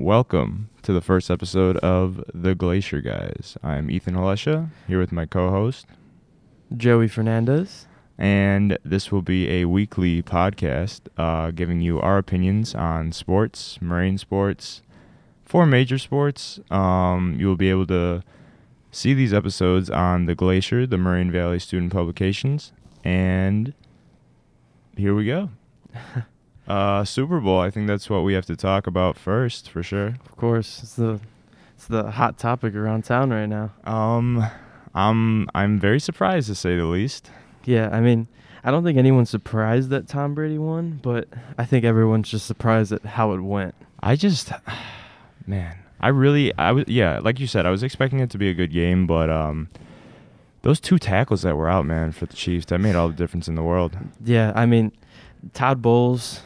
[0.00, 3.56] Welcome to the first episode of The Glacier Guys.
[3.64, 5.86] I'm Ethan Halesha, here with my co host,
[6.76, 7.88] Joey Fernandez.
[8.16, 14.18] and this will be a weekly podcast uh, giving you our opinions on sports, marine
[14.18, 14.82] sports,
[15.44, 16.60] four major sports.
[16.70, 18.22] Um, you will be able to
[18.92, 22.72] see these episodes on The Glacier, the Marine Valley Student Publications,
[23.02, 23.74] and
[24.96, 25.50] here we go.
[26.68, 27.58] Uh, Super Bowl.
[27.58, 30.08] I think that's what we have to talk about first, for sure.
[30.08, 31.18] Of course, it's the
[31.74, 33.72] it's the hot topic around town right now.
[33.84, 34.44] Um,
[34.94, 37.30] I'm I'm very surprised to say the least.
[37.64, 38.28] Yeah, I mean,
[38.64, 42.92] I don't think anyone's surprised that Tom Brady won, but I think everyone's just surprised
[42.92, 43.74] at how it went.
[44.02, 44.52] I just,
[45.46, 48.48] man, I really, I was, yeah, like you said, I was expecting it to be
[48.48, 49.68] a good game, but um,
[50.62, 53.48] those two tackles that were out, man, for the Chiefs, that made all the difference
[53.48, 53.96] in the world.
[54.24, 54.92] Yeah, I mean,
[55.52, 56.40] Todd Bowles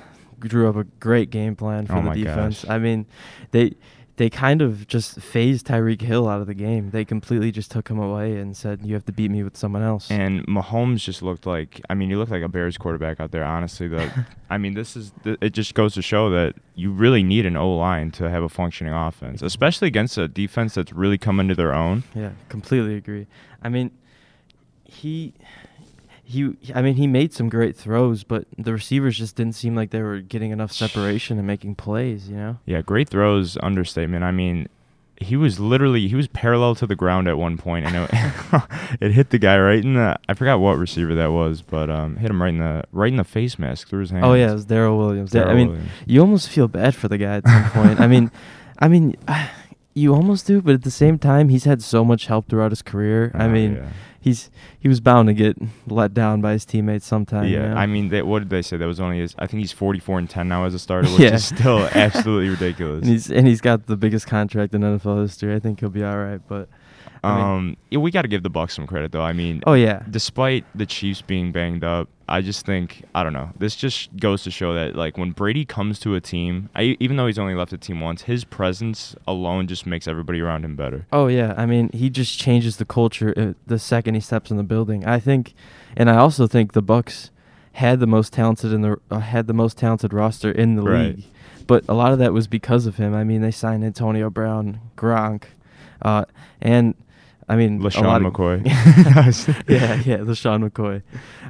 [0.49, 2.65] drew up a great game plan for Oh the defense.
[2.65, 2.71] gosh.
[2.71, 3.07] I mean,
[3.53, 3.75] they
[4.17, 6.91] they kind of just phased Tyreek Hill out of the game.
[6.91, 9.83] They completely just took him away and said, "You have to beat me with someone
[9.83, 13.31] else." And Mahomes just looked like, I mean, he looked like a Bears quarterback out
[13.31, 13.43] there.
[13.43, 17.23] Honestly, that, I mean, this is, th- it just goes to show that you really
[17.23, 21.17] need an O line to have a functioning offense, especially against a defense that's really
[21.19, 22.05] come into their own.
[22.15, 23.27] Yeah, completely agree.
[23.63, 23.91] I mean,
[24.85, 25.33] he
[26.25, 29.91] he I mean, he made some great throws, but the receivers just didn't seem like
[29.91, 32.59] they were getting enough separation and making plays, you know?
[32.65, 34.25] Yeah, great throws, understatement.
[34.25, 34.69] I mean,
[35.19, 38.11] he was literally he was parallel to the ground at one point, and it,
[39.01, 40.17] it hit the guy right in the.
[40.29, 43.17] I forgot what receiver that was, but um, hit him right in the right in
[43.19, 44.25] the face mask through his hands.
[44.25, 45.33] Oh yeah, it was Darrel Williams.
[45.35, 45.91] Yeah, I mean, Williams.
[46.07, 48.01] you almost feel bad for the guy at some point.
[48.01, 48.31] I mean,
[48.81, 49.15] I mean,
[49.95, 52.83] you almost do, but at the same time, he's had so much help throughout his
[52.83, 53.31] career.
[53.35, 53.89] I Oh, mean, yeah.
[54.23, 57.49] He's he was bound to get let down by his teammates sometime.
[57.49, 57.75] yeah.
[57.75, 58.79] I mean, they, what did they say?
[58.79, 59.35] That was only his.
[59.39, 61.35] I think he's forty four and ten now as a starter, which Yeah.
[61.35, 63.03] is still absolutely ridiculous.
[63.03, 65.55] and he's and he's got the biggest contract in NFL history.
[65.55, 66.69] I think he'll be all right, but
[67.25, 69.23] I mean- um, yeah, we got to give the Bucks some credit though.
[69.23, 73.35] I mean, oh yeah, despite the Chiefs being banged up, I just think I don't
[73.35, 73.51] know.
[73.59, 77.19] This just goes to show that like when Brady comes to a team, I, even
[77.19, 80.75] though he's only left the team once, his presence alone just makes everybody around him
[80.75, 81.07] better.
[81.13, 84.57] Oh yeah, I mean he just changes the culture uh, the second he steps in
[84.57, 85.05] the building.
[85.05, 85.53] I think,
[85.95, 87.31] and I also think the Bucks
[87.73, 91.17] had the most talented in the uh, had the most talented roster in the Right.
[91.17, 91.25] league,
[91.67, 93.15] but a lot of that was because of him.
[93.15, 95.43] I mean they signed Antonio Brown, Gronk,
[96.01, 96.25] uh,
[96.63, 96.95] and
[97.47, 98.65] I mean a LeSean McCoy.
[99.69, 101.03] yeah, yeah, LeSean McCoy.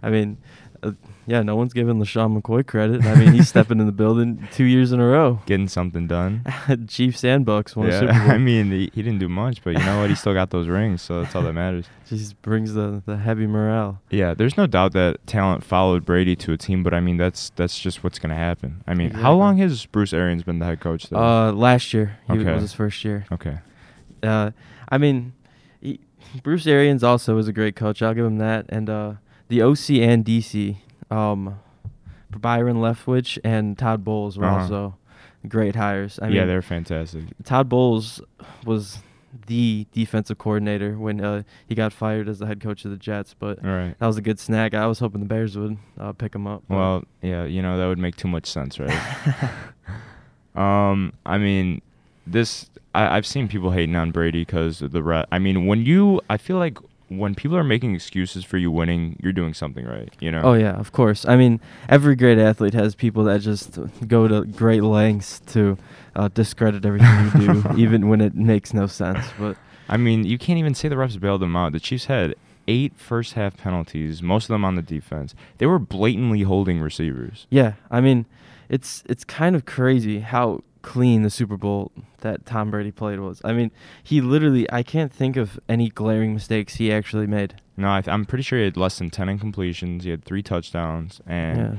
[0.03, 0.39] I mean,
[0.83, 0.93] uh,
[1.27, 3.05] yeah, no one's giving LeSean McCoy credit.
[3.05, 5.41] I mean he's stepping in the building two years in a row.
[5.47, 6.45] Getting something done.
[6.89, 8.31] Chiefs and Bucks won a Super Yeah, Bowl.
[8.35, 10.11] I mean he, he didn't do much, but you know what?
[10.11, 11.87] He still got those rings, so that's all that matters.
[12.09, 14.01] just brings the the heavy morale.
[14.11, 17.51] Yeah, there's no doubt that talent followed Brady to a team, but I mean that's
[17.57, 18.83] that's just what's gonna happen.
[18.87, 21.09] I mean, how long has Bruce Arians been the head coach?
[21.09, 21.19] There?
[21.21, 22.53] Uh, last year he Okay.
[22.53, 23.27] was his first year.
[23.31, 23.59] okay.
[24.23, 24.51] Uh,
[24.89, 25.33] I mean,
[25.81, 25.99] he,
[26.43, 28.03] Bruce Arians also was a great coach.
[28.03, 28.67] I'll give him that.
[28.69, 29.13] And uh,
[29.49, 30.77] the OC and DC,
[31.11, 31.59] um,
[32.31, 34.61] Byron Leftwich and Todd Bowles were Uh-huh.
[34.63, 34.97] also
[35.49, 36.19] great hires.
[36.23, 37.25] I yeah, mean, they're fantastic.
[37.45, 38.21] Todd Bowles
[38.65, 38.99] was
[39.47, 43.35] the defensive coordinator when uh, he got fired as the head coach of the Jets,
[43.39, 43.95] but right.
[43.99, 44.75] that was a good snag.
[44.75, 46.63] I was hoping the Bears would uh, pick him up.
[46.69, 49.51] Well, yeah, you know that would make too much sense, right?
[50.55, 51.81] um, I mean,
[52.27, 56.21] this I, I've seen people hating on Brady because the re- I mean, when you,
[56.29, 56.79] I feel like
[57.19, 60.13] when people are making excuses for you winning, you're doing something right.
[60.21, 60.43] You know?
[60.43, 61.27] Oh yeah, of course.
[61.27, 65.79] I mean, every great athlete has people that just go to great lengths to
[66.17, 69.25] uh, discredit everything you do, even when it makes no sense.
[69.39, 69.57] But
[69.89, 71.73] I mean, you can't even say the refs bailed them out.
[71.73, 72.35] The Chiefs had
[72.69, 75.35] eight first half penalties, most of them on the defense.
[75.59, 77.47] They were blatantly holding receivers.
[77.51, 78.27] yeah, I mean,
[78.69, 83.41] it's it's kind of crazy how clean the Super Bowl that Tom Brady played was.
[83.45, 83.71] I mean,
[84.03, 87.55] he literally I can't think of any glaring mistakes he actually made.
[87.77, 90.03] No, I th- I'm pretty sure he had less than ten incompletions.
[90.03, 91.75] He had three touchdowns, and yeah.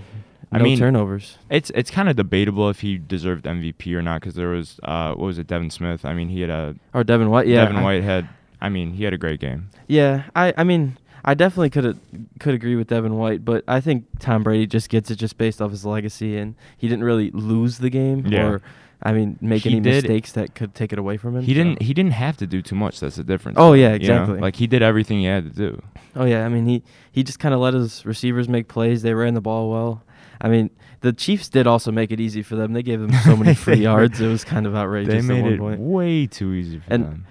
[0.51, 1.37] I no mean, turnovers.
[1.49, 5.09] It's it's kind of debatable if he deserved MVP or not because there was uh
[5.13, 6.05] what was it Devin Smith?
[6.05, 7.47] I mean he had a Or Devin White.
[7.47, 7.65] Yeah.
[7.65, 8.27] Devin I- White had
[8.61, 9.69] I mean he had a great game.
[9.87, 11.97] Yeah, I I mean I definitely could
[12.39, 15.61] could agree with Devin White, but I think Tom Brady just gets it just based
[15.61, 18.45] off his legacy, and he didn't really lose the game Yeah.
[18.47, 18.61] or
[19.05, 21.43] I mean make He any did- mistakes that could take it away from him.
[21.43, 22.99] He didn't so- he didn't have to do too much.
[23.01, 23.57] That's the difference.
[23.59, 24.13] Oh, yeah, you know?
[24.15, 24.39] exactly.
[24.39, 25.81] Like he did everything he had to do.
[26.15, 29.01] Oh yeah, I mean he he just kind of let his receivers make plays.
[29.01, 30.03] They ran the ball well.
[30.41, 30.69] I mean
[31.01, 32.71] the Chiefs did also make it easy for them.
[32.73, 34.21] They gave them so many free yards.
[34.21, 35.79] It was kind of outrageous They made it point.
[35.81, 37.25] way too easy for And them.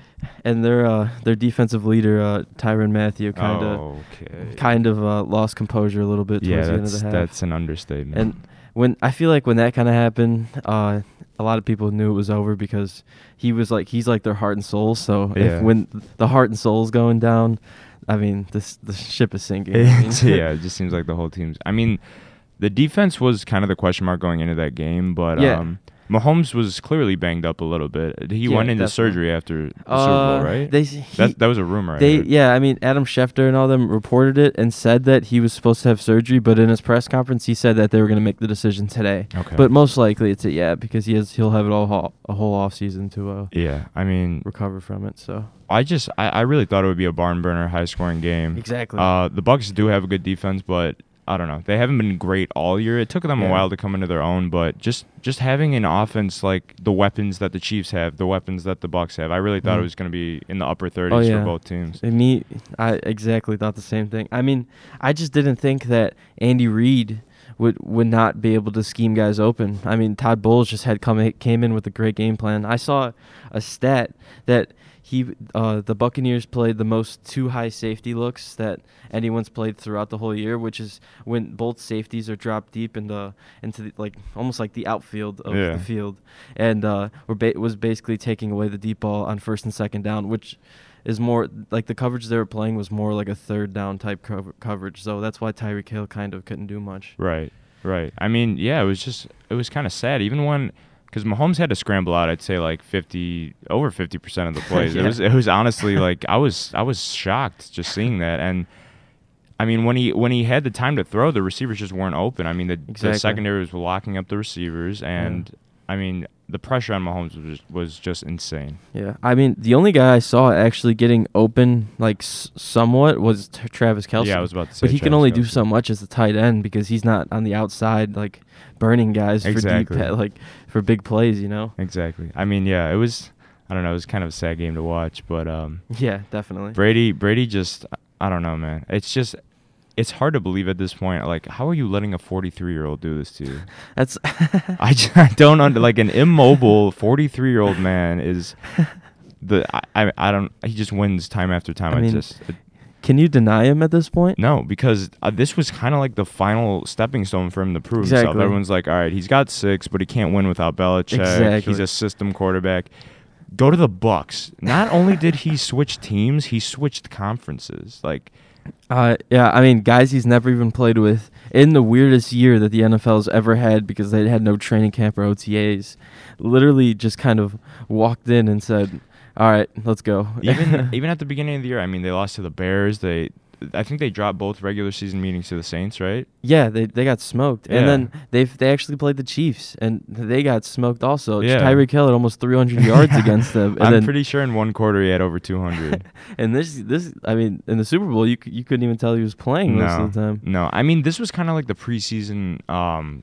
[0.45, 3.81] And their uh, their defensive leader uh, Tyrann Mathieu kind of
[4.13, 4.55] okay.
[4.57, 7.05] kind of uh, lost composure a little bit towards yeah, the end of that's the
[7.07, 7.13] half.
[7.13, 8.19] that's an understatement.
[8.19, 11.01] And when I feel like when that kind of happened, uh,
[11.43, 13.03] a lot of people knew it was over because
[13.37, 14.95] he was like he's like their heart and soul.
[14.95, 15.43] So Yeah.
[15.59, 15.87] if when
[16.17, 17.59] the heart and soul is going down,
[18.09, 19.75] I mean this the ship is sinking.
[20.23, 21.57] Yeah, it just seems like the whole team's.
[21.67, 21.99] I mean,
[22.61, 25.59] the defense was kind of the question mark going into that game, but Yeah.
[25.59, 25.79] um,
[26.11, 28.31] Mahomes was clearly banged up a little bit.
[28.31, 28.91] He Yeah, went into definitely.
[29.13, 30.71] surgery after the Super Uh, Bowl, right?
[30.71, 31.97] They he, that that was a rumor.
[31.97, 32.27] I They heard.
[32.27, 35.53] yeah, I mean Adam Schefter and all them reported it and said that he was
[35.53, 38.19] supposed to have surgery, but in his press conference he said that they were going
[38.19, 39.27] to make the decision today.
[39.35, 39.57] Okay.
[39.57, 42.35] But most likely it's a yeah because he has he'll have it all ho- a
[42.35, 45.19] whole off season to uh, yeah, I mean, recover from it.
[45.19, 48.21] So I just I, I really thought it would be a barn burner, high scoring
[48.21, 48.59] game.
[48.59, 48.99] exactly.
[49.01, 50.97] Uh, the Bucks do have a good defense, but
[51.29, 51.63] I don't know.
[51.65, 52.99] They haven't been great all year.
[52.99, 55.85] It took them a while to come into their own, but just just having an
[55.85, 59.37] offense like the weapons that the Chiefs have, the weapons that the Bucks have, I
[59.37, 59.85] really thought it Mhm.
[59.85, 61.39] was going to be in the upper 30s Oh, yeah.
[61.39, 62.01] for both teams.
[62.03, 62.43] And me,
[62.77, 64.27] I exactly thought the same thing.
[64.33, 64.67] I mean,
[65.01, 67.23] I just didn't think that Andy Reid
[67.57, 69.79] would would not be able to scheme guys open.
[69.85, 72.65] I mean, Todd Bowles just had come came in with a great game plan.
[72.65, 73.13] I saw
[73.53, 74.11] a stat
[74.47, 74.73] that
[75.05, 80.11] he uh, the Buccaneers played the most two high safety looks that anyone's played throughout
[80.11, 83.93] the whole year, which is when both safeties are dropped deep in the into the,
[83.97, 85.73] like almost like the outfield of Yeah.
[85.73, 86.17] the field,
[86.57, 90.03] and uh, were ba- was basically taking away the deep ball on first and second
[90.03, 90.57] down, which
[91.05, 94.23] is more like the coverage they were playing was more like a third down type
[94.23, 95.03] cover- coverage.
[95.03, 97.15] So that's why Tyreek Hill kind of couldn't do much.
[97.19, 97.53] Right,
[97.83, 98.13] right.
[98.19, 100.23] I mean, yeah, it was just it was kind of sad.
[100.23, 100.71] Even when
[101.13, 104.61] because Mahomes had to scramble out, I'd say like fifty over fifty percent of the
[104.69, 104.97] plays.
[104.97, 108.67] It was it was honestly like I was I was shocked just seeing that and.
[109.61, 112.17] I mean, when he when he had the time to throw, the receivers just weren't
[112.17, 112.49] open.
[112.49, 113.19] I mean, the, the Exactly.
[113.21, 115.55] secondary was locking up the receivers, and
[115.89, 118.79] I mean, the pressure on Mahomes was was just insane.
[118.93, 123.49] Yeah, I mean the only guy I saw actually getting open like s- somewhat was
[123.49, 124.27] t- Travis Kelce.
[124.27, 124.81] Yeah, I was about to say.
[124.87, 127.27] but he can Travis only do so much as a tight end because he's not
[127.33, 128.41] on the outside like
[128.79, 129.97] burning guys Exactly.
[129.97, 130.33] for deep like
[130.69, 131.41] for big plays.
[131.41, 131.73] You know.
[131.79, 132.31] Exactly.
[132.35, 133.31] I mean, yeah, it was.
[133.71, 133.91] I don't know.
[133.91, 136.73] It was kind of a sad game to watch, but um, Yeah, definitely.
[136.73, 137.87] Brady, Brady just,
[138.21, 138.85] I don't know, man.
[138.91, 139.35] It's just,
[139.97, 141.27] it's hard to believe at this point.
[141.27, 143.61] Like, how are you letting a 43 year old do this to you?
[143.97, 148.55] That's I, just, I don't under like an immobile 43 year old man is
[149.41, 151.95] the I, I I don't he just wins time after time.
[151.95, 152.57] I I, mean, just it-
[153.03, 154.39] Can you deny him at this point?
[154.39, 157.81] no because uh, this was kind of like the final stepping stone for him to
[157.81, 158.37] prove himself.
[158.37, 161.21] Everyone's like, all right, he's got six, but he can't win without Belichick.
[161.21, 161.73] Exactly.
[161.73, 162.91] He's a system quarterback.
[163.55, 164.53] Go to the Bucks.
[164.63, 168.01] Not only did he switch teams, he switched conferences.
[168.03, 168.33] Like
[168.91, 172.71] Uh, yeah, I mean, guys he's never even played with in the weirdest year that
[172.71, 175.97] the NFL's ever had because they had no training camp or OTAs.
[176.39, 179.01] Literally just kind of walked in and said,
[179.37, 182.11] "All right, let's go." even even at the beginning of the year, I mean, they
[182.11, 182.99] lost to the Bears.
[182.99, 183.31] They,
[183.75, 186.27] I think they dropped both regular season meetings to the Saints, right?
[186.43, 187.79] yeah, they they got smoked, Yeah.
[187.79, 191.41] and then they they actually played the Chiefs, and they got smoked also.
[191.41, 191.61] Yeah.
[191.61, 194.73] Tyreek Hill had almost 300 yards against them, and I'm then pretty sure in one
[194.73, 196.05] quarter he had over 200.
[196.39, 199.23] and this this I mean in the Super Bowl you you couldn't even tell he
[199.23, 200.41] was playing most no, of the time.
[200.45, 200.71] no.
[200.73, 202.69] I mean, this was kind of like the preseason.
[202.71, 203.23] Um,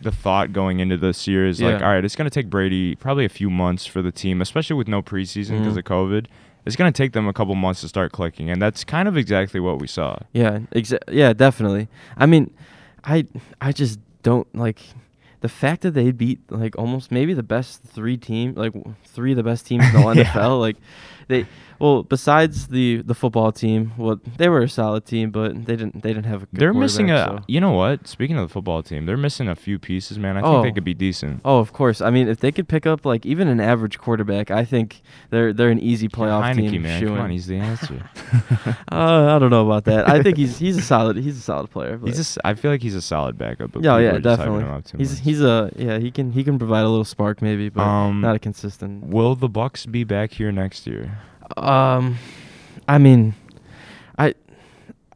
[0.00, 2.94] the thought going into this year is like, all right, it's going to take Brady
[2.94, 5.78] probably a few months for the team, especially with no preseason because Mhm.
[5.78, 6.26] of COVID.
[6.68, 9.16] It's going to take them a couple months to start clicking, and that's kind of
[9.16, 10.18] exactly what we saw.
[10.32, 11.88] Yeah, exa- yeah, definitely.
[12.16, 12.52] I mean,
[13.04, 13.26] I
[13.60, 14.80] I just don't like
[15.40, 18.74] the fact that they beat like almost maybe the best three team, like
[19.04, 20.24] three of the best teams in the Yeah.
[20.24, 20.60] NFL.
[20.60, 20.76] Like
[21.28, 21.46] they,
[21.78, 26.02] well, besides the the football team, well, they were a solid team, but they didn't
[26.02, 26.46] they didn't have a.
[26.46, 27.24] Good They're missing a.
[27.26, 28.08] so- You know what?
[28.08, 30.36] Speaking of the football team, they're missing a few pieces, man.
[30.36, 30.62] I think Oh.
[30.62, 31.40] they could be decent.
[31.44, 32.00] Oh, of course.
[32.00, 35.52] I mean, if they could pick up like even an average quarterback, I think they're
[35.52, 36.82] they're an easy playoff Heinicke, team.
[36.82, 38.02] man, come on, he's the answer.
[38.90, 40.08] uh, I don't know about that.
[40.08, 41.96] I think he's he's a solid he's a solid player.
[41.98, 42.38] But He's just.
[42.44, 43.72] I feel like he's a solid backup.
[43.72, 44.64] But Yeah, yeah, are just hyping definitely.
[44.64, 45.20] him up too He's much.
[45.24, 48.34] he's a yeah he can he can provide a little spark maybe, but Um, not
[48.34, 49.04] a consistent.
[49.04, 51.17] Will the Bucks be back here next year?
[51.56, 52.16] Um,
[52.86, 53.34] I mean,
[54.18, 54.34] I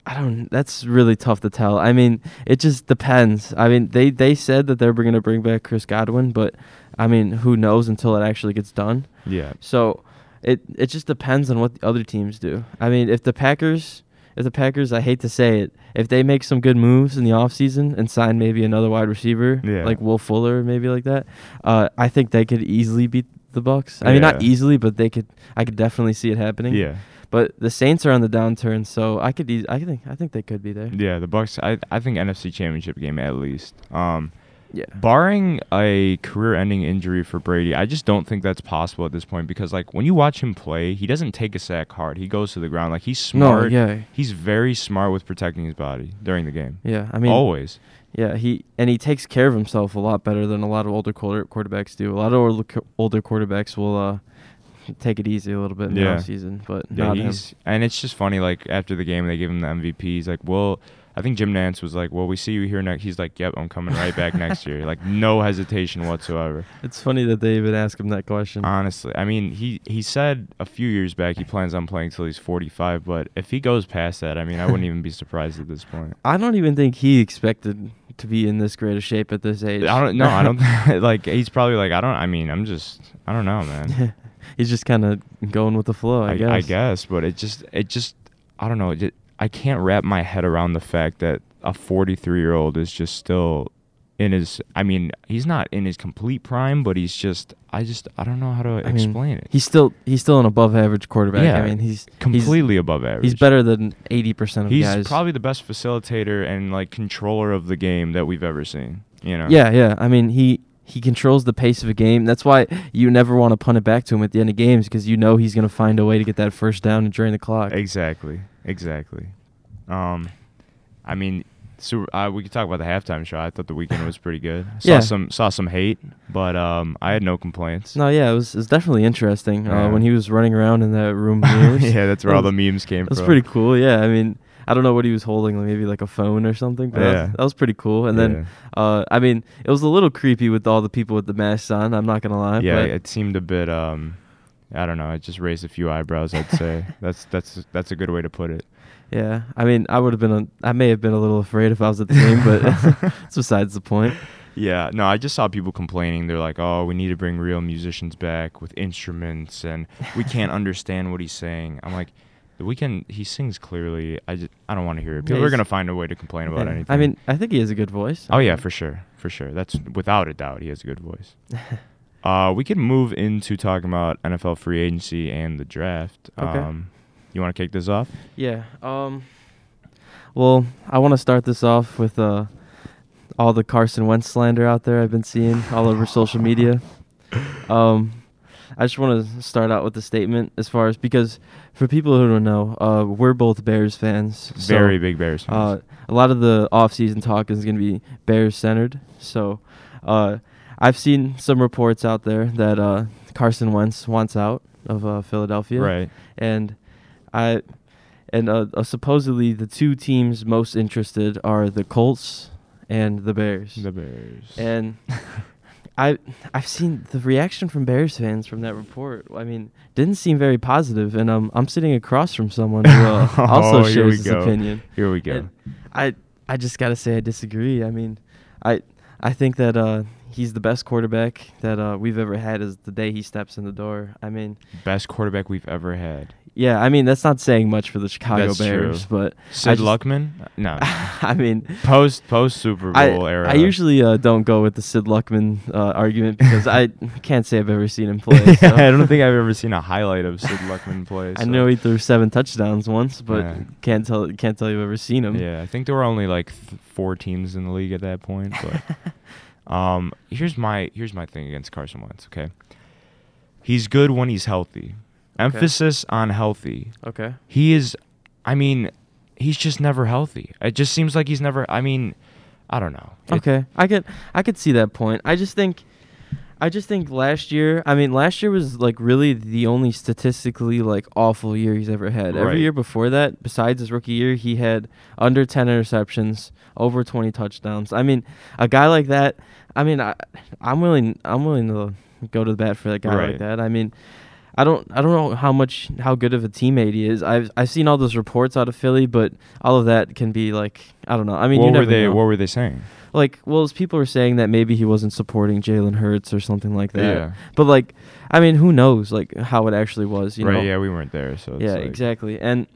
[0.07, 0.51] I don't.
[0.51, 1.79] That's really tough to tell.
[1.79, 3.55] I mean, it just depends.
[3.57, 6.55] I mean, they they said that they're going to bring back Chris Godwin, but
[6.99, 9.07] I mean, who knows until it actually gets done.
[9.27, 9.53] Yeah.
[9.61, 10.03] So
[10.43, 12.65] it it just depends on what the other teams do.
[12.81, 14.03] I mean, if the Packers
[14.35, 17.25] if the Packers, I hate to say it, if they make some good moves in
[17.25, 19.85] the offseason and sign maybe another wide receiver Yeah.
[19.85, 21.27] like Will Fuller maybe like that,
[21.65, 24.02] uh, I think they could easily beat the Bucks.
[24.02, 26.75] I mean, not easily, but they could I could definitely see it happening.
[26.75, 26.97] Yeah.
[27.30, 30.42] But the Saints are on the downturn, so I could I think I think they
[30.42, 30.88] could be there.
[30.88, 31.18] Yeah.
[31.18, 31.59] The Bucks.
[31.62, 33.75] I I think NFC Championship game at least.
[33.90, 34.32] Um,
[34.75, 34.87] Yeah.
[34.94, 39.47] barring a career-ending injury for Brady, I just don't think that's possible at this point
[39.47, 42.16] because like when you watch him play, he doesn't take a sack hard.
[42.16, 42.90] He goes to the ground.
[42.92, 43.64] Like he's smart.
[43.64, 43.73] No, smart.
[43.99, 44.02] yeah.
[44.12, 46.78] He's very smart with protecting his body during the game.
[46.85, 47.09] Yeah.
[47.12, 47.80] I mean, Always.
[48.14, 50.92] Yeah, he and he takes care of himself a lot better than a lot of
[50.92, 52.14] older quarter, quarterbacks do.
[52.14, 52.64] A lot of older,
[52.99, 54.19] older quarterbacks will uh,
[54.99, 56.16] take it easy a little bit in Yeah.
[56.16, 57.33] the season, but Yeah, not him.
[57.64, 58.38] and it's just funny.
[58.40, 60.02] Like after the game, they give him the MVP.
[60.02, 60.78] He's like, "Well,
[61.14, 63.54] I think Jim Nantz was like, well, we see you here next." He's like, "Yep,
[63.57, 66.64] I'm coming right back next year." Like no hesitation whatsoever.
[66.83, 68.64] It's funny that they even ask him that question.
[68.64, 72.25] Honestly, I mean, he he said a few years back he plans on playing till
[72.26, 75.61] he's 45, but if he goes past that, I mean, I wouldn't even be surprised
[75.61, 76.14] at this point.
[76.25, 79.62] I don't even think he expected to be in this great a shape at this
[79.62, 79.85] age.
[79.85, 80.28] I don't know.
[80.28, 80.59] I don't
[81.02, 84.14] like he's probably like I don't I mean, I'm just I don't know, man.
[84.57, 86.50] He's just kind of going with the flow, I, guess.
[86.50, 88.16] I guess, but it just it just
[88.59, 92.76] I don't know, it, I can't wrap my head around the fact that a 43-year-old
[92.76, 93.71] is just still
[94.19, 98.09] in his I mean, he's not in his complete prime, but he's just I just
[98.16, 99.49] I don't know how to I mean, explain it.
[99.50, 101.45] He's still he's still an above average quarterback.
[101.45, 103.25] Yeah, I mean, he's completely above average.
[103.25, 104.97] He's, he's better than eighty percent of He's guys.
[104.97, 109.04] He's probably the best facilitator and like controller of the game that we've ever seen.
[109.23, 109.47] You know.
[109.49, 109.95] Yeah, yeah.
[109.99, 112.25] I mean, he he controls the pace of a game.
[112.25, 114.57] That's why you never want to punt it back to him at the end of
[114.57, 117.04] games because you know he's going to find a way to get that first down
[117.04, 117.73] and drain the clock.
[117.73, 118.40] Exactly.
[118.64, 119.28] Exactly.
[119.88, 120.28] Um,
[121.04, 121.45] I mean,
[121.83, 123.39] so uh, we could talk about the halftime show.
[123.39, 124.67] I thought the Weeknd was pretty good.
[124.79, 125.01] Saw Yeah.
[125.01, 125.99] some saw some hate,
[126.31, 127.97] but um, I had no complaints.
[127.97, 130.93] No, yeah, it was it was definitely interesting uh, when he was running around in
[130.93, 131.43] that room.
[131.81, 133.27] yeah, that's where all the memes came That's from.
[133.27, 133.77] pretty cool.
[133.77, 136.47] Yeah, I mean, I don't know what he was holding, like maybe like a phone
[136.47, 137.23] or something, but that, Yeah.
[137.23, 138.07] was, that was pretty cool.
[138.07, 138.47] And then,
[138.77, 141.71] uh, I mean, it was a little creepy with all the people with the masks
[141.73, 141.95] on.
[141.95, 142.61] I'm not gonna lie.
[142.61, 143.69] yeah, it seemed a bit.
[143.69, 144.17] Um,
[144.75, 145.11] I don't know.
[145.11, 146.33] It just raised a few eyebrows.
[146.33, 148.65] I'd say that's that's that's a good way to put it.
[149.12, 151.71] Yeah, I mean, I would have been, a, I may have been a little afraid
[151.71, 154.14] if I was at the game, but it's besides the point.
[154.54, 156.26] Yeah, no, I just saw people complaining.
[156.26, 160.52] They're like, "Oh, we need to bring real musicians back with instruments, and we can't
[160.61, 162.09] understand what he's saying." I'm like,
[162.59, 164.19] "The Weeknd he sings clearly.
[164.28, 165.25] I just I don't want to hear it.
[165.25, 166.73] People Yeah, are gonna find a way to complain about Yeah.
[166.73, 168.26] anything." I mean, I think he has a good voice.
[168.31, 169.52] oh yeah, for sure, for sure.
[169.52, 170.61] That's without a doubt.
[170.62, 171.35] He has a good voice.
[172.25, 176.31] uh, we can move into talking about NFL free agency and the draft.
[176.38, 176.59] Okay.
[176.59, 176.90] Um,
[177.33, 178.09] you want to kick this off?
[178.37, 178.65] Yeah.
[178.83, 179.25] Um.
[180.35, 182.47] Well, I want to start this off with uh,
[183.39, 186.81] all the Carson Wentz slander out there I've been seeing all over social media.
[187.71, 188.12] Um,
[188.77, 191.41] I just want to start out with a statement as far as because
[191.73, 194.53] for people who don't know, uh, we're both Bears fans.
[194.57, 195.57] so, Very big Bears fans.
[195.57, 199.01] Uh, a lot of the offseason talk is going to be Bears centered.
[199.19, 199.61] So,
[200.03, 200.39] uh,
[200.79, 205.81] I've seen some reports out there that uh, Carson Wentz wants out of uh, Philadelphia
[205.81, 206.11] Right.
[206.37, 206.77] and
[207.33, 207.62] I
[208.33, 212.51] and uh, uh, supposedly the two teams most interested are the Colts
[212.89, 213.75] and the Bears.
[213.77, 214.45] The Bears.
[214.57, 214.97] and
[215.99, 216.17] I
[216.55, 219.27] I've seen the reaction from Bears fans from that report.
[219.37, 223.29] I mean, didn't seem very positive, and um, I'm sitting across from someone who uh,
[223.39, 224.41] also Oh, shares this go.
[224.41, 224.83] opinion.
[224.97, 225.33] Here we go.
[225.37, 225.51] And
[225.93, 226.15] I
[226.49, 227.85] I just gotta say I disagree.
[227.85, 228.19] I mean,
[228.65, 228.81] I
[229.21, 232.61] I think that uh, he's the best quarterback that uh, we've ever had.
[232.62, 234.15] Is the day he steps in the door.
[234.23, 236.35] I mean, Best quarterback we've ever had.
[236.55, 236.81] yeah.
[236.83, 239.19] I mean, that's not saying much for the Chicago That's Bears, true.
[239.19, 240.31] but Sid just- Luckman?
[240.57, 240.79] No.
[240.83, 243.49] I mean, post post Super I, Bowl era.
[243.49, 246.89] I usually uh, don't go with the Sid Luckman uh, argument because I
[247.23, 248.55] can't say I've ever seen him play.
[248.57, 248.67] so.
[248.69, 251.35] I don't think I've ever seen a highlight of Sid Luckman play.
[251.39, 253.57] I know he threw seven touchdowns once, but Yeah.
[253.81, 255.37] can't tell can't tell you've ever seen him.
[255.37, 258.21] Yeah, I think there were only like th- four teams in the league at that
[258.21, 258.53] point.
[258.62, 258.83] But
[259.73, 262.26] um, here's my here's my thing against Carson Wentz.
[262.26, 262.50] Okay,
[263.62, 264.95] he's good when he's healthy.
[265.38, 266.93] Emphasis on healthy.
[267.07, 267.35] Okay.
[267.49, 267.97] He is.
[268.45, 268.91] I mean,
[269.37, 270.52] he's just never healthy.
[270.61, 271.64] It just seems like he's never.
[271.71, 272.14] I mean,
[272.71, 273.12] I don't know.
[273.29, 273.64] It- Okay.
[273.76, 275.23] I could I could see that point.
[275.25, 275.83] I just think
[276.62, 280.81] I just think last year, I mean, last year was like really the only statistically
[280.81, 282.37] like awful year he's ever had.
[282.37, 282.42] Right.
[282.42, 284.88] Every year before that, besides his rookie year, he had
[285.19, 287.92] under 10 interceptions, over 20 touchdowns.
[287.92, 288.23] I mean,
[288.61, 289.37] a guy like that,
[289.75, 290.14] I mean, I
[290.61, 291.95] I'm willing I'm willing to
[292.31, 293.28] go to the bat for that guy Right.
[293.31, 293.59] like that.
[293.59, 293.92] I mean,
[294.54, 297.25] I don't I don't know how much how good of a teammate he is.
[297.25, 300.52] I've I've seen all those reports out of Philly, but all of that can be
[300.52, 301.35] like I don't know.
[301.35, 302.04] I mean, what you were they?
[302.04, 302.83] know What were they saying?
[303.12, 306.75] Like well as people were saying that maybe he wasn't supporting Jalen Hurts or something
[306.75, 307.16] like that.
[307.16, 307.33] Yeah.
[307.57, 307.95] But like
[308.31, 310.54] I mean who knows like how it actually was, you right.
[310.54, 310.62] know.
[310.62, 312.40] Yeah, we weren't there, so it's yeah, like- exactly.
[312.40, 312.66] And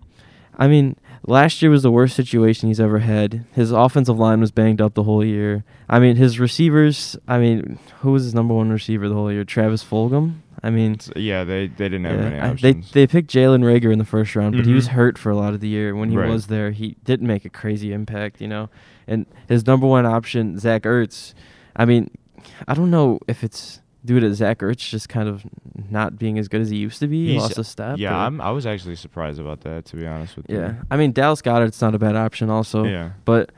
[0.58, 3.44] I mean last year was the worst situation he's ever had.
[3.52, 5.64] His offensive line was banged up the whole year.
[5.88, 9.44] I mean his receivers, I mean who was his number one receiver the whole year?
[9.44, 10.36] Travis Fulgham?
[10.62, 12.90] I mean It's- yeah, they they didn't have many yeah, I- options.
[12.92, 14.92] they they picked Jalen Reagor in the first round, but he was Mhm.
[14.92, 15.94] hurt for a lot of the year.
[15.94, 16.28] When he Right.
[16.30, 18.68] was there, he didn't make a crazy impact, you know.
[19.06, 21.34] And his number one option, Zach Ertz.
[21.76, 22.10] I mean,
[22.66, 25.44] I don't know if it's due to Zach Ertz just kind of
[25.90, 27.26] not being as good as he used to be.
[27.26, 27.98] He He's- lost a step.
[27.98, 30.58] yeah, I'm, I was actually surprised about that, to be honest with you.
[30.58, 30.74] yeah.
[30.90, 32.84] I mean, Dallas Goedert's not a bad option, also.
[32.84, 33.10] Yeah.
[33.24, 33.50] But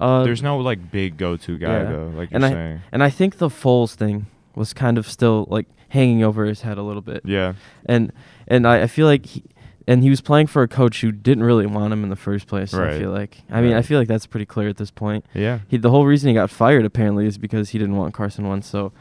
[0.00, 1.84] Uh, There's no like big go-to guy yeah.
[1.84, 2.80] though, like And you're I- saying.
[2.90, 6.78] and I think the Foles thing was kind of still like hanging over his head
[6.78, 7.22] a little bit.
[7.24, 7.52] Yeah.
[7.84, 8.12] and
[8.48, 9.44] and I, I feel like he,
[9.86, 12.46] and he was playing for a coach who didn't really want him in the first
[12.46, 12.72] place.
[12.72, 12.94] Right.
[12.94, 15.26] I feel like I mean I feel like that's pretty clear at this point.
[15.34, 15.60] Yeah.
[15.68, 18.68] He the whole reason he got fired apparently is because he didn't want Carson Wentz.
[18.68, 18.92] So,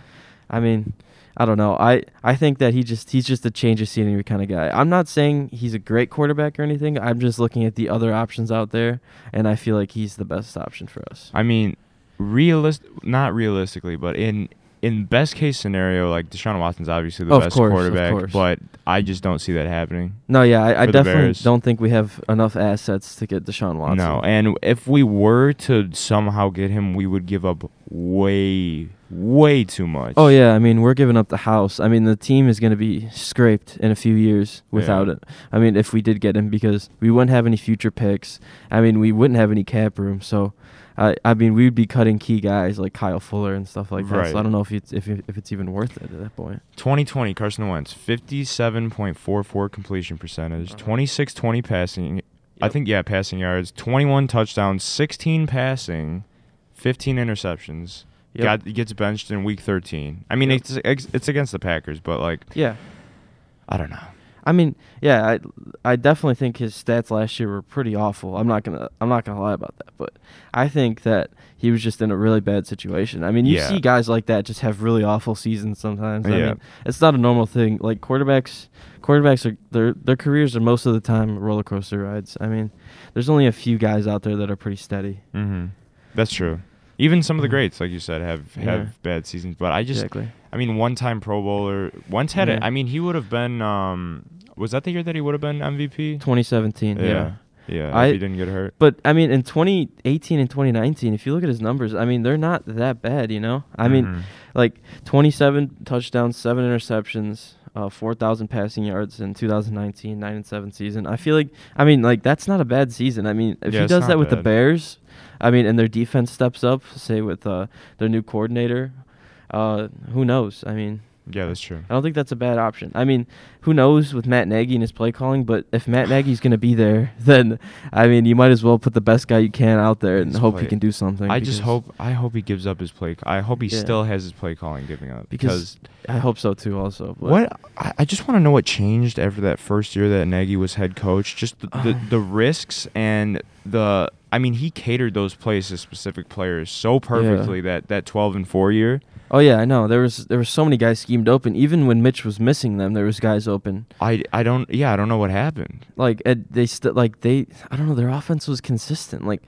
[0.49, 0.91] I mean,
[1.37, 1.77] I don't know.
[1.77, 4.69] I I think that he just he's just a change of scenery kind of guy.
[4.69, 6.99] I'm not saying he's a great quarterback or anything.
[6.99, 8.99] I'm just looking at the other options out there,
[9.31, 11.31] and I feel like he's the best option for us.
[11.33, 11.77] I mean,
[12.17, 14.49] realist not realistically, but in
[14.81, 19.01] in best case scenario, like Deshaun Watson's obviously the Of best course, quarterback, but I
[19.01, 20.15] just don't see that happening.
[20.27, 23.97] No, yeah, I, I definitely don't think we have enough assets to get Deshaun Watson.
[23.97, 29.63] No, and if we were to somehow get him, we would give up way, way
[29.63, 30.13] too much.
[30.17, 31.79] Oh yeah, I mean we're giving up the house.
[31.79, 35.13] I mean the team is going to be scraped in a few years without Yeah.
[35.13, 35.23] it.
[35.51, 38.39] I mean if we did get him because we wouldn't have any future picks.
[38.71, 40.21] I mean we wouldn't have any cap room.
[40.21, 40.53] So
[41.01, 44.15] I I mean we'd be cutting key guys like Kyle Fuller and stuff like that.
[44.15, 44.31] Right.
[44.31, 46.61] So I don't know if it's if if it's even worth it at that point.
[46.75, 50.83] 2020 Carson Wentz, 57.44 completion percentage, Uh-huh.
[50.91, 52.21] 26-20 passing.
[52.61, 56.23] I think yeah, passing yards, 21 touchdowns, 16 passing,
[56.75, 58.03] 15 interceptions.
[58.33, 58.43] Yep.
[58.43, 60.25] Got gets benched in week 13.
[60.29, 60.61] I mean, Yep.
[60.85, 62.75] it's it's against the Packers, but like Yeah.
[63.67, 63.97] I don't know.
[64.43, 65.25] I mean, yeah,
[65.85, 68.37] I I definitely think his stats last year were pretty awful.
[68.37, 70.13] I'm not gonna I'm not gonna lie about that, but
[70.53, 73.23] I think that he was just in a really bad situation.
[73.23, 73.67] I mean, you Yeah.
[73.69, 76.25] see guys like that just have really awful seasons sometimes.
[76.25, 76.45] I Yeah.
[76.47, 77.77] mean, it's not a normal thing.
[77.81, 78.67] Like quarterbacks,
[79.03, 82.35] quarterbacks are their their careers are most of the time roller coaster rides.
[82.41, 82.71] I mean,
[83.13, 85.21] there's only a few guys out there that are pretty steady.
[85.35, 85.67] Mm-hmm.
[86.15, 86.61] That's true.
[87.01, 87.51] Even some of the Mhm.
[87.51, 88.85] greats, like you said, have have Yeah.
[89.03, 89.55] bad seasons.
[89.57, 90.27] But I just, exactly.
[90.53, 91.91] I mean, one time Pro Bowler.
[92.09, 92.59] Once had it.
[92.59, 92.65] Yeah.
[92.67, 93.61] I mean, he would have been.
[93.61, 94.23] Um,
[94.55, 96.19] was that the year that he would have been MVP?
[96.19, 96.97] 2017.
[96.97, 97.05] yeah.
[97.05, 97.31] Yeah.
[97.67, 98.73] Yeah, I- he didn't get hurt.
[98.79, 102.23] But I mean, in 2018 and 2019, if you look at his numbers, I mean,
[102.23, 103.31] they're not that bad.
[103.31, 104.19] You know, I mean, Mhm.
[104.55, 111.07] like 27 touchdowns, seven interceptions, uh, 4,000 passing yards in 2019, nine and seven season.
[111.07, 113.25] I feel like, I mean, like that's not a bad season.
[113.25, 114.37] I mean, if Yeah, he does that with the.
[114.37, 114.97] Bears,
[115.41, 117.65] I mean, and their defense steps up, say with uh,
[117.97, 118.93] their new coordinator,
[119.49, 120.63] uh, who knows?
[120.65, 121.83] I mean, yeah, that's true.
[121.89, 122.91] I don't think that's a bad option.
[122.95, 123.27] I mean,
[123.61, 126.57] who knows with Matt Nagy and his play calling, but if Matt Nagy's going to
[126.57, 127.59] be there, then
[127.93, 130.31] I mean, you might as well put the best guy you can out there and
[130.31, 131.29] His hope play- he can do something.
[131.29, 131.93] I just hope.
[131.99, 133.15] I hope he gives up his play.
[133.23, 133.79] I hope he Yeah.
[133.79, 135.77] still has his play calling giving up because
[136.09, 136.79] I hope so too.
[136.79, 140.09] Also, but- What I, I just want to know what changed after that first year
[140.09, 141.35] that Nagy was head coach.
[141.35, 144.09] Just the, the, the risks and the.
[144.33, 148.47] I mean, he catered those plays to specific players so perfectly that that twelve and
[148.47, 149.01] four year.
[149.33, 149.87] Oh yeah, I know.
[149.87, 151.55] There was there were so many guys schemed open.
[151.55, 153.85] Even when Mitch was missing them, there was guys open.
[154.01, 154.71] I I don't.
[154.73, 155.85] Yeah, I don't know what happened.
[155.95, 157.47] Like Ed, they still like they.
[157.71, 157.95] I don't know.
[157.95, 159.25] Their offense was consistent.
[159.25, 159.41] Like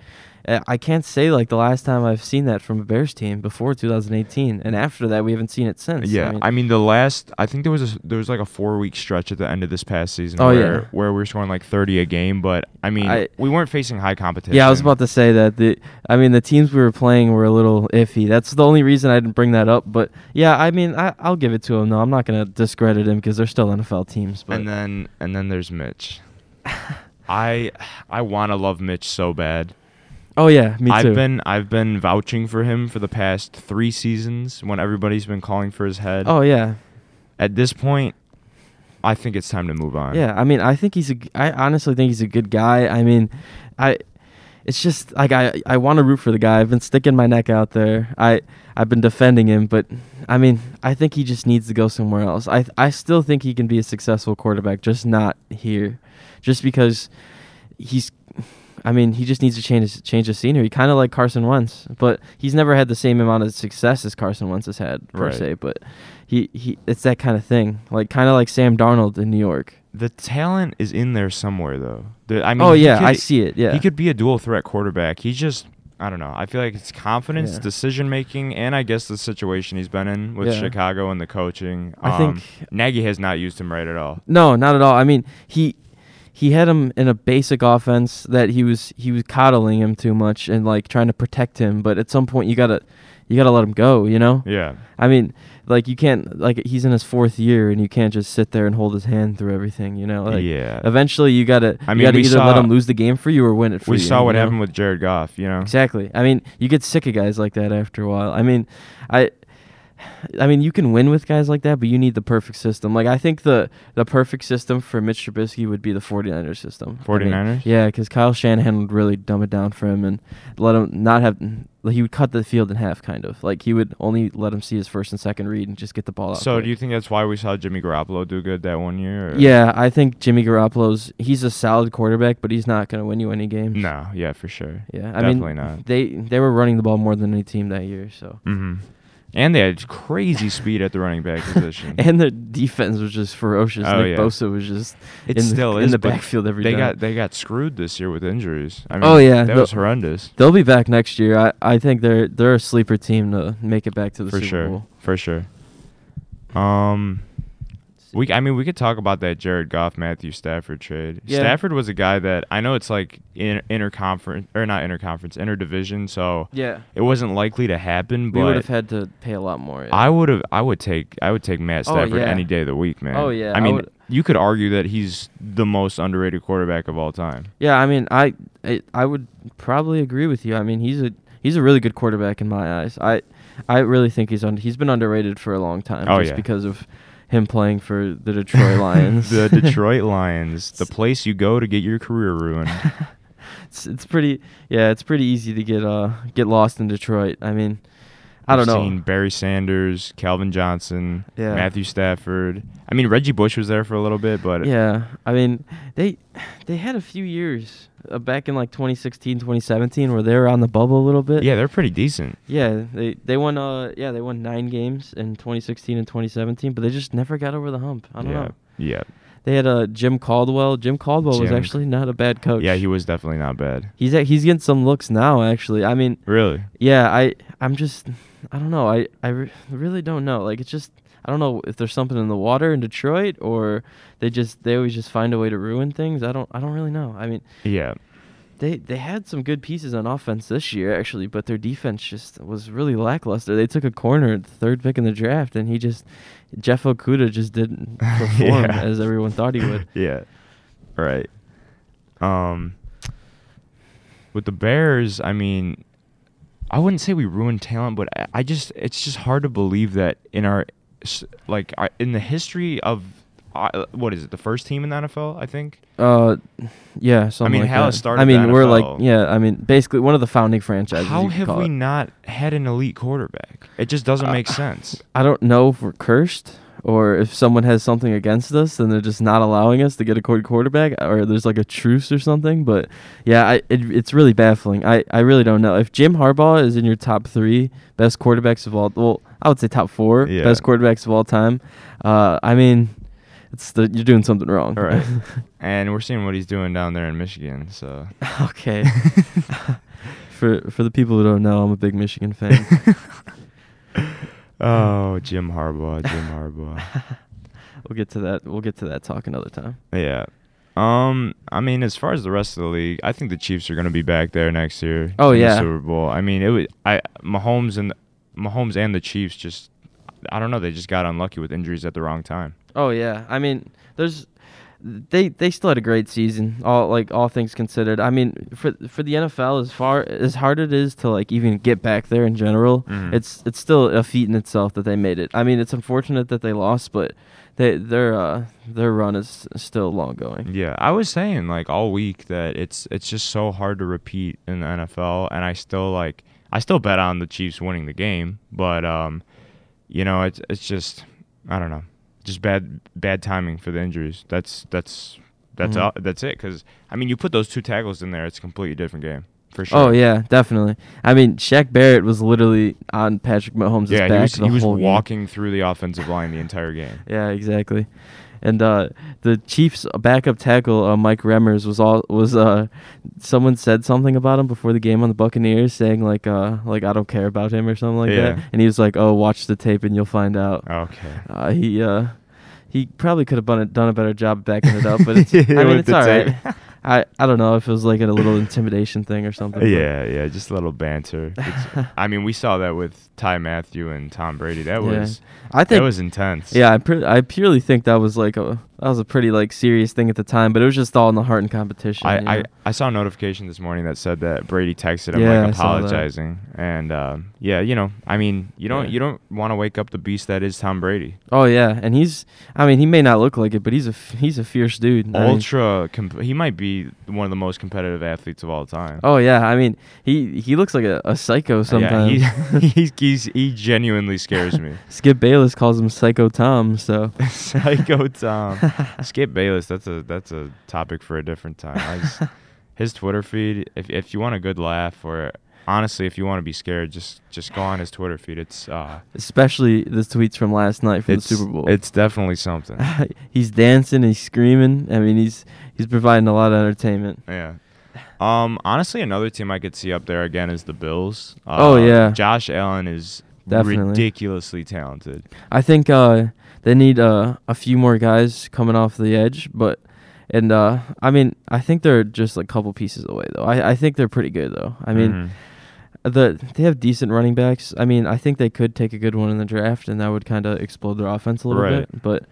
[0.45, 3.39] Uh, I can't say like the last time I've seen that from a Bears team
[3.39, 6.09] before 2018, and after that we haven't seen it since.
[6.09, 7.31] Yeah, I mean, the last.
[7.37, 9.63] I think there was a there was like a four week stretch at the end
[9.63, 10.41] of this past season.
[10.41, 10.87] Oh, where, yeah.
[10.91, 13.99] where we were scoring like thirty a game, but I mean, I- we weren't facing
[13.99, 14.55] high competition.
[14.55, 15.55] Yeah, I was about to say that.
[15.55, 15.79] The
[16.09, 18.27] I mean, the teams we were playing were a little iffy.
[18.27, 19.85] That's the only reason I didn't bring that up.
[19.87, 21.89] But yeah, I mean, I, I'll give it to him.
[21.89, 24.43] No, I'm not gonna discredit him because they're still NFL teams.
[24.43, 26.19] But and then and then there's Mitch.
[27.29, 27.71] I
[28.09, 29.73] I want to love Mitch so bad.
[30.37, 31.09] Oh yeah, me too.
[31.09, 35.41] I've been I've been vouching for him for the past three seasons when everybody's been
[35.41, 36.25] calling for his head.
[36.27, 36.75] oh yeah,
[37.39, 38.15] At this point,
[39.03, 40.15] I think it's time to move on.
[40.15, 41.17] Yeah, I mean, I think he's a.
[41.35, 42.87] I honestly think he's a good guy.
[42.87, 43.29] I mean,
[43.77, 43.97] I.
[44.65, 45.61] It's just like I.
[45.65, 46.61] I want to root for the guy.
[46.61, 48.13] I've been sticking my neck out there.
[48.17, 48.41] I.
[48.77, 49.85] I've been defending him, but
[50.27, 52.47] I mean, I think he just needs to go somewhere else.
[52.47, 52.65] I.
[52.77, 55.99] I still think he can be a successful quarterback, just not here,
[56.41, 57.09] just because
[57.77, 58.09] he's.
[58.85, 61.45] I mean, he just needs to change his, change the scenery, kind of like Carson
[61.47, 61.87] Wentz.
[61.97, 65.25] But he's never had the same amount of success as Carson Wentz has had per
[65.27, 65.33] Right.
[65.33, 65.53] se.
[65.55, 65.79] But
[66.27, 69.37] he, he it's that kind of thing, like kind of like Sam Darnold in New
[69.37, 69.75] York.
[69.93, 72.05] The talent is in there somewhere though.
[72.27, 73.55] The, I mean, oh yeah, could- I see it.
[73.57, 75.19] Yeah, He could be a dual threat quarterback.
[75.19, 75.67] He's just
[75.99, 76.33] I don't know.
[76.35, 77.59] I feel like it's confidence, Yeah.
[77.59, 80.59] decision making, and I guess the situation he's been in with Yeah.
[80.59, 81.93] Chicago and the coaching.
[82.01, 84.19] I Um, think- Nagy has not used him right at all.
[84.27, 84.93] No, not at all.
[84.95, 85.75] I mean, he
[86.35, 90.15] he had him in a basic offense that he was he was coddling him too
[90.15, 91.83] much and like trying to protect him.
[91.83, 92.81] But at some point, you gotta
[93.27, 94.05] you gotta let him go.
[94.05, 94.41] You know.
[94.43, 94.75] Yeah.
[94.97, 95.31] I mean,
[95.67, 98.65] like you can't like he's in his fourth year and you can't just sit there
[98.65, 99.95] and hold his hand through everything.
[99.95, 100.23] You know.
[100.23, 100.81] Like, yeah.
[100.83, 103.45] Eventually, you gotta I mean, you gotta either let him lose the game for you
[103.45, 104.03] or win it for we you.
[104.03, 104.39] We saw what you know?
[104.39, 105.37] happened with Jared Goff.
[105.37, 105.61] You know.
[105.61, 106.09] Exactly.
[106.15, 108.31] I mean, you get sick of guys like that after a while.
[108.31, 108.65] I mean,
[109.07, 109.29] I
[110.39, 112.93] I mean, you can win with guys like that, but you need the perfect system.
[112.93, 116.99] Like I think the the perfect system for Mitch Trubisky would be the 49ers system.
[117.07, 117.61] I mean, 49ers?
[117.65, 120.21] yeah, because Kyle Shanahan would really dumb it down for him and
[120.57, 121.37] let him not have.
[121.85, 123.43] Like he would cut the field in half, kind of.
[123.43, 126.05] Like he would only let him see his first and second read and just get
[126.05, 126.37] the ball out.
[126.37, 126.63] So quick.
[126.63, 129.31] do you think that's why we saw Jimmy Garoppolo do good that one year?
[129.33, 133.05] or- Yeah, I think Jimmy Garoppolo's he's a solid quarterback, but he's not going to
[133.05, 133.75] win you any games.
[133.75, 134.07] No.
[134.13, 134.85] Yeah, for sure.
[134.93, 135.85] Yeah, I Definitely mean, not.
[135.85, 138.09] they they were running the ball more than any team that year.
[138.17, 138.75] So Mm-hmm.
[139.35, 141.95] And they had crazy speed at the running back position.
[141.97, 143.83] and the defense was just ferocious.
[143.87, 144.23] Oh, Nick yeah.
[144.23, 144.95] Bosa was just
[145.27, 146.79] It in the, still in the backfield every they time.
[146.79, 148.83] got they got screwed this year with injuries.
[148.91, 151.37] I mean, Oh, yeah, that the- was horrendous They'll be back next year.
[151.37, 154.37] I, I think they're they're a sleeper team to make it back to the for
[154.37, 154.67] Super sure.
[154.67, 154.87] Bowl.
[154.99, 155.45] For sure.
[156.53, 157.23] Um,
[158.13, 161.21] we I mean we could talk about that Jared Goff Matthew Stafford trade.
[161.25, 161.39] Yeah.
[161.39, 166.09] Stafford was a guy that I know it's like in, interconference or not interconference interdivision,
[166.09, 168.31] so Yeah, it wasn't likely to happen.
[168.31, 169.83] we would have had to pay a lot more.
[169.83, 169.89] yeah.
[169.95, 172.25] I would have I would take I would take Matt Oh, Stafford yeah.
[172.25, 173.15] any day of the week, man.
[173.15, 176.87] Oh, yeah, I I mean would- you could argue that he's the most underrated quarterback
[176.87, 177.45] of all time.
[177.59, 180.55] yeah, I mean, I, I I would probably agree with you.
[180.55, 182.97] I mean, he's a he's a really good quarterback in my eyes.
[182.99, 183.21] I
[183.69, 186.35] I really think he's un, he's been underrated for a long time Oh, just yeah.
[186.35, 186.85] because of
[187.33, 189.29] him playing for the Detroit Lions.
[189.29, 192.69] the Detroit Lions, the place you go to get your career ruined.
[193.65, 197.37] it's it's pretty yeah, it's pretty easy to get uh get lost in Detroit.
[197.41, 197.79] I mean,
[198.47, 198.83] I We've don't know.
[198.83, 201.55] Seen Barry Sanders, Calvin Johnson, Yeah.
[201.55, 202.63] Matthew Stafford.
[202.89, 205.63] I mean, Reggie Bush was there for a little bit, but Yeah, I mean,
[205.95, 206.17] they
[206.65, 210.59] they had a few years uh, back in like 2016, 2017 where they were on
[210.59, 211.43] the bubble a little bit.
[211.43, 212.37] yeah, they're pretty decent.
[212.47, 216.81] Yeah, they they won uh yeah, they won 9 games in 2016 and 2017, but
[216.81, 218.07] they just never got over the hump.
[218.13, 218.51] I don't yeah, know.
[218.77, 219.03] yeah,
[219.43, 220.77] They had uh Jim Caldwell.
[220.77, 222.63] Jim Caldwell was actually not a bad coach.
[222.63, 222.75] yeah.
[222.75, 223.89] He was definitely not bad.
[223.95, 225.83] He's a- he's getting some looks now actually.
[225.85, 226.63] I mean, Really?
[226.79, 228.07] yeah, I I'm just
[228.51, 228.87] I don't know.
[228.87, 230.43] I I re- really don't know.
[230.43, 230.91] Like it's just
[231.25, 233.83] I don't know if there's something in the water in Detroit or
[234.19, 236.23] they just they always just find a way to ruin things.
[236.23, 237.15] I don't I don't really know.
[237.17, 237.93] I mean, Yeah.
[238.59, 242.39] they they had some good pieces on offense this year actually, but their defense just
[242.41, 243.55] was really lackluster.
[243.55, 246.05] They took a corner at the third pick in the draft and he just
[246.59, 248.81] Jeff Okudah just didn't perform Yeah.
[248.83, 249.87] as everyone thought he would.
[249.93, 250.21] yeah.
[250.95, 251.29] Right.
[252.21, 252.75] Um.
[254.33, 255.83] With the Bears, I mean,
[256.71, 259.93] I wouldn't say we ruined talent, but I, I just it's just hard to believe
[259.93, 260.65] that in our
[261.47, 263.03] like in the history of
[263.55, 265.41] uh, what is it the first team in the NFL?
[265.41, 265.79] I think.
[265.99, 266.37] Uh,
[266.99, 269.99] yeah, something mean, like how it started I mean, we're like, yeah, I mean, basically
[269.99, 271.07] one of the founding franchises.
[271.07, 271.69] How have we it.
[271.69, 273.67] not had an elite quarterback?
[273.77, 275.03] It just doesn't make Uh, sense.
[275.13, 278.99] I don't know if we're cursed or if someone has something against us and they're
[279.01, 282.19] just not allowing us to get a good quarterback or there's like a truce or
[282.19, 282.63] something.
[282.65, 282.89] But
[283.25, 284.85] yeah, I, it, it's really baffling.
[284.85, 285.75] I, I really don't know.
[285.77, 289.59] If Jim Harbaugh is in your top three best quarterbacks of all, well, I would
[289.59, 290.43] say top four Yeah.
[290.43, 291.61] best quarterbacks of all time.
[292.03, 292.89] Uh, I mean,
[293.53, 294.77] it's the, you're doing something wrong.
[294.77, 295.05] All right.
[295.61, 297.69] And we're seeing what he's doing down there in Michigan.
[297.69, 298.05] So
[298.41, 298.83] okay.
[300.29, 302.65] for for the people who don't know, I'm a big Michigan fan.
[304.63, 306.81] Oh, Jim Harbaugh, Jim Harbaugh.
[307.87, 308.45] we'll get to that.
[308.45, 309.77] We'll get to that talk another time.
[309.91, 310.25] Yeah.
[310.75, 313.69] Um, I mean, as far as the rest of the league, I think the Chiefs
[313.69, 315.13] are going to be back there next year.
[315.19, 315.59] Oh, yeah.
[315.59, 316.09] Super Bowl.
[316.09, 317.93] I mean, it was I Mahomes and
[318.35, 319.69] Mahomes and the Chiefs just
[320.31, 322.55] I don't know, they just got unlucky with injuries at the wrong time.
[322.75, 324.25] Oh yeah, I mean, there's
[324.85, 326.57] they they still had a great season.
[326.65, 327.99] All like all things considered.
[328.01, 331.57] I mean, for for the NFL, as far as hard it is to like even
[331.57, 333.13] get back there in general, Mhm.
[333.13, 335.31] it's it's still a feat in itself that they made it.
[335.33, 337.13] I mean, it's unfortunate that they lost, but
[337.55, 340.49] they their uh their run is still long going.
[340.53, 344.37] Yeah, I was saying like all week that it's it's just so hard to repeat
[344.47, 347.93] in the NFL, and I still like I still bet on the Chiefs winning the
[347.93, 349.23] game, but um,
[349.87, 351.05] you know it's it's just
[351.47, 351.83] I don't know,
[352.23, 354.25] just bad bad timing for the injuries.
[354.29, 355.19] That's that's
[355.55, 355.81] that's Mhm.
[355.81, 356.37] all, that's it.
[356.37, 359.25] Because I mean, you put those two tackles in there, it's a completely different game
[359.53, 359.77] for sure.
[359.77, 360.75] Oh yeah, definitely.
[361.03, 364.07] I mean, Shaq Barrett was literally on Patrick Mahomes' yeah.
[364.07, 364.83] back He was the he was whole game.
[364.85, 366.99] walking through the offensive line the entire game.
[367.07, 367.85] Yeah, exactly.
[368.45, 368.89] And uh,
[369.21, 372.35] the Chiefs' backup tackle, uh, Mike Remmers, was all was.
[372.35, 372.67] Uh,
[373.19, 376.83] someone said something about him before the game on the Buccaneers, saying like, uh, like
[376.83, 378.33] I don't care about him or something like Yeah.
[378.35, 378.43] that.
[378.51, 381.13] And he was like, "Oh, watch the tape and you'll find out." Okay.
[381.29, 382.07] Uh, he uh,
[382.67, 385.77] he probably could have done, a better job backing it up, but it's, I mean,
[385.77, 386.35] it's all right.
[386.85, 389.61] I, I don't know if it was like a little intimidation thing or something.
[389.65, 391.33] Yeah, yeah, just a little banter.
[391.97, 394.63] I mean, we saw that with Ty Mathieu and Tom Brady.
[394.63, 394.99] That Yeah.
[394.99, 396.53] was I think that was intense.
[396.53, 399.53] Yeah, I pre- I purely think that was like a, that was a pretty like
[399.53, 402.05] serious thing at the time, but it was just all in the heart and competition.
[402.05, 402.43] I, you I, know?
[402.65, 406.39] I saw a notification this morning that said that Brady texted him Yeah, like apologizing,
[406.55, 408.91] and um, yeah, you know, I mean, you don't Yeah.
[408.91, 411.15] you don't want to wake up the beast that is Tom Brady.
[411.31, 412.25] oh yeah, and he's
[412.57, 415.15] I mean he may not look like it, but he's a he's a fierce dude.
[415.15, 418.65] I mean- Ultra, comp- he might be one of the most competitive athletes of all
[418.65, 418.99] time.
[419.03, 422.21] oh yeah, I mean he he looks like a, a psycho sometimes.
[422.21, 424.73] Yeah, he, he's, he's he genuinely scares me.
[424.89, 428.57] Skip Bayless calls him Psycho Tom, so Psycho Tom,
[429.01, 429.67] Skip Bayless.
[429.67, 431.77] That's a that's a topic for a different time.
[431.77, 432.21] I just,
[432.75, 433.69] his Twitter feed.
[433.75, 435.31] If if you want a good laugh, or
[435.67, 438.37] honestly, if you want to be scared, just just go on his Twitter feed.
[438.37, 441.69] It's uh, especially the tweets from last night for it's the Super Bowl.
[441.69, 442.77] It's definitely something.
[443.31, 444.87] he's dancing, he's screaming.
[444.91, 447.23] I mean, he's he's providing a lot of entertainment.
[447.27, 447.55] Yeah.
[448.19, 448.57] Um.
[448.65, 451.35] Honestly, another team I could see up there again is the Bills.
[451.45, 452.11] Uh, Oh, yeah.
[452.11, 453.89] Josh Allen is Definitely.
[453.89, 455.23] ridiculously talented.
[455.51, 456.27] I think uh,
[456.63, 459.79] they need uh, a few more guys coming off the edge, but
[460.29, 463.43] and uh, I mean, I think they're just a couple pieces away though.
[463.43, 464.75] I, I think they're pretty good though.
[464.85, 465.29] I mean, Mhm.
[466.03, 467.73] the they have decent running backs.
[467.77, 470.07] I mean, I think they could take a good one in the draft, and that
[470.07, 471.79] would kind of explode their offense a little Right.
[471.91, 472.01] bit.
[472.01, 472.23] But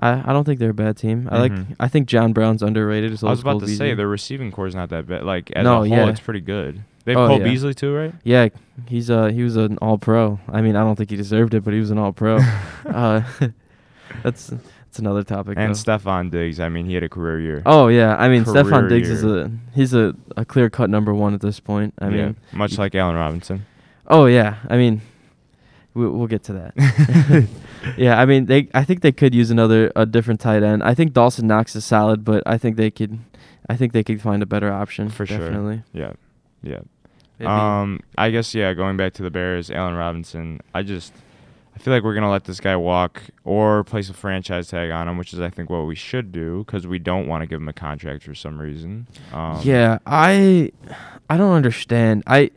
[0.00, 1.28] I, I don't think they're a bad team.
[1.30, 1.76] I like Mhm.
[1.78, 3.12] I think John Brown's underrated.
[3.12, 5.24] As I was as about to say their receiving core is not that bad.
[5.24, 6.08] Like as No, a whole, yeah.
[6.08, 6.80] it's pretty good.
[7.04, 7.44] They have Oh, Cole yeah.
[7.44, 8.14] Beasley too, right?
[8.24, 8.48] Yeah,
[8.86, 10.38] he's uh he was an All Pro.
[10.48, 12.36] I mean, I don't think he deserved it, but he was an All Pro.
[12.86, 13.22] uh,
[14.22, 15.58] that's that's another topic.
[15.58, 15.78] And though.
[15.78, 16.60] Stefon Diggs.
[16.60, 17.62] I mean, he had a career year.
[17.66, 21.12] Oh yeah, I mean Career Stefon Diggs is a he's a, a clear cut number
[21.12, 21.94] one at this point.
[21.98, 22.10] I yeah.
[22.10, 23.66] mean, much like Allen Robinson.
[24.06, 25.02] oh yeah, I mean,
[25.92, 27.48] we, we'll get to that.
[27.98, 30.82] yeah, I mean they I think they could use another a different tight end.
[30.82, 33.18] I think Dawson Knox is solid, but I think they could
[33.68, 35.38] I think they could find a better option For sure.
[35.38, 35.82] definitely.
[35.92, 36.12] Yeah.
[36.62, 36.80] Yeah.
[37.40, 38.72] Um, I guess yeah.
[38.74, 40.60] Going back to the Bears, Allen Robinson.
[40.74, 41.12] I just,
[41.74, 45.08] I feel like we're gonna let this guy walk or place a franchise tag on
[45.08, 47.60] him, which is I think what we should do because we don't want to give
[47.60, 49.06] him a contract for some reason.
[49.32, 50.70] Um, yeah, I
[51.28, 52.22] I don't understand.
[52.26, 52.50] I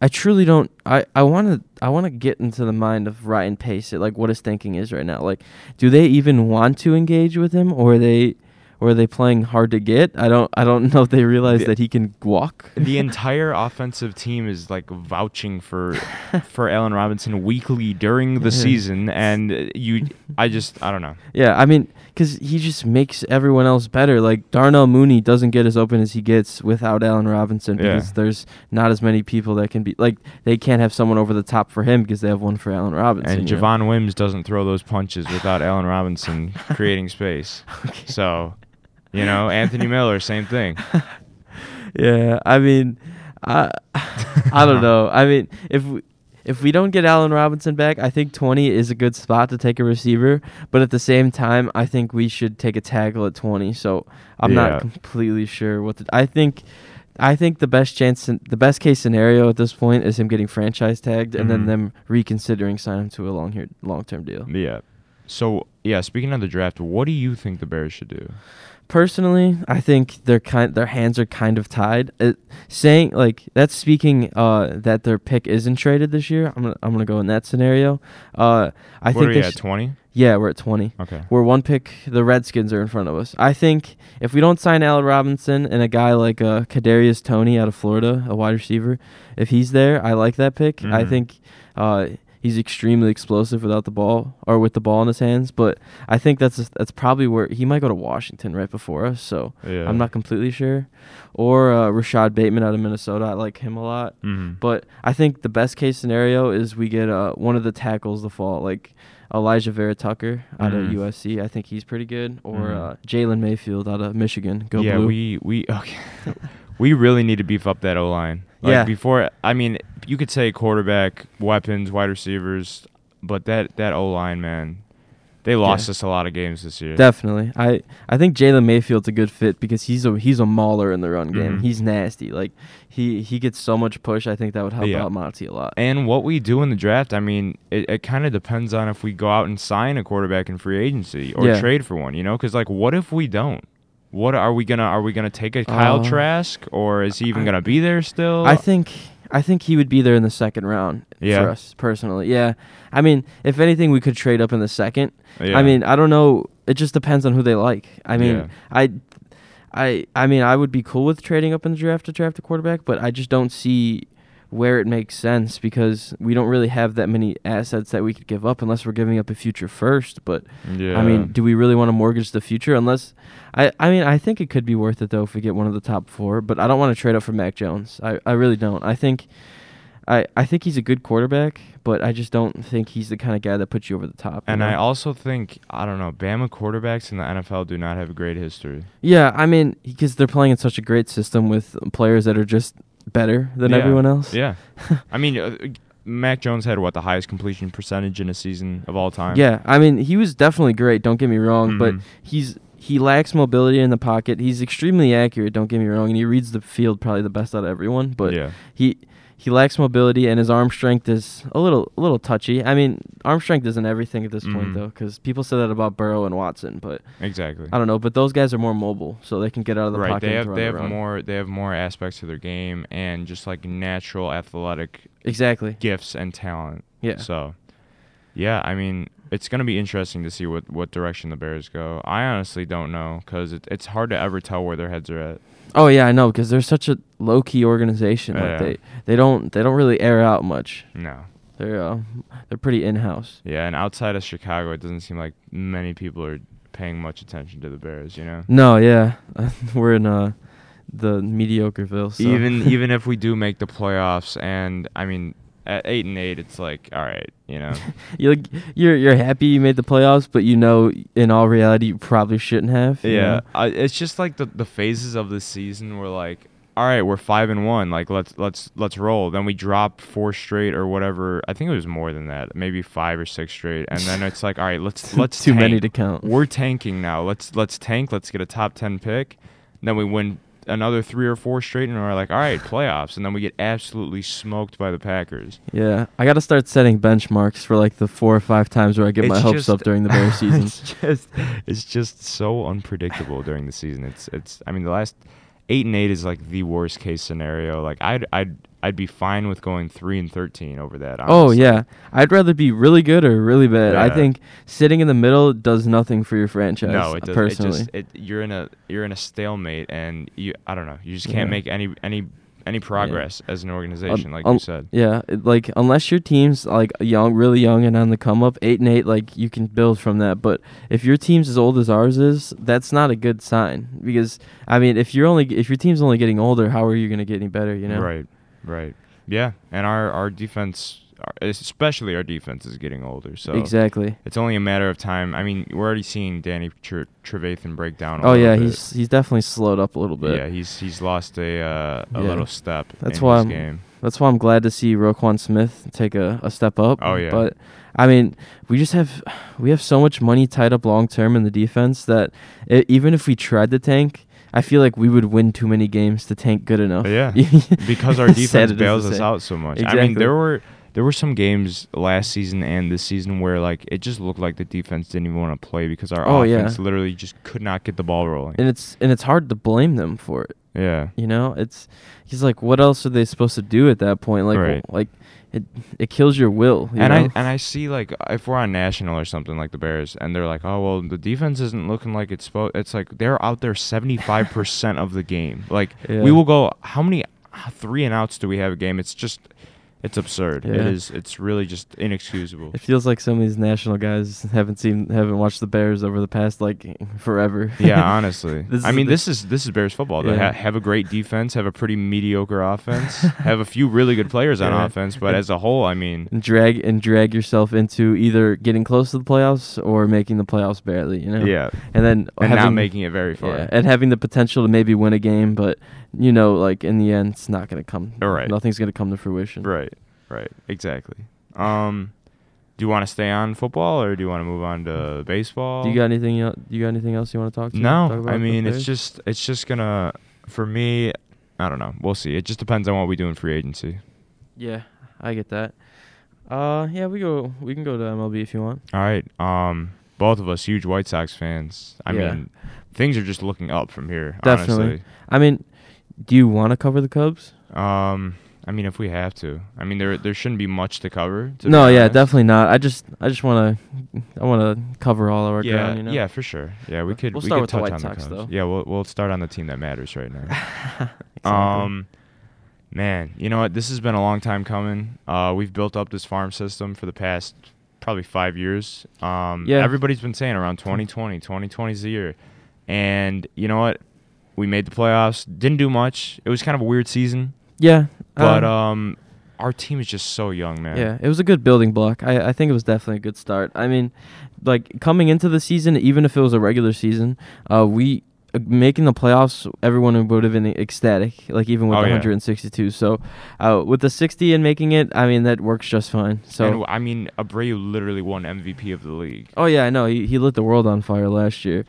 [0.00, 0.70] I truly don't.
[0.84, 3.92] I I want to I want to get into the mind of Ryan Pace.
[3.92, 5.20] Like what his thinking is right now.
[5.20, 5.42] Like,
[5.76, 8.34] do they even want to engage with him, or are they
[8.82, 10.10] or are they playing hard to get?
[10.16, 12.70] I don't I don't know if they realize The- that he can walk.
[12.74, 15.94] The entire offensive team is like vouching for
[16.48, 21.14] for Allen Robinson weekly during the season, and you, I just, I don't know.
[21.32, 24.20] Yeah, I mean, because he just makes everyone else better.
[24.20, 27.94] Like Darnell Mooney doesn't get as open as he gets without Allen Robinson Yeah.
[27.94, 31.32] because there's not as many people that can be like they can't have someone over
[31.32, 33.38] the top for him because they have one for Allen Robinson.
[33.40, 33.62] And you know?
[33.62, 37.62] Javon Wims doesn't throw those punches without Allen Robinson creating space.
[37.86, 38.06] Okay.
[38.06, 38.54] So,
[39.12, 40.76] you know, Anthony Miller, same thing.
[41.98, 42.98] Yeah, I mean,
[43.44, 45.10] I I don't know.
[45.10, 46.00] I mean, if we,
[46.46, 49.58] if we don't get Allen Robinson back, I think 20 is a good spot to
[49.58, 50.40] take a receiver.
[50.70, 53.74] But at the same time, I think we should take a tackle at 20.
[53.74, 54.06] So
[54.40, 54.68] I'm Yeah.
[54.70, 56.06] not completely sure what to.
[56.12, 56.62] I think.
[57.18, 60.46] I think the best chance, the best case scenario at this point is him getting
[60.46, 61.66] franchise tagged and then Mhm.
[61.66, 64.46] them reconsidering signing him to a long here long term deal.
[64.48, 64.80] Yeah.
[65.26, 68.32] So, yeah, speaking of the draft, what do you think the Bears should do?
[68.92, 72.10] Personally, I think their kind their hands are kind of tied.
[72.20, 72.36] It,
[72.68, 76.52] saying like that's speaking uh, that their pick isn't traded this year.
[76.54, 78.02] I'm gonna I'm gonna go in that scenario.
[78.34, 79.92] Uh, I what think are at, sh- 20?
[80.12, 80.92] yeah we're at 20.
[81.00, 81.22] Okay.
[81.30, 81.90] We're one pick.
[82.06, 83.34] The Redskins are in front of us.
[83.38, 87.58] I think if we don't sign Allen Robinson and a guy like uh, Kadarius Toney
[87.58, 88.98] out of Florida, a wide receiver,
[89.38, 90.84] if he's there, I like that pick.
[90.84, 91.08] I Mhm.
[91.08, 91.40] think
[91.76, 92.08] uh,
[92.42, 95.50] he's extremely explosive without the ball or with the ball in his hands.
[95.52, 95.78] But
[96.08, 99.20] I think that's that's probably where he might go to Washington right before us.
[99.22, 99.88] So Yeah.
[99.88, 100.88] I'm not completely sure.
[101.34, 103.24] Or uh, Rashod Bateman out of Minnesota.
[103.26, 104.14] I like him a lot.
[104.22, 104.58] Mhm.
[104.60, 108.22] But I think the best case scenario is we get uh, one of the tackles
[108.22, 108.92] the fall, like
[109.32, 110.86] Alijah Vera-Tucker out Mhm.
[110.88, 111.40] of USC.
[111.40, 112.38] I think he's pretty good.
[112.44, 112.76] Or Mhm.
[112.76, 114.64] uh, Jalen Mayfield out of Michigan.
[114.68, 115.06] Go yeah, blue.
[115.06, 115.96] we we okay.
[116.78, 118.42] we really need to beef up that O line.
[118.62, 118.84] Like Yeah.
[118.84, 122.86] Before, I mean, you could say quarterback, weapons, wide receivers,
[123.22, 124.78] but that that O line, man,
[125.44, 125.90] they lost Yeah.
[125.90, 126.94] us a lot of games this year.
[126.94, 127.50] Definitely.
[127.56, 131.00] I, I think Jalen Mayfield's a good fit because he's a he's a mauler in
[131.00, 131.58] the run game.
[131.58, 131.62] Mhm.
[131.62, 132.30] He's nasty.
[132.30, 132.52] Like
[132.88, 134.28] he he gets so much push.
[134.28, 135.02] I think that would help Yeah.
[135.02, 135.74] out Monty a lot.
[135.76, 138.88] And what we do in the draft, I mean, it, it kind of depends on
[138.88, 141.58] if we go out and sign a quarterback in free agency or Yeah.
[141.60, 142.14] trade for one.
[142.14, 143.64] You know, because like, what if we don't?
[144.12, 144.82] What are we gonna?
[144.84, 147.80] Are we gonna take a Kyle Uh, Trask, or is he even I- gonna be
[147.80, 148.44] there still?
[148.46, 148.90] I think
[149.30, 151.42] I think he would be there in the second round Yeah.
[151.42, 152.30] for us personally.
[152.30, 152.52] Yeah.
[152.92, 155.12] I mean, if anything, we could trade up in the second.
[155.40, 155.56] Yeah.
[155.58, 156.44] I mean, I don't know.
[156.66, 157.86] It just depends on who they like.
[158.04, 158.46] I mean, Yeah.
[158.70, 158.90] I,
[159.74, 162.38] I, I mean, I would be cool with trading up in the draft to draft
[162.38, 164.02] a quarterback, but I just don't see
[164.52, 168.26] where it makes sense because we don't really have that many assets that we could
[168.26, 170.24] give up unless we're giving up a future first.
[170.26, 170.98] But Yeah.
[170.98, 172.74] I mean, do we really want to mortgage the future?
[172.74, 173.14] Unless
[173.54, 175.66] I, I mean, I think it could be worth it though if we get one
[175.66, 176.42] of the top four.
[176.42, 177.98] But I don't want to trade up for Mac Jones.
[178.02, 178.84] I, I really don't.
[178.84, 179.26] I think,
[180.06, 183.34] I, I think he's a good quarterback, but I just don't think he's the kind
[183.34, 184.44] of guy that puts you over the top.
[184.46, 186.12] and I also think I don't know.
[186.12, 188.84] Bama quarterbacks in the NFL do not have a great history.
[189.00, 192.44] yeah, I mean, because they're playing in such a great system with players that are
[192.44, 192.74] just
[193.10, 193.78] better than Yeah.
[193.78, 194.32] everyone else.
[194.34, 194.54] Yeah.
[195.12, 195.56] I mean, uh,
[196.04, 199.36] Mac Jones had what the highest completion percentage in a season of all time.
[199.36, 201.02] Yeah, I mean, he was definitely great.
[201.02, 202.00] Don't get me wrong, but Mhm.
[202.22, 204.40] he's he lacks mobility in the pocket.
[204.40, 205.52] He's extremely accurate.
[205.52, 208.08] Don't get me wrong, and he reads the field probably the best out of everyone.
[208.16, 208.50] But yeah.
[208.74, 208.98] he
[209.42, 212.62] he lacks mobility, and his arm strength is a little a little touchy.
[212.64, 214.74] I mean, arm strength isn't everything at this point Mhm.
[214.74, 217.68] though, because people say that about Burrow and Watson, but Exactly.
[217.72, 217.98] I don't know.
[217.98, 220.10] But those guys are more mobile, so they can get out of the right.
[220.10, 220.20] pocket.
[220.20, 223.26] They and have throw they have more they have more aspects to their game and
[223.26, 225.76] just like natural athletic exactly.
[225.80, 226.84] gifts and talent.
[227.00, 227.16] Yeah.
[227.16, 227.54] So,
[228.34, 232.00] yeah, I mean, it's gonna be interesting to see what what direction the Bears go.
[232.04, 235.18] I honestly don't know because it, it's hard to ever tell where their heads are
[235.18, 235.40] at.
[235.74, 238.34] Oh yeah, I know because they're such a low key organization.
[238.34, 238.58] Like Yeah.
[238.58, 240.84] they they don't they don't really air out much.
[240.94, 241.20] No.
[241.58, 241.98] They're uh,
[242.48, 243.40] they're pretty in house.
[243.44, 246.40] Yeah, and outside of Chicago, it doesn't seem like many people are
[246.72, 248.16] paying much attention to the Bears.
[248.16, 248.42] You know.
[248.48, 249.14] No, yeah,
[249.74, 250.32] we're in uh
[250.92, 252.12] the mediocreville.
[252.14, 252.24] So.
[252.24, 255.34] Even even if we do make the playoffs, and I mean,
[255.66, 257.72] at eight and eight, it's like all right, you know.
[258.18, 258.36] you're
[258.74, 262.38] you're you're happy you made the playoffs, but you know in all reality you probably
[262.38, 263.04] shouldn't have.
[263.04, 263.40] Yeah.
[263.54, 267.18] I, it's just like the the phases of the season were like, all right, we're
[267.18, 269.30] five and one, like let's let's let's roll.
[269.30, 271.42] Then we drop four straight or whatever.
[271.46, 273.86] I think it was more than that, maybe five or six straight.
[273.88, 276.24] And then it's like, all right, let's let's too many to count.
[276.24, 277.22] We're tanking now.
[277.22, 278.10] Let's let's tank.
[278.10, 279.36] Let's get a top ten pick.
[279.82, 283.16] Then we win another three or four straight, and we're like, all right, playoffs.
[283.16, 285.60] And then we get absolutely smoked by the Packers.
[285.72, 289.06] Yeah, I got to start setting benchmarks for like the four or five times where
[289.06, 290.62] I get my It's hopes just- up during the Bears season.
[290.62, 291.28] it's just
[291.66, 294.04] it's just so unpredictable during the season.
[294.04, 295.16] It's it's I mean the last
[295.68, 297.82] eight and eight is like the worst case scenario.
[297.82, 301.20] Like I'd I'd I'd be fine with going three and thirteen over that.
[301.20, 303.94] Oh yeah, I'd rather be really good or really bad.
[303.94, 306.90] I think sitting in the middle does nothing for your franchise.
[306.90, 307.34] No, it does.
[307.34, 307.80] personally.
[307.92, 310.98] It just it you're in a you're in a stalemate, and you I don't know.
[311.04, 311.50] You just can't Yeah.
[311.50, 312.24] make any any
[312.64, 314.88] any progress as an organization, like un- you said.
[314.92, 318.56] Yeah, it, like unless your team's like young, really young and on the come up,
[318.62, 320.40] eight and eight, like you can build from that.
[320.42, 324.38] But if your team's as old as ours is, that's not a good sign because
[324.68, 327.18] I mean, if you're only if your team's only getting older, how are you going
[327.18, 327.74] to get any better?
[327.74, 328.00] You know?
[328.00, 328.26] Right,
[328.64, 328.94] right.
[329.26, 331.00] Yeah, and our our defense,
[331.40, 333.36] especially our defense, is getting older.
[333.36, 334.16] So Exactly.
[334.24, 335.34] It's only a matter of time.
[335.34, 338.20] I mean, we're already seeing Danny Tre- Trevathan break down.
[338.24, 338.64] Oh yeah, bit.
[338.64, 340.36] he's he's definitely slowed up a little bit.
[340.36, 342.28] yeah, he's he's lost a uh, a Yeah.
[342.28, 342.92] little step.
[343.00, 343.80] That's in why I'm- game.
[344.00, 346.98] That's why I'm glad to see Roquan Smith take a, a step up.
[347.02, 347.30] Oh, yeah.
[347.30, 347.56] But
[347.94, 348.34] I mean,
[348.68, 349.22] we just have
[349.60, 352.32] we have so much money tied up long term in the defense that
[352.68, 355.88] i even if we tried to tank, I feel like we would win too many
[355.88, 357.06] games to tank good enough.
[357.06, 357.30] Yeah,
[357.86, 359.82] because our defense bails us out so much.
[359.84, 360.62] I mean, there were
[360.94, 364.56] there were some games last season and this season where like it just looked like
[364.56, 366.56] the defense didn't even want to play because our Oh, yeah.
[366.58, 368.56] offense literally just could not get the ball rolling.
[368.58, 370.54] And it's and it's hard to blame them for it.
[370.74, 371.88] yeah, You know, it's
[372.26, 374.44] he's like, what else are they supposed to do at that point?
[374.46, 374.84] Like, Right.
[374.92, 375.08] like
[375.52, 375.62] it
[375.98, 376.90] it kills your will.
[376.94, 377.16] you and know?
[377.34, 380.34] I and I see like if we're on national or something like the Bears, and
[380.34, 382.74] they're like, oh well, the defense isn't looking like it's supposed.
[382.74, 385.64] It's like they're out there seventy five percent of the game.
[385.70, 386.22] Like Yeah.
[386.22, 386.72] we will go.
[386.80, 388.98] How many uh, three and outs do we have a game?
[388.98, 389.40] It's just,
[390.02, 390.64] it's absurd.
[390.64, 390.88] It Yeah.
[390.88, 391.10] is.
[391.10, 392.70] It's really just inexcusable.
[392.74, 396.20] It feels like some of these national guys haven't seen haven't watched the Bears over
[396.20, 397.70] the past like forever.
[397.78, 398.66] yeah, honestly.
[398.84, 400.22] I mean, the- this is this is Bears football.
[400.22, 404.14] They ha- have a great defense, have a pretty mediocre offense, have a few really
[404.14, 404.84] good players on Yeah.
[404.86, 408.56] offense, but And- as a whole, I mean, and drag and drag yourself into either
[408.56, 411.44] getting close to the playoffs or making the playoffs barely, you know.
[411.44, 413.56] yeah, And then and having, not making it very far.
[413.56, 415.78] yeah, and having the potential to maybe win a game, but
[416.18, 418.12] you know, like in the end, it's not gonna come.
[418.22, 418.48] All right.
[418.48, 419.62] Nothing's gonna come to fruition.
[419.62, 419.92] Right,
[420.28, 421.16] right, exactly.
[421.56, 422.12] Um,
[422.76, 425.24] do you want to stay on football or do you want to move on to
[425.26, 425.84] baseball?
[425.84, 426.40] Do you got anything?
[426.40, 427.76] el- you got anything else you want to talk to?
[427.78, 430.12] talk no, about I mean it's just it's just gonna
[430.46, 431.12] for me.
[431.58, 431.94] I don't know.
[432.00, 432.34] We'll see.
[432.36, 433.98] It just depends on what we do in free agency.
[434.56, 434.82] Yeah,
[435.20, 435.74] I get that.
[436.50, 437.54] Uh, yeah, we go.
[437.60, 438.82] We can go to MLB if you want.
[438.92, 439.24] All right.
[439.38, 441.96] Um, both of us huge White Sox fans.
[442.04, 442.34] I Yeah.
[442.34, 442.50] mean,
[442.92, 444.38] things are just looking up from here.
[444.42, 445.02] Definitely.
[445.28, 445.64] I mean,
[446.26, 447.52] do you want to cover the Cubs?
[447.72, 449.60] Um, I mean, if we have to.
[449.76, 451.52] I mean, there there shouldn't be much to cover.
[451.58, 452.68] To No, yeah, definitely not.
[452.68, 453.78] I just, I just want
[454.12, 455.96] to, I want to cover all our Yeah, ground.
[455.98, 456.12] You know?
[456.12, 456.72] yeah, for sure.
[456.88, 457.34] Yeah, we could.
[457.34, 458.28] We'll we start could with the White on Sox, Cubs.
[458.28, 458.48] though.
[458.50, 460.46] Yeah, we'll we'll start on the team that matters right now.
[461.44, 461.50] Exactly.
[461.84, 462.06] Um,
[462.94, 463.72] Man, you know what?
[463.74, 465.18] This has been a long time coming.
[465.26, 467.54] Uh, we've built up this farm system for the past
[468.00, 469.06] probably five years.
[469.22, 469.82] Um, Yeah.
[469.82, 472.34] Everybody's been saying around 2020, 2020 is the year.
[472.86, 474.00] And you know what?
[474.56, 475.46] We made the playoffs.
[475.58, 476.40] Didn't do much.
[476.44, 477.54] It was kind of a weird season.
[477.78, 479.16] Yeah, But um, um,
[479.58, 480.96] our team is just so young, man.
[480.96, 482.22] Yeah, it was a good building block.
[482.22, 483.72] I, I think it was definitely a good start.
[483.74, 484.12] I mean,
[484.64, 487.36] like coming into the season, even if it was a regular season,
[487.72, 488.22] uh, we
[488.54, 491.32] uh, making the playoffs, everyone would have been ecstatic.
[491.48, 492.14] Like even with Oh, the yeah.
[492.14, 492.90] 162.
[492.90, 493.18] So,
[493.58, 496.40] uh, with the 60 and making it, I mean that works just fine.
[496.44, 496.64] So.
[496.66, 499.48] and I mean, Abreu literally won MVP of the league.
[499.56, 500.06] Oh yeah, I know.
[500.06, 501.84] He he lit the world on fire last year,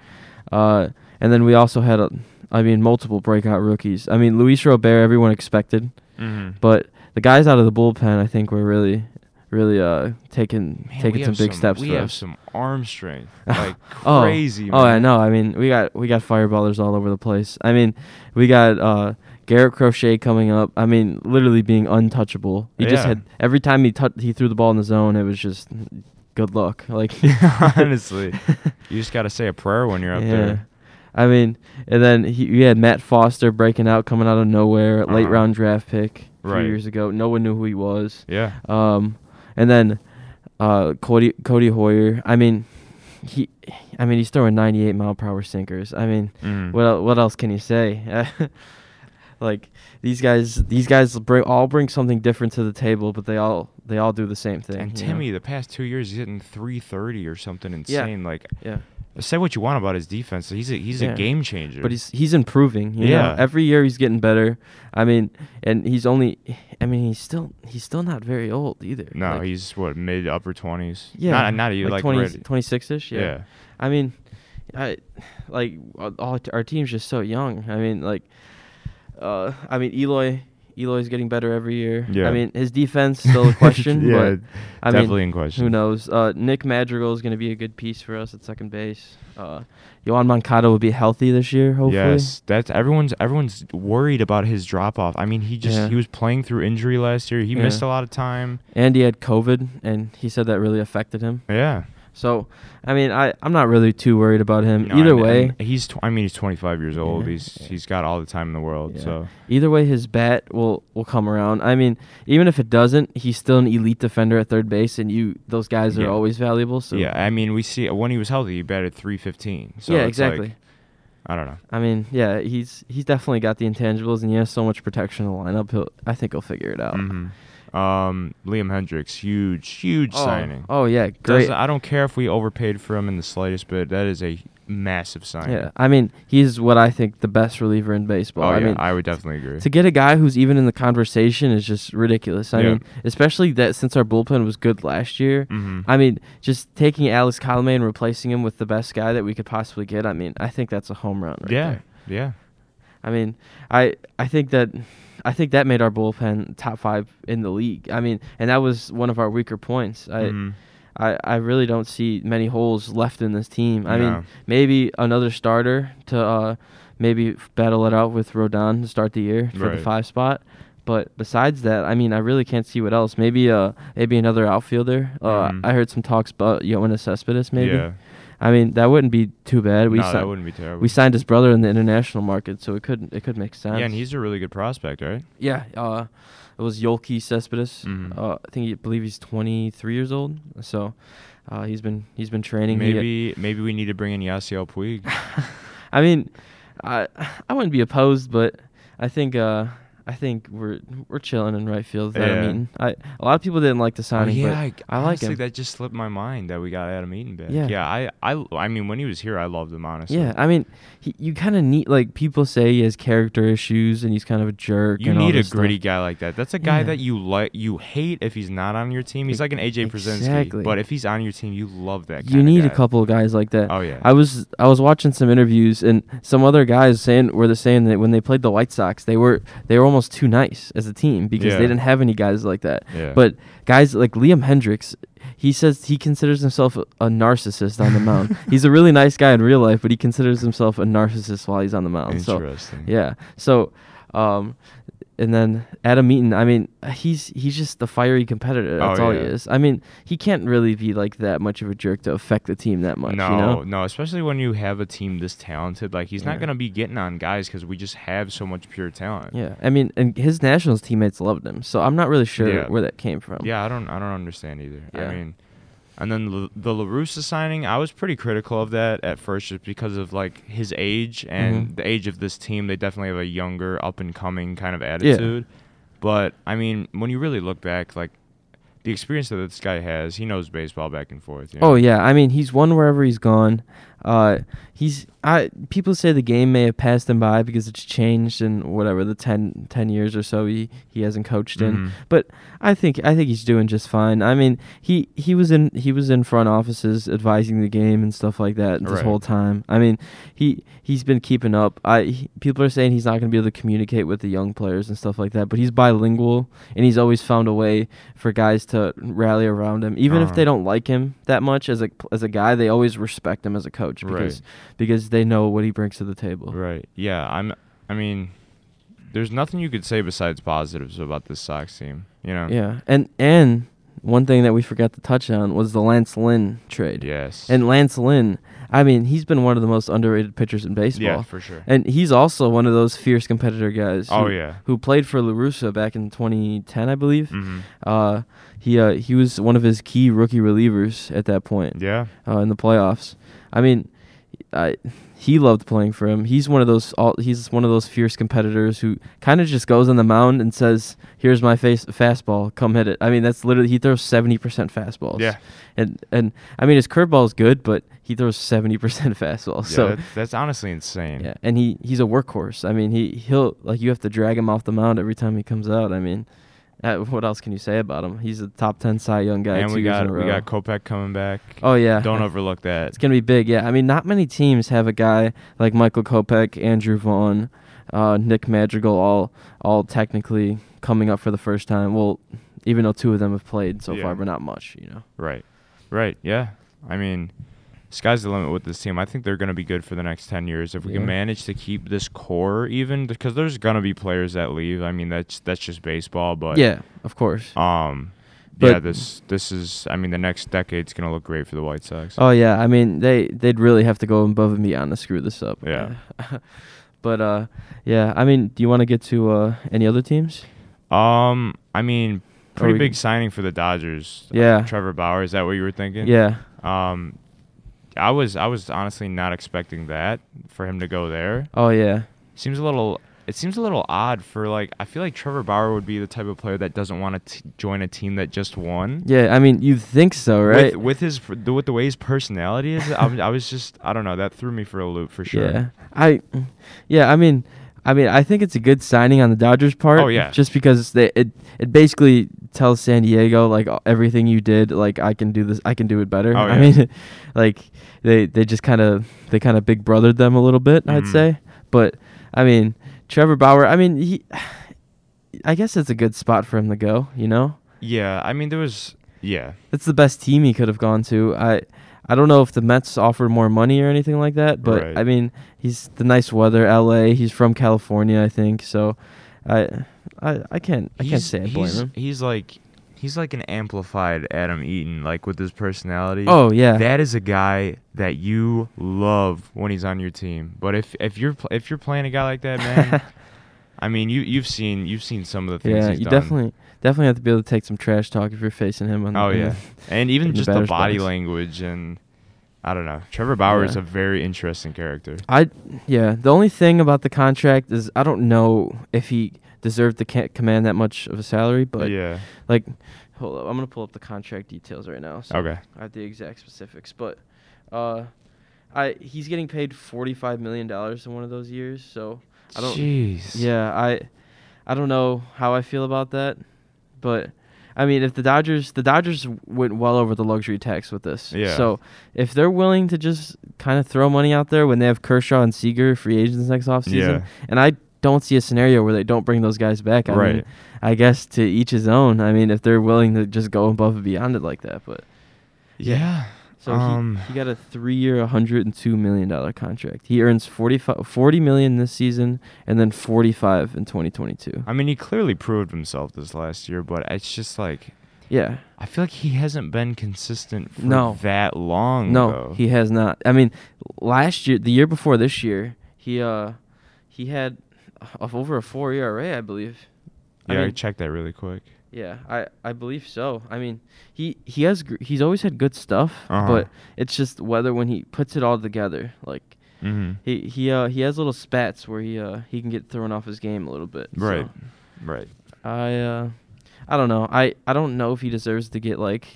[0.51, 0.87] uh,
[1.21, 2.09] and then we also had, a,
[2.53, 4.07] I mean, multiple breakout rookies.
[4.07, 5.89] I mean, Luis Robert, everyone expected,
[6.19, 6.57] Mm-hmm.
[6.61, 9.03] but the guys out of the bullpen, I think, were really,
[9.49, 12.13] really uh taking Man, taking some big steps We for have us.
[12.13, 13.75] some arm strength, like
[14.05, 14.69] Oh, crazy.
[14.71, 15.01] Oh, I man.
[15.01, 15.19] know.
[15.19, 17.57] I mean, we got we got fireballers all over the place.
[17.61, 17.95] I mean,
[18.35, 19.13] we got uh,
[19.47, 20.71] Garrett Crochet coming up.
[20.77, 22.69] I mean, literally being untouchable.
[22.77, 25.39] He just had every time he he threw the ball in the zone, it was
[25.39, 25.67] just
[26.35, 26.85] good luck.
[26.87, 27.11] Like
[27.77, 28.33] Honestly,
[28.89, 30.67] you just gotta say a prayer when you're up there.
[31.15, 31.57] I mean,
[31.87, 35.31] and then he, we had Matt Foster breaking out, coming out of nowhere, late Uh-huh.
[35.33, 37.11] round draft pick a few years ago.
[37.11, 38.25] No one knew who he was.
[38.27, 38.53] Yeah.
[38.67, 39.17] Um,
[39.55, 39.99] and then
[40.59, 42.21] uh, Codi Codi Heuer.
[42.25, 42.65] I mean,
[43.25, 43.47] he,
[43.99, 45.93] I mean, he's throwing 98 mile per hour sinkers.
[45.93, 46.71] I mean, Mhm.
[46.73, 48.27] what what else can you say?
[49.39, 49.69] like
[50.01, 53.69] these guys, these guys bring all bring something different to the table, but they all
[53.85, 54.79] they all do the same thing.
[54.79, 55.13] And you know?
[55.13, 57.77] Timmy, the past two years, he's hitting 330 or something Yeah.
[58.05, 58.23] insane.
[58.23, 58.77] Like, yeah.
[59.19, 61.11] Say what you want about his defense, he's a, he's Yeah.
[61.13, 61.81] a game changer.
[61.81, 62.93] But he's he's improving.
[62.95, 63.21] You Yeah.
[63.21, 63.35] know?
[63.37, 64.57] Every year he's getting better.
[64.93, 65.29] I mean,
[65.63, 66.39] and he's only.
[66.81, 69.07] I mean, he's still he's still not very old either.
[69.13, 71.09] no, Like, he's what mid upper 20s.
[71.15, 73.11] yeah, not not even like, like, 20, 26ish.
[73.11, 73.19] Yeah.
[73.21, 73.41] Yeah.
[73.79, 74.13] I mean,
[74.75, 74.97] I
[75.47, 77.65] like all all- our team's just so young.
[77.69, 78.23] I mean, like,
[79.21, 80.41] uh, I mean Eloy.
[80.77, 82.07] Eloy's getting better every year.
[82.11, 82.27] Yeah.
[82.27, 84.39] I mean, his defense still a question, yeah, but
[84.81, 85.63] I definitely mean, in question.
[85.63, 86.09] who knows?
[86.09, 89.17] Uh, Nick Madrigal is going to be a good piece for us at second base.
[89.37, 89.63] Uh,
[90.05, 91.93] Yoán Moncada will be healthy this year, hopefully.
[91.95, 95.15] Yes, that's everyone's everyone's worried about his drop off.
[95.17, 95.87] I mean, he just Yeah.
[95.89, 97.41] he was playing through injury last year.
[97.41, 98.59] He missed a lot of time.
[98.73, 101.41] And he had COVID, and he said that really affected him.
[101.49, 101.83] Yeah.
[102.15, 102.47] So,
[102.85, 104.87] I mean, I I'm not really too worried about him.
[104.87, 107.25] No, either and- way, he's tw- I mean he's 25 years old.
[107.25, 107.31] Yeah.
[107.31, 108.95] He's he's got all the time in the world.
[108.95, 109.01] Yeah.
[109.01, 111.61] So either way, his bat will will come around.
[111.63, 111.97] I mean,
[112.27, 115.67] even if it doesn't, he's still an elite defender at third base, and you those
[115.67, 116.07] guys are Yeah.
[116.09, 116.81] always valuable.
[116.81, 119.73] So yeah, I mean we see when he was healthy, he batted 315.
[119.79, 120.55] So yeah, it's like- exactly.
[121.25, 121.57] I don't know.
[121.71, 125.25] I mean, yeah, he's he's definitely got the intangibles, and he has so much protection
[125.25, 125.71] in the lineup.
[125.71, 126.95] He'll, I think he'll figure it out.
[126.99, 127.27] hmm
[127.73, 130.65] Um, Liam Hendriks, huge, huge Oh, signing.
[130.69, 131.23] Oh yeah, great.
[131.23, 134.21] Doesn't- I don't care if we overpaid for him in the slightest but That is
[134.21, 135.55] a massive signing.
[135.57, 138.43] Yeah, I mean, he's what I think the best reliever in baseball.
[138.45, 139.59] Oh I yeah, mean, I would definitely agree.
[139.59, 142.53] to get a guy who's even in the conversation is just ridiculous.
[142.53, 142.69] I Yeah.
[142.69, 145.45] mean, especially that since our bullpen was good last year.
[145.49, 149.23] hmm I mean, just taking Alex Colomé and replacing him with the best guy that
[149.25, 150.05] we could possibly get.
[150.05, 151.37] I mean, I think that's a home run.
[151.41, 151.83] Right yeah, there.
[152.07, 152.31] yeah.
[153.03, 153.35] I mean,
[153.69, 154.69] I I think that
[155.25, 157.89] I think that made our bullpen top five in the league.
[157.89, 160.09] I mean, and that was one of our weaker points.
[160.09, 160.53] I Mhm.
[160.95, 163.87] I, I really don't see many holes left in this team.
[163.87, 164.11] I No.
[164.11, 166.55] mean, maybe another starter to uh,
[166.99, 169.77] maybe battle it out with Rodon to start the year for Right.
[169.77, 170.41] the five spot.
[170.85, 173.17] But besides that, I mean, I really can't see what else.
[173.17, 175.11] Maybe uh, maybe another outfielder.
[175.21, 175.61] Uh, Mhm.
[175.63, 177.51] I heard some talks about Yoenis Cespedes.
[177.53, 177.71] Maybe.
[177.71, 177.91] Yeah.
[178.45, 179.89] I mean, that wouldn't be too bad.
[179.89, 180.81] We no, si- that wouldn't be terrible.
[180.81, 183.79] we signed his brother in the international market, so it could it could make sense.
[183.79, 185.23] Yeah, and he's a really good prospect, right?
[185.39, 185.63] yeah.
[185.77, 186.05] Uh,
[186.59, 187.83] it was Yoelqui Cespedes.
[187.87, 188.17] Mhm.
[188.17, 190.37] Uh, I think he, I believe he's 23 years old.
[190.61, 190.93] So
[191.49, 192.77] uh, he's been he's been training.
[192.79, 195.01] Maybe maybe we need to bring in Yasiel Puig.
[195.93, 196.29] I mean,
[196.83, 197.07] I
[197.49, 198.59] I wouldn't be opposed, but
[198.99, 199.65] I think uh
[200.05, 202.69] I think we're we're chilling in right field with Adam Eaton.
[202.79, 202.89] I
[203.19, 205.27] a lot of people didn't like the Oh, signing, yeah, but I, I like honestly,
[205.29, 205.35] him.
[205.35, 207.47] That just slipped my mind that we got Adam Eaton back.
[207.49, 207.67] Yeah.
[207.67, 207.87] yeah.
[207.87, 210.17] I, I, I mean, when he was here, I loved him honestly.
[210.17, 210.65] yeah, I mean,
[210.99, 214.41] he, you kind of need like people say he has character issues and he's kind
[214.41, 214.99] of a jerk.
[215.01, 215.59] You and all need a this stuff.
[215.59, 216.35] gritty guy like that.
[216.35, 216.83] That's a guy Yeah.
[216.83, 217.51] that you like.
[217.53, 219.27] You hate if he's not on your team.
[219.29, 220.63] He's like an AJ Exactly.
[220.63, 222.25] but if he's on your team, you love that.
[222.25, 222.35] Guy.
[222.37, 223.71] You need a couple of guys like that.
[223.71, 223.99] Oh yeah.
[224.03, 227.85] I was I was watching some interviews and some other guys saying were they saying
[227.85, 230.87] that when they played the White Sox they were they were almost too nice as
[230.87, 231.57] a team because Yeah.
[231.59, 232.83] they didn't have any guys like that.
[232.95, 233.13] yeah.
[233.13, 233.35] But
[233.65, 234.95] guys like Liam Hendriks,
[235.37, 238.35] he says he considers himself a, narcissist on the mound.
[238.49, 241.61] He's a really nice guy in real life, but he considers himself a narcissist while
[241.61, 242.21] he's on the mound.
[242.23, 242.83] So interesting.
[242.87, 243.13] yeah.
[243.37, 243.71] So
[244.13, 244.55] um
[245.23, 246.33] and then Adam Eaton.
[246.33, 248.77] I mean, he's he's just the fiery competitor.
[248.77, 249.21] That's Oh, all yeah.
[249.21, 249.47] he is.
[249.47, 252.55] I mean, he can't really be like that much of a jerk to affect the
[252.55, 253.15] team that much.
[253.15, 253.63] no, you know?
[253.63, 255.93] no, especially when you have a team this talented.
[255.93, 256.31] Like he's Yeah.
[256.31, 259.33] not gonna be getting on guys because we just have so much pure talent.
[259.33, 262.67] Yeah, I mean, and his Nationals teammates loved him, so I'm not really sure Yeah.
[262.67, 263.39] where that came from.
[263.43, 264.83] Yeah, I don't, I don't understand either.
[264.93, 265.35] I mean,
[265.97, 269.47] and then the, the La Russa signing, I was pretty critical of that at first,
[269.47, 271.75] just because of like his age and Mhm.
[271.75, 272.67] the age of this team.
[272.67, 275.45] They definitely have a younger, up and coming kind of attitude.
[275.99, 278.11] But I mean, when you really look back, like
[278.83, 281.53] the experience that this guy has, he knows baseball back and forth.
[281.53, 281.67] you know?
[281.71, 283.61] Oh yeah, I mean he's won wherever he's gone.
[284.05, 284.39] Uh,
[284.73, 288.73] he's I people say the game may have passed him by because it's changed in
[288.73, 291.77] whatever the 10, 10 years or so he, he hasn't coached in.
[291.77, 291.91] Mhm.
[292.09, 292.27] But
[292.59, 294.21] I think I think he's doing just fine.
[294.21, 298.13] I mean he, he was in he was in front offices advising the game and
[298.13, 299.03] stuff like that this Right.
[299.05, 299.63] whole time.
[299.69, 299.97] I mean
[300.35, 301.79] he he's been keeping up.
[301.85, 304.27] I he- people are saying he's not going to be able to communicate with the
[304.27, 305.47] young players and stuff like that.
[305.47, 309.95] But he's bilingual and he's always found a way for guys to rally around him,
[309.97, 310.35] even if Uh-huh.
[310.35, 312.55] they don't like him that much as a as a guy.
[312.55, 314.41] They always respect him as a coach because
[314.77, 316.51] because they know what he brings to the table.
[316.53, 316.87] Right.
[316.95, 317.27] Yeah.
[317.29, 317.53] I'm.
[317.89, 318.31] I mean,
[319.11, 322.05] there's nothing you could say besides positives about this Sox team.
[322.23, 322.47] You know.
[322.49, 323.67] Yeah, and and
[324.01, 327.03] one thing that we forgot to touch on was the Lance Lynn trade.
[327.03, 327.49] Yes.
[327.49, 328.37] And Lance Lynn,
[328.69, 331.03] I mean, he's been one of the most underrated pitchers in baseball.
[331.05, 331.63] yeah, for sure.
[331.67, 334.07] And he's also one of those fierce competitor guys.
[334.11, 334.55] oh who, yeah.
[334.65, 337.29] Who played for La Russa back in 2010, I believe.
[337.29, 337.59] Mm-hmm.
[337.85, 338.23] Uh,
[338.59, 342.05] he uh, he was one of his key rookie relievers at that point Yeah.
[342.27, 343.15] uh, in the playoffs.
[343.53, 343.87] I mean,
[344.51, 344.75] I,
[345.15, 346.25] he loved playing for him.
[346.25, 349.67] He's one of those all, he's one of those fierce competitors who kind of just
[349.67, 353.23] goes on the mound and says, "Here's my face fastball, come hit it." I mean,
[353.23, 354.39] that's literally he throws 70%
[354.71, 355.19] fastballs.
[355.19, 355.37] Yeah.
[355.77, 359.69] And and I mean his curveball is good, but he throws 70% fastballs.
[359.69, 361.21] Yeah, so that's, that's honestly insane.
[361.21, 362.67] yeah, and he he's a workhorse.
[362.67, 365.37] I mean, he he'll like you have to drag him off the mound every time
[365.37, 365.93] he comes out.
[365.93, 366.25] I mean,
[366.83, 368.19] what else can you say about him?
[368.19, 371.39] He's a top 10 Cy Young guy and we got we got Kopech coming back.
[371.63, 372.01] Oh yeah.
[372.01, 372.87] Don't overlook that.
[372.89, 373.65] It's gonna be big, yeah.
[373.67, 377.49] I mean, not many teams have a guy like Michael Kopech, Andrew Vaughn,
[377.93, 379.31] uh, Nick Madrigal, all
[379.61, 381.93] all technically coming up for the first time.
[381.93, 382.19] Well,
[382.65, 384.03] even though two of them have played so Yeah.
[384.03, 385.03] far, but not much, you know.
[385.17, 385.45] Right.
[385.89, 386.17] Right.
[386.21, 386.47] Yeah.
[386.89, 387.31] I mean,
[387.93, 388.97] sky's the limit with this team.
[388.99, 390.99] I think they're going to be good for the next 10 years if we Yeah.
[390.99, 394.81] can manage to keep this core even because there's going to be players that leave.
[394.81, 397.55] I mean, that's that's just baseball, but yeah, of course.
[397.55, 398.11] Um
[398.57, 401.55] But- yeah, this this is I mean the next decade's going to look great for
[401.55, 402.15] the White Sox.
[402.17, 405.21] Oh yeah, I mean they they'd really have to go above and beyond to screw
[405.21, 405.59] this up.
[405.65, 405.95] Yeah.
[407.01, 407.45] but uh,
[407.85, 408.13] yeah.
[408.15, 410.45] I mean, do you want to get to uh any other teams?
[410.91, 412.21] Um I mean
[412.55, 414.27] pretty big signing for the Dodgers.
[414.31, 414.61] Yeah.
[414.61, 416.07] Trevor Bauer, is that what you were thinking?
[416.07, 416.35] Yeah.
[416.63, 417.17] Um
[417.97, 421.47] I was I was honestly not expecting that for him to go there.
[421.53, 422.03] Oh yeah.
[422.35, 422.99] Seems a little.
[423.25, 424.71] It seems a little odd for like.
[424.79, 427.43] I feel like Trevor Bauer would be the type of player that doesn't want to
[427.57, 429.03] join a team that just won.
[429.05, 429.33] Yeah.
[429.33, 430.75] I mean, you think so, right?
[430.75, 433.93] With, with his with the way his personality is, I, was- I was just I
[433.93, 434.15] don't know.
[434.17, 435.49] That threw me for a loop for sure.
[435.49, 436.21] Yeah, I,
[436.89, 437.45] yeah, I mean,
[437.85, 439.99] I mean, I think it's a good signing on the Dodgers' part.
[440.01, 440.31] Oh, yeah.
[440.31, 441.29] just because they it
[441.59, 445.73] it basically tells San Diego like everything you did, like I can do this, I
[445.73, 446.33] can do it better.
[446.35, 446.89] Oh, I mean,
[447.35, 447.59] like
[448.03, 451.03] they they just kind of they kind of big brothered them a little bit, I'd
[451.03, 451.11] Mhm.
[451.11, 451.39] say.
[451.71, 451.95] But
[452.33, 452.75] I mean,
[453.09, 454.23] Trevor Bauer, I mean, he,
[455.45, 457.07] I guess it's a good spot for him to go.
[457.15, 458.21] You know, Yeah.
[458.23, 458.95] I mean, there was.
[459.21, 459.53] Yeah.
[459.71, 461.35] it's the best team he could have gone to.
[461.35, 461.61] I.
[462.05, 464.97] I don't know if the Mets offered more money or anything like that, but Right.
[464.97, 467.13] I mean, he's the nice weather, L.A.
[467.15, 468.61] He's from California, I think.
[468.61, 468.97] So,
[469.47, 469.69] I,
[470.21, 471.91] I, I can't, I can't He's- say I blame he's, him.
[471.95, 472.57] He's like.
[472.95, 476.23] He's like an amplified Adam Eaton, like with his personality.
[476.25, 480.55] Oh yeah, That is a guy that you love when he's on your team.
[480.57, 483.01] But if if you're pl- if you're playing a guy like that, man,
[483.79, 485.89] I mean, you you've seen you've seen some of the things yeah.
[485.91, 486.13] he's You done.
[486.21, 489.05] definitely, definitely have to be able to take some trash talk if you're facing him.
[489.05, 491.03] On Oh in yeah, the- and even in the just the body box.
[491.03, 491.99] language and
[492.63, 493.01] I don't know.
[493.11, 495.17] Trevor Bauer is a very interesting character.
[495.27, 495.49] I
[495.87, 496.15] yeah.
[496.17, 499.33] The only thing about the contract is I don't know if he
[499.63, 502.19] deserved to ca- command that much of a salary, but yeah.
[502.47, 502.63] like,
[503.15, 505.21] hold up, I'm gonna pull up the contract details right now.
[505.21, 505.57] So Okay.
[505.75, 507.17] I have the exact specifics, but
[507.71, 508.03] uh,
[508.75, 511.83] I he's getting paid forty five million dollars in one of those years.
[511.83, 512.21] So
[512.55, 512.77] I don't.
[512.77, 513.31] Jeez.
[513.35, 514.01] Yeah, I
[514.67, 516.37] I don't know how I feel about that,
[517.01, 517.31] but
[517.75, 521.31] I mean, if the Dodgers the Dodgers went well over the luxury tax with this.
[521.33, 521.55] Yeah.
[521.57, 521.79] So
[522.13, 525.41] if they're willing to just kind of throw money out there when they have Kershaw
[525.41, 527.25] and Seager free agents next offseason, Yeah.
[527.49, 527.73] and I
[528.03, 530.07] don't see a scenario where they don't bring those guys back.
[530.09, 530.35] I Right.
[530.35, 530.45] mean,
[530.83, 532.19] I guess to each his own.
[532.21, 535.01] I mean, if they're willing to just go above and beyond it like that, but
[535.79, 536.25] Yeah.
[536.59, 540.07] So Um, he, he got a three-year, 102 million dollar contract.
[540.07, 544.63] He earns 45, 40 million this season, and then 45 in 2022.
[544.65, 547.89] I mean, he clearly proved himself this last year, but it's just like
[548.29, 548.57] Yeah.
[548.79, 551.17] I feel like he hasn't been consistent for No.
[551.21, 552.11] that long.
[552.13, 552.53] No, though.
[552.55, 553.21] he has not.
[553.25, 553.51] I mean,
[554.01, 556.53] last year, the year before this year, he uh
[557.09, 557.57] he had
[558.19, 559.77] of over a four ERA, I believe.
[560.49, 561.63] Yeah, I mean- checked that really quick.
[561.91, 563.43] Yeah, I I believe so.
[563.51, 563.79] I mean,
[564.11, 566.47] he he has gr- he's always had good stuff, Uh-huh.
[566.47, 570.13] but it's just whether when he puts it all together, like Mm-hmm.
[570.23, 573.25] he he uh he has little spats where he uh he can get thrown off
[573.25, 574.09] his game a little bit.
[574.17, 574.49] so Right.
[575.05, 575.27] Right.
[575.63, 576.29] I uh
[576.87, 577.27] I don't know.
[577.29, 579.27] I I don't know if he deserves to get like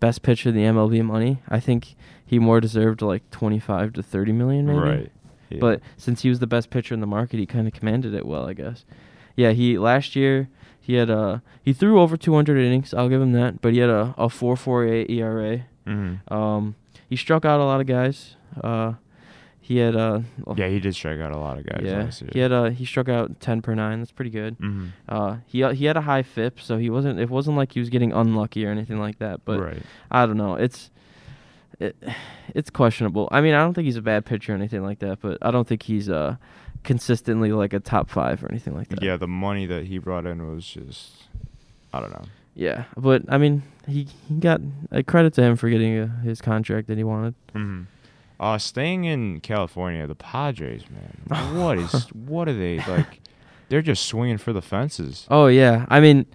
[0.00, 1.42] best pitcher the MLB money.
[1.48, 1.94] I think
[2.26, 4.78] he more deserved like 25 to 30 million maybe.
[4.80, 5.12] Right.
[5.50, 5.58] Yeah.
[5.60, 8.24] But since he was the best pitcher in the market, he kind of commanded it
[8.26, 8.84] well, I guess.
[9.36, 10.48] Yeah, he last year
[10.80, 12.94] he had uh he threw over 200 innings.
[12.94, 13.60] I'll give him that.
[13.60, 15.64] But he had a a 4.48 ERA.
[15.86, 16.30] Mhm.
[16.32, 16.74] Um,
[17.08, 18.36] he struck out a lot of guys.
[18.62, 18.94] Uh,
[19.60, 20.20] he had uh
[20.56, 22.30] yeah, he did strike out a lot of guys yeah last year.
[22.32, 24.00] he had uh he struck out 10 per nine.
[24.00, 24.58] That's pretty good.
[24.58, 24.86] Mm-hmm.
[25.08, 27.20] Uh, he he had a high FIP, so he wasn't.
[27.20, 29.44] It wasn't like he was getting unlucky or anything like that.
[29.44, 29.82] But right.
[30.10, 30.54] I don't know.
[30.56, 30.90] It's
[31.80, 31.96] it,
[32.54, 33.28] it's questionable.
[33.32, 35.50] I mean, I don't think he's a bad pitcher or anything like that, but I
[35.50, 36.36] don't think he's uh
[36.84, 39.02] consistently like a top five or anything like that.
[39.02, 41.24] Yeah, the money that he brought in was just,
[41.92, 42.24] I don't know.
[42.54, 44.60] Yeah, but I mean, he he got
[44.90, 47.34] a credit to him for getting uh his contract that he wanted.
[47.54, 47.82] Mm-hmm.
[48.38, 53.20] Uh, staying in California, the Padres, man, what is what are they like?
[53.68, 55.26] They're just swinging for the fences.
[55.30, 56.26] Oh yeah, I mean,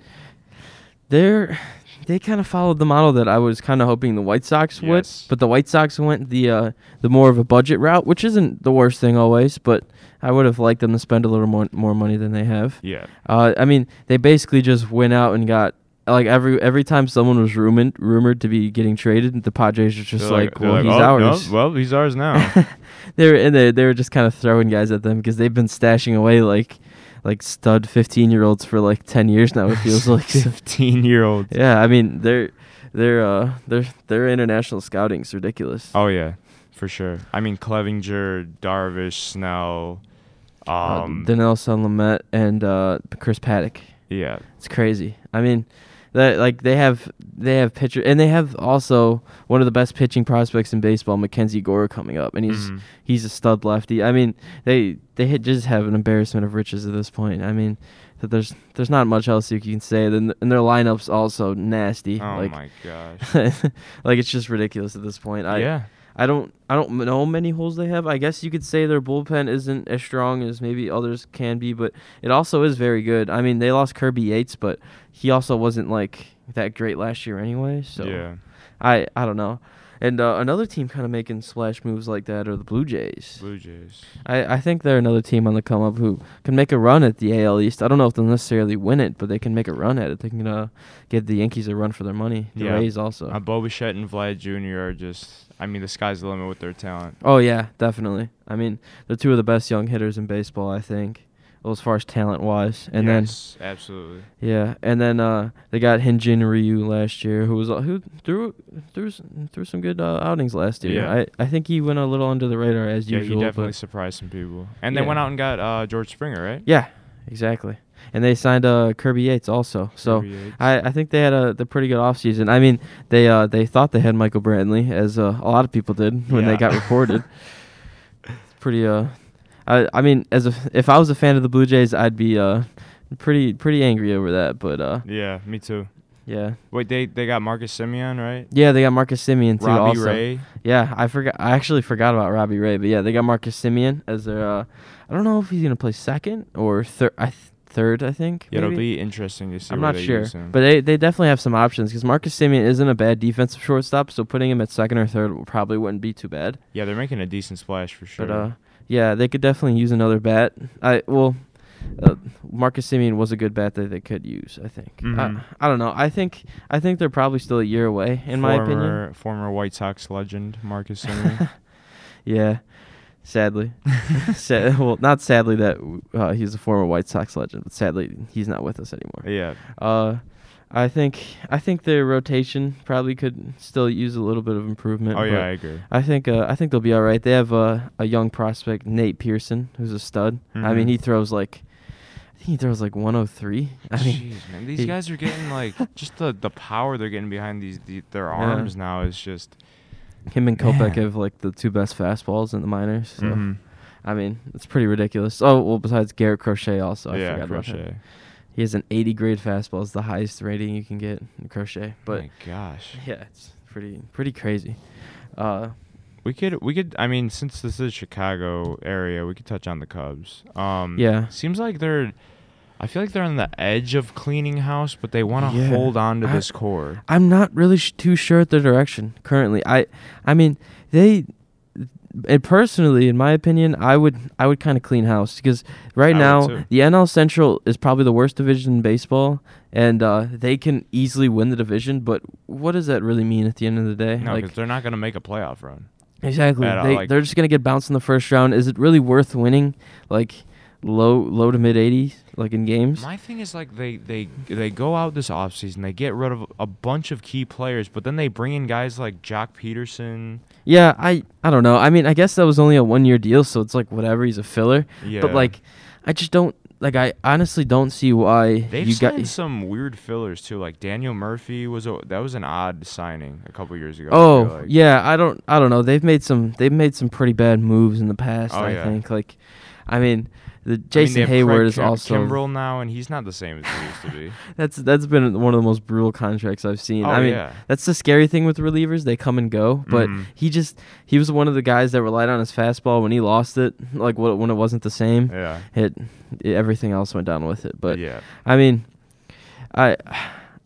[1.09, 1.59] they're
[2.05, 4.81] they kind of followed the model that I was kind of hoping the White Sox
[4.81, 5.25] would, Yes.
[5.29, 8.63] but the White Sox went the uh, the more of a budget route, which isn't
[8.63, 9.83] the worst thing always, but
[10.21, 12.79] I would have liked them to spend a little more more money than they have.
[12.81, 13.05] Yeah.
[13.27, 15.75] Uh, I mean, they basically just went out and got
[16.07, 20.03] like every every time someone was rumored rumored to be getting traded, the Padres were
[20.03, 21.49] just like, they're well, he's "Oh, no, ours.
[21.49, 22.35] well, he's ours now.
[23.15, 25.53] they were and they they were just kind of throwing guys at them because they've
[25.53, 26.77] been stashing away like
[27.25, 29.67] like stud fifteen year olds for like ten years now.
[29.67, 30.23] It feels like.
[30.23, 32.51] 15 year olds yeah, I mean their
[32.93, 35.91] their uh their their international scouting's ridiculous.
[35.93, 36.35] Oh yeah,
[36.71, 37.19] for sure.
[37.33, 39.99] I mean, Clevinger, Darvish, Snell.
[40.67, 43.77] Uh, Um, Dinelson Lamet and uh, Chris Paddack.
[44.09, 45.15] yeah, It's crazy.
[45.31, 45.65] I mean,
[46.15, 49.95] that like they have they have pitcher and they have also one of the best
[49.95, 52.79] pitching prospects in baseball, Mackenzie Gore, coming up, and he's Mhm.
[53.03, 54.01] he's a stud lefty.
[54.01, 57.43] I mean, they they just have an embarrassment of riches at this point.
[57.43, 57.77] I mean,
[58.19, 60.07] that there's there's not much else you can say.
[60.09, 62.21] Then and their lineups also nasty.
[62.21, 63.63] Oh like, my gosh.
[64.05, 65.45] like it's just ridiculous at this point.
[65.45, 65.81] I yeah.
[66.15, 68.07] I don't I don't know many holes they have.
[68.07, 71.73] I guess you could say their bullpen isn't as strong as maybe others can be,
[71.73, 71.91] but
[72.21, 73.29] it also is very good.
[73.29, 74.79] I mean, they lost Kirby Yates, but
[75.11, 77.81] he also wasn't like that great last year anyway.
[77.83, 78.35] So yeah.
[78.79, 79.59] I I don't know.
[80.01, 83.37] And uh, another team kind of making splash moves like that are the Blue Jays.
[83.39, 84.03] Blue Jays.
[84.25, 87.01] I, I think they're another team on the come up who can make a run
[87.01, 87.81] at the AL East.
[87.81, 90.11] I don't know if they'll necessarily win it, but they can make a run at
[90.11, 90.19] it.
[90.19, 90.67] They can uh,
[91.07, 92.47] give the Yankees a run for their money.
[92.55, 92.73] The Yeah.
[92.73, 93.29] Rays also.
[93.29, 94.79] Uh, Bo Bichette and Vlad Jr.
[94.89, 95.44] are just.
[95.59, 97.17] I mean, the sky's the limit with their talent.
[97.23, 98.29] Oh yeah, definitely.
[98.47, 101.21] I mean, they're two of the best young hitters in baseball, I think.
[101.63, 104.21] Well, as far as talent wise, and yes, absolutely.
[104.39, 108.53] yeah, and then uh, they got Hyun-jin Ryu last year, who was uh, who threw
[108.93, 109.09] threw
[109.51, 111.01] threw some good uh, outings last year.
[111.01, 111.11] Yeah.
[111.11, 113.39] I I think he went a little under the radar as Yeah, usual.
[113.39, 114.67] he definitely surprised some people.
[114.83, 116.61] And they went out and got uh, George Springer, right?
[116.67, 116.89] yeah,
[117.27, 117.77] exactly.
[118.13, 119.91] And they signed uh, Kirby Yates also.
[119.95, 120.55] So Yates.
[120.59, 122.49] I, I think they had a the pretty good offseason.
[122.49, 122.79] I mean,
[123.09, 126.29] they uh they thought they had Michael Brantley, as uh, a lot of people did
[126.31, 127.23] when they got reported.
[128.23, 129.05] It's pretty uh,
[129.67, 132.15] I I mean, as a if I was a fan of the Blue Jays, I'd
[132.15, 132.63] be uh
[133.17, 134.59] pretty pretty angry over that.
[134.59, 135.87] But uh, yeah, me too.
[136.25, 138.47] yeah, Wait, they they got Marcus Semien, right?
[138.51, 139.67] yeah, they got Marcus Semien too.
[139.67, 140.05] Robbie also.
[140.05, 140.39] Ray.
[140.63, 141.35] Yeah, I forgot.
[141.39, 144.47] I actually forgot about Robbie Ray, but yeah, they got Marcus Semien as their.
[144.47, 144.65] Uh,
[145.09, 147.13] I don't know if he's gonna play second or third.
[147.17, 147.35] I th-
[147.75, 148.47] third, I think.
[148.49, 149.73] Yeah, it'll be interesting to see.
[149.73, 152.95] I'm not sure, but they they definitely have some options because Marcus Semien isn't a
[152.95, 156.57] bad defensive shortstop, so putting him at second or third probably wouldn't be too bad.
[156.73, 158.25] yeah, they're making a decent splash for sure.
[158.25, 158.51] But uh,
[158.87, 160.53] yeah, they could definitely use another bat.
[160.81, 161.35] I well,
[162.01, 162.15] uh,
[162.51, 164.57] Marcus Semien was a good bat that they could use.
[164.63, 164.97] I think.
[165.03, 165.19] Mhm.
[165.19, 165.93] I, I don't know.
[165.95, 168.79] I think I think they're probably still a year away, in my opinion.
[168.79, 171.49] Former- former White Sox legend Marcus Semien.
[172.27, 172.57] Yeah,
[173.25, 173.73] sadly.
[174.35, 175.77] Sad, well, not sadly that
[176.13, 179.23] uh, he's a former White Sox legend, but sadly he's not with us anymore.
[179.25, 180.17] yeah, Uh,
[180.71, 185.17] I think I think their rotation probably could still use a little bit of improvement.
[185.17, 185.79] oh yeah, I agree.
[185.91, 187.21] I think uh, I think they'll be all right.
[187.21, 190.39] They have uh, a young prospect, Nate Pearson, who's a stud.
[190.55, 190.91] I mean, Mhm.
[190.91, 191.63] he throws like,
[192.33, 193.69] I think he throws like 103.
[193.91, 197.09] I mean, Jeez, man, these he- guys are getting like just the the power they're
[197.09, 198.33] getting behind these the, their Yeah.
[198.35, 199.55] arms now is just
[200.31, 200.91] Him and Kopech Man.
[201.05, 203.09] have like the two best fastballs in the minors.
[203.09, 203.57] So Mhm.
[204.03, 205.41] I mean, it's pretty ridiculous.
[205.41, 207.75] Oh well, besides Garrett Crochet, also I yeah, forgot about him.
[207.77, 207.95] crochet.
[208.55, 209.81] He has an 80 grade fastball.
[209.81, 211.93] It's the highest rating you can get in Crochet.
[212.05, 212.95] But My gosh.
[213.05, 214.75] yeah, it's pretty pretty crazy.
[215.37, 215.69] Uh,
[216.23, 219.79] We could we could I mean since this is Chicago area, we could touch on
[219.79, 220.43] the Cubs.
[220.55, 221.27] Um Yeah.
[221.27, 222.13] Seems like they're
[222.79, 225.67] I feel like they're on the edge of cleaning house, but they want to Yeah.
[225.69, 227.01] hold on to I- this core.
[227.07, 229.61] I'm not really sh- too sure at their direction currently.
[229.65, 229.85] I
[230.25, 230.57] I mean
[230.91, 231.25] they.
[232.29, 235.65] And personally, in my opinion, I would I would kind of clean house because
[235.95, 239.41] right I now the NL Central is probably the worst division in baseball,
[239.73, 241.99] and uh, they can easily win the division.
[241.99, 244.15] But what does that really mean at the end of the day?
[244.23, 245.87] No, like because they're not going to make a playoff run.
[246.23, 248.53] exactly, at all, like- they're just gonna get bounced in the first round.
[248.53, 249.75] Is it really worth winning
[250.09, 250.45] like
[250.85, 253.01] low low to mid 80s like in games?
[253.01, 256.45] My thing is like they they they go out this offseason, they get rid of
[256.59, 260.39] a bunch of key players, but then they bring in guys like Joc Pederson.
[260.63, 261.75] Yeah, I I don't know.
[261.77, 264.23] I mean, I guess that was only a one year deal, so it's like whatever.
[264.25, 264.85] He's a filler.
[265.05, 265.21] Yeah.
[265.21, 265.61] But like,
[266.05, 266.95] I just don't like.
[266.95, 269.25] I honestly don't see why They've you got.
[269.27, 270.59] some weird fillers too.
[270.59, 274.09] Like Daniel Murphy was a that was an odd signing a couple years ago.
[274.11, 274.65] Oh feel like.
[274.69, 275.81] yeah, I don't I don't know.
[275.81, 278.53] They've made some they've made some pretty bad moves in the past.
[278.53, 278.83] Oh, I yeah.
[278.83, 279.37] think like,
[279.87, 280.27] I mean,
[280.65, 283.09] the I mean, Jason they have Hayward Craig is Kim- also Kimbrel now, and he's
[283.09, 284.33] not the same as he used to be.
[284.57, 287.05] that's that's been one of the most brutal contracts I've seen.
[287.05, 287.53] Oh, I mean, yeah.
[287.67, 289.85] that's the scary thing with relievers; they come and go.
[289.87, 290.25] But Mhm.
[290.33, 293.21] he just he was one of the guys that relied on his fastball when he
[293.21, 295.29] lost it, like when it wasn't the same.
[295.31, 295.61] Yeah.
[295.75, 295.93] It,
[296.41, 297.79] it everything else went down with it.
[297.79, 298.21] But yeah.
[298.45, 298.85] I mean,
[299.73, 299.97] I,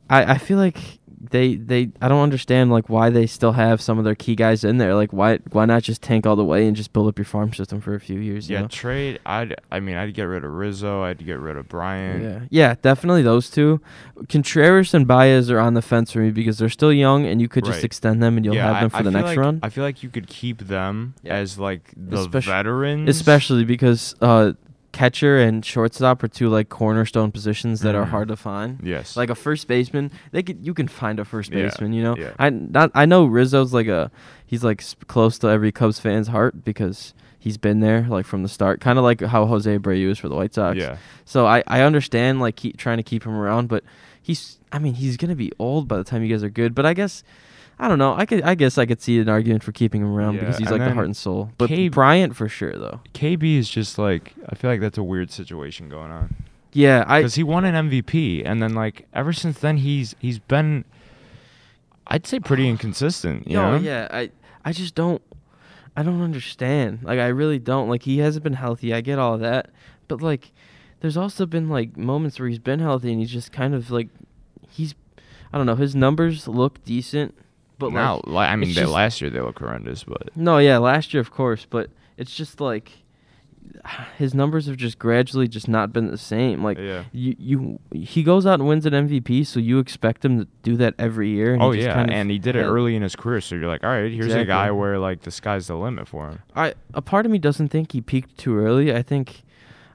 [0.10, 3.98] I, I feel like they, they, I don't understand like why they still have some
[3.98, 4.96] of their key guys in there.
[4.96, 7.54] Like why, why not just tank all the way and just build up your farm
[7.54, 8.50] system for a few years?
[8.50, 8.68] you Yeah, know?
[8.68, 9.20] trade.
[9.26, 9.56] I'd.
[9.72, 11.04] I mean, I'd get rid of Rizzo.
[11.04, 12.24] I'd get rid of Bryant.
[12.24, 13.82] Yeah, yeah, definitely those two.
[14.30, 17.48] Contreras and Baez are on the fence for me because they're still young, and you
[17.48, 17.84] could just Right.
[17.86, 19.60] extend them, and you'll Yeah, have them for the I feel next like- run.
[19.64, 21.36] I feel like you could keep them Yeah.
[21.36, 24.54] as like the Especially- veterans, Especially because uh,
[25.00, 28.10] catcher and shortstop are two like cornerstone positions that are Mhm.
[28.10, 28.80] hard to find.
[28.84, 29.16] Yes.
[29.16, 31.94] Like a first baseman, they could you can find a first Yeah, baseman.
[31.94, 32.32] You know, yeah.
[32.38, 34.12] I not I know Rizzo's like a
[34.46, 38.44] he's like s- close to every Cubs fan's heart because he's been there like from
[38.44, 40.78] the start, kind of like how Jose Abreu is for the White Sox.
[40.78, 40.98] yeah.
[41.24, 43.84] So I I understand like keep trying to keep him around, but
[44.22, 46.76] he's I mean he's gonna be old by the time you guys are good.
[46.76, 47.24] But I guess.
[47.80, 48.14] I don't know.
[48.14, 48.42] I could.
[48.42, 50.82] I guess I could see an argument for keeping him around Yeah, because he's like
[50.82, 51.52] the heart and soul.
[51.58, 53.00] But Cade- Bryant for sure, though.
[53.14, 56.36] KB is just like I feel like that's a weird situation going on
[56.74, 57.20] Yeah, I.
[57.22, 60.84] because he won an MVP and then like ever since then he's he's been
[62.08, 62.72] I'd say pretty oh.
[62.72, 63.48] inconsistent.
[63.48, 63.84] You No, know?
[63.84, 64.32] yeah, I
[64.66, 65.22] I just don't
[65.96, 67.00] I don't understand.
[67.04, 67.88] Like I really don't.
[67.88, 68.94] Like he hasn't been healthy.
[68.94, 69.70] I get all that.
[70.10, 70.52] But like
[71.00, 74.10] there's also been like moments where he's been healthy and he's just kind of like
[74.70, 74.96] he's
[75.54, 77.36] I don't know, his numbers look decent,
[77.80, 81.14] but now, like I mean, just- last year they look horrendous, but No, yeah, last
[81.14, 82.92] year of course, but it's just like
[84.18, 86.64] his numbers have just gradually just not been the same.
[86.64, 87.06] Like yeah.
[87.12, 90.76] you, you, he goes out and wins an MVP, so you expect him to do
[90.78, 91.54] that every year.
[91.54, 93.68] And Oh yeah, kind of and he did it early in his career, so you're
[93.68, 96.40] like, all right, here's a guy where like the sky's the limit for him.
[96.56, 98.94] I a part of me doesn't think he peaked too early.
[98.94, 99.44] I think,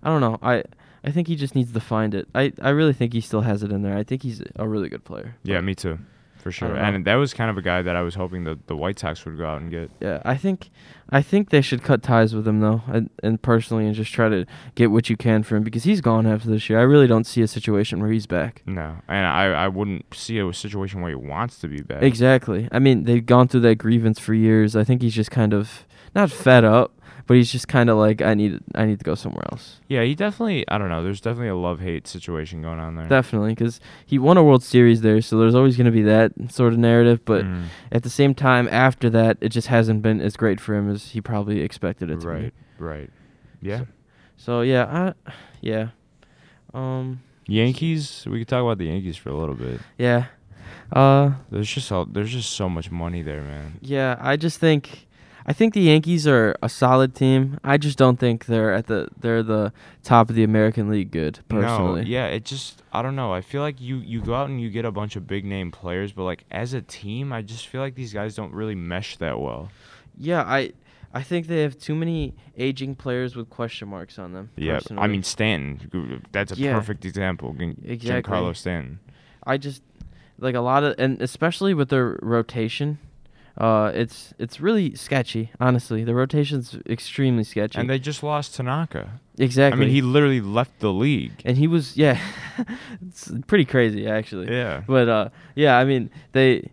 [0.02, 0.38] I don't know.
[0.42, 0.64] I
[1.04, 2.28] I think he just needs to find it.
[2.34, 3.96] I I really think he still has it in there.
[3.96, 5.36] I think he's a really good player.
[5.42, 5.98] Yeah, me too,
[6.44, 6.76] for sure.
[6.76, 9.24] And that was kind of a guy that I was hoping that the White Sox
[9.24, 9.90] would go out and get.
[9.98, 10.68] Yeah, I think
[11.08, 14.28] I think they should cut ties with him though, and, and personally, and just try
[14.28, 16.78] to get what you can for him because he's gone after this year.
[16.78, 18.62] I really don't see a situation where he's back.
[18.66, 22.02] No, and I I wouldn't see a situation where he wants to be back.
[22.02, 22.68] Exactly.
[22.70, 24.76] I mean, they've gone through that grievance for years.
[24.76, 26.92] I think he's just kind of not fed up,
[27.26, 29.80] but he's just kind of like I need I need to go somewhere else.
[29.88, 30.64] Yeah, he definitely.
[30.68, 31.02] I don't know.
[31.02, 33.06] There's definitely a love hate situation going on there.
[33.06, 36.32] Definitely, because he won a World Series there, so there's always going to be that
[36.48, 37.24] sort of narrative.
[37.24, 40.74] But Mm, at the same time, after that, it just hasn't been as great for
[40.74, 42.44] him as he probably expected it to right, be.
[42.78, 42.90] right.
[42.98, 43.10] Right.
[43.62, 43.84] Yeah.
[44.36, 45.88] So yeah, I, yeah,
[46.74, 48.26] um, Yankees.
[48.28, 49.80] We could talk about the Yankees for a little bit.
[49.98, 50.26] yeah,
[50.92, 53.78] uh, There's just all, there's just so much money there, man.
[53.80, 54.16] yeah.
[54.20, 55.06] I just think,
[55.46, 57.58] I think the Yankees are a solid team.
[57.62, 59.72] I just don't think they're at the they're the
[60.02, 61.10] top of the American League.
[61.10, 62.02] Good personally.
[62.02, 63.32] No, yeah, it just I don't know.
[63.32, 65.70] I feel like you you go out and you get a bunch of big name
[65.70, 69.16] players, but like as a team, I just feel like these guys don't really mesh
[69.18, 69.70] that well.
[70.16, 70.72] Yeah, I
[71.12, 74.50] I think they have too many aging players with question marks on them.
[74.56, 76.22] Yeah, I mean Stanton.
[76.32, 76.72] That's a Yeah.
[76.74, 77.52] perfect example.
[77.52, 78.32] Gin- Exactly.
[78.34, 78.98] Giancarlo Stanton.
[79.46, 79.82] I just
[80.38, 82.98] like a lot of and especially with their rotation,
[83.58, 85.50] uh, it's it's really sketchy.
[85.60, 87.78] Honestly, the rotation's extremely sketchy.
[87.78, 89.20] And they just lost Tanaka.
[89.38, 89.80] exactly.
[89.82, 91.40] I mean, he literally left the league.
[91.44, 92.18] and he was yeah,
[93.06, 94.50] it's pretty crazy actually.
[94.52, 94.82] Yeah.
[94.86, 96.70] But uh, yeah, I mean they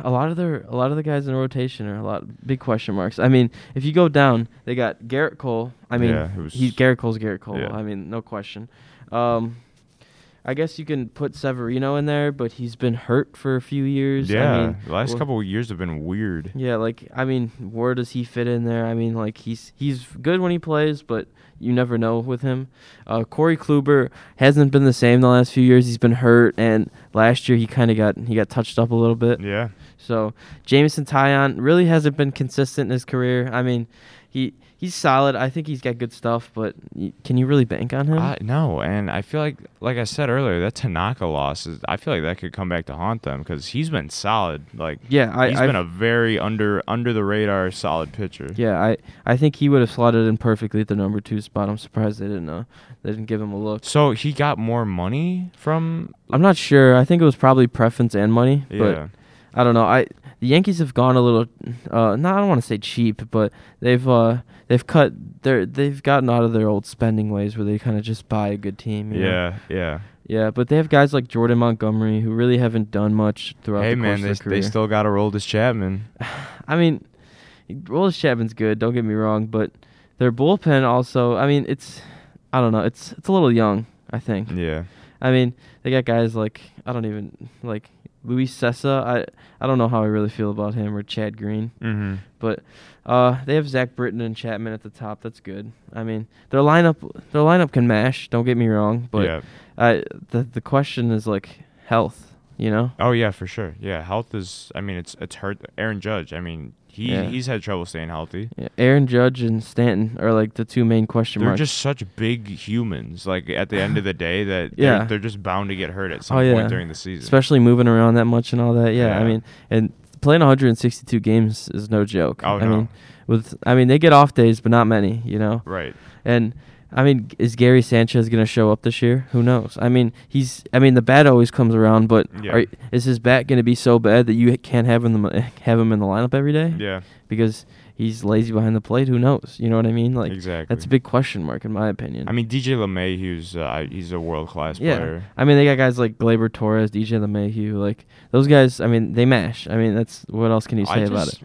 [0.00, 2.60] a lot of their a lot of the guys in rotation are a lot big
[2.60, 3.18] question marks.
[3.18, 5.72] I mean, if you go down, they got Gerrit Cole.
[5.90, 7.58] I mean, Yeah, was- he's Gerrit Cole's Gerrit Cole.
[7.58, 7.72] Yeah.
[7.72, 8.68] I mean, no question.
[9.10, 9.56] Um,
[10.44, 13.84] I guess you can put Severino in there, but he's been hurt for a few
[13.84, 14.30] years.
[14.30, 16.50] Yeah, I mean, the last well- couple of years have been weird.
[16.54, 18.86] Yeah, like I mean, where does he fit in there?
[18.86, 21.28] I mean, like he's he's good when he plays, but
[21.62, 22.68] you never know with him.
[23.06, 25.86] Uh, Corey Kluber hasn't been the same the last few years.
[25.86, 28.94] He's been hurt, and last year he kind of got he got touched up a
[28.94, 29.40] little bit.
[29.42, 29.68] Yeah,
[29.98, 30.32] So
[30.64, 33.50] Jameson Taillon really hasn't been consistent in his career.
[33.52, 33.88] I mean,
[34.30, 35.36] he he's solid.
[35.36, 38.18] I think he's got good stuff, but y- can you really bank on him?
[38.18, 41.80] I, no, and I feel like, like I said earlier, that Tanaka loss is.
[41.86, 44.64] I feel like that could come back to haunt them because he's been solid.
[44.74, 48.48] Like, yeah, I he's I've- been a very under under the radar solid pitcher.
[48.56, 51.68] yeah, I I think he would have slotted in perfectly at the number two spot.
[51.68, 52.64] I'm surprised they didn't uh,
[53.02, 53.84] they didn't give him a look.
[53.84, 56.14] So he got more money from.
[56.32, 56.96] I'm not sure.
[56.96, 58.78] I think it was probably preference and money, Yeah.
[58.78, 59.10] but
[59.60, 59.84] I don't know.
[59.84, 60.06] I
[60.40, 61.46] the Yankees have gone a little,
[61.90, 64.38] uh, no, I don't want to say cheap, but they've uh,
[64.68, 65.12] they've cut
[65.42, 68.48] their they've gotten out of their old spending ways where they kind of just buy
[68.48, 69.12] a good team.
[69.12, 69.28] you know?
[69.28, 70.00] yeah, yeah.
[70.26, 70.50] yeah.
[70.50, 74.02] But they have guys like Jordan Montgomery who really haven't done much throughout Hey the
[74.02, 76.06] course man, they, they still got to Aroldis Chapman.
[76.66, 77.04] I mean,
[77.84, 78.78] Rolls Chapman's good.
[78.78, 79.72] Don't get me wrong, but
[80.16, 81.36] their bullpen also.
[81.36, 82.00] I mean, it's
[82.52, 82.80] I don't know.
[82.80, 83.86] It's it's a little young.
[84.10, 84.50] I think.
[84.52, 84.84] Yeah,
[85.20, 87.90] I mean, they got guys like I don't even like
[88.24, 89.02] Luis Cessa.
[89.04, 89.24] I
[89.60, 92.16] I don't know how I really feel about him or Chad Green, mm-hmm.
[92.38, 92.60] but
[93.06, 95.22] uh, they have Zach Britton and Chapman at the top.
[95.22, 95.72] That's good.
[95.92, 96.96] I mean, their lineup
[97.32, 98.28] their lineup can mash.
[98.28, 99.40] Don't get me wrong, but yeah.
[99.78, 102.34] I the the question is like health.
[102.56, 102.92] You know.
[102.98, 103.74] Oh yeah, for sure.
[103.80, 104.70] Yeah, health is.
[104.74, 105.58] I mean, it's it's hurt.
[105.78, 106.34] Aaron Judge.
[106.34, 107.24] I mean, he Yeah.
[107.24, 108.48] he's had trouble staying healthy.
[108.56, 111.58] Yeah, Aaron Judge and Stanton are like the two main question marks.
[111.58, 113.26] They're just such big humans.
[113.26, 114.98] Like at the end of the day, that Yeah.
[114.98, 116.54] they're, they're just bound to get hurt at some Oh, yeah.
[116.54, 117.22] point during the season.
[117.22, 118.92] especially moving around that much and all that.
[118.94, 122.42] Yeah, I mean, and playing 162 games is no joke.
[122.44, 122.68] Oh, I no.
[122.68, 122.88] mean,
[123.26, 125.22] with I mean they get off days, but not many.
[125.24, 125.62] You know.
[125.64, 125.94] right.
[126.24, 126.54] And
[126.92, 129.26] I mean, is Gary Sanchez going to show up this year?
[129.32, 129.78] Who knows?
[129.80, 130.64] I mean, he's.
[130.72, 132.52] I mean, the bat always comes around, but Yeah.
[132.52, 135.22] are, is his bat going to be so bad that you can't have him in
[135.22, 137.00] the, have him in the lineup every day Yeah.
[137.28, 137.64] because
[137.94, 139.08] he's lazy behind the plate?
[139.08, 139.56] Who knows?
[139.58, 140.14] You know what I mean?
[140.14, 140.74] Like exactly.
[140.74, 142.28] that's a big question mark in my opinion.
[142.28, 144.96] I mean, DJ LeMahieu's uh, he's a world class yeah.
[144.96, 145.24] player.
[145.36, 148.80] I mean, they got guys like Gleyber Torres, DJ LeMahieu, like those guys.
[148.80, 149.68] I mean, they mash.
[149.68, 151.40] I mean, that's what else can you say I about it?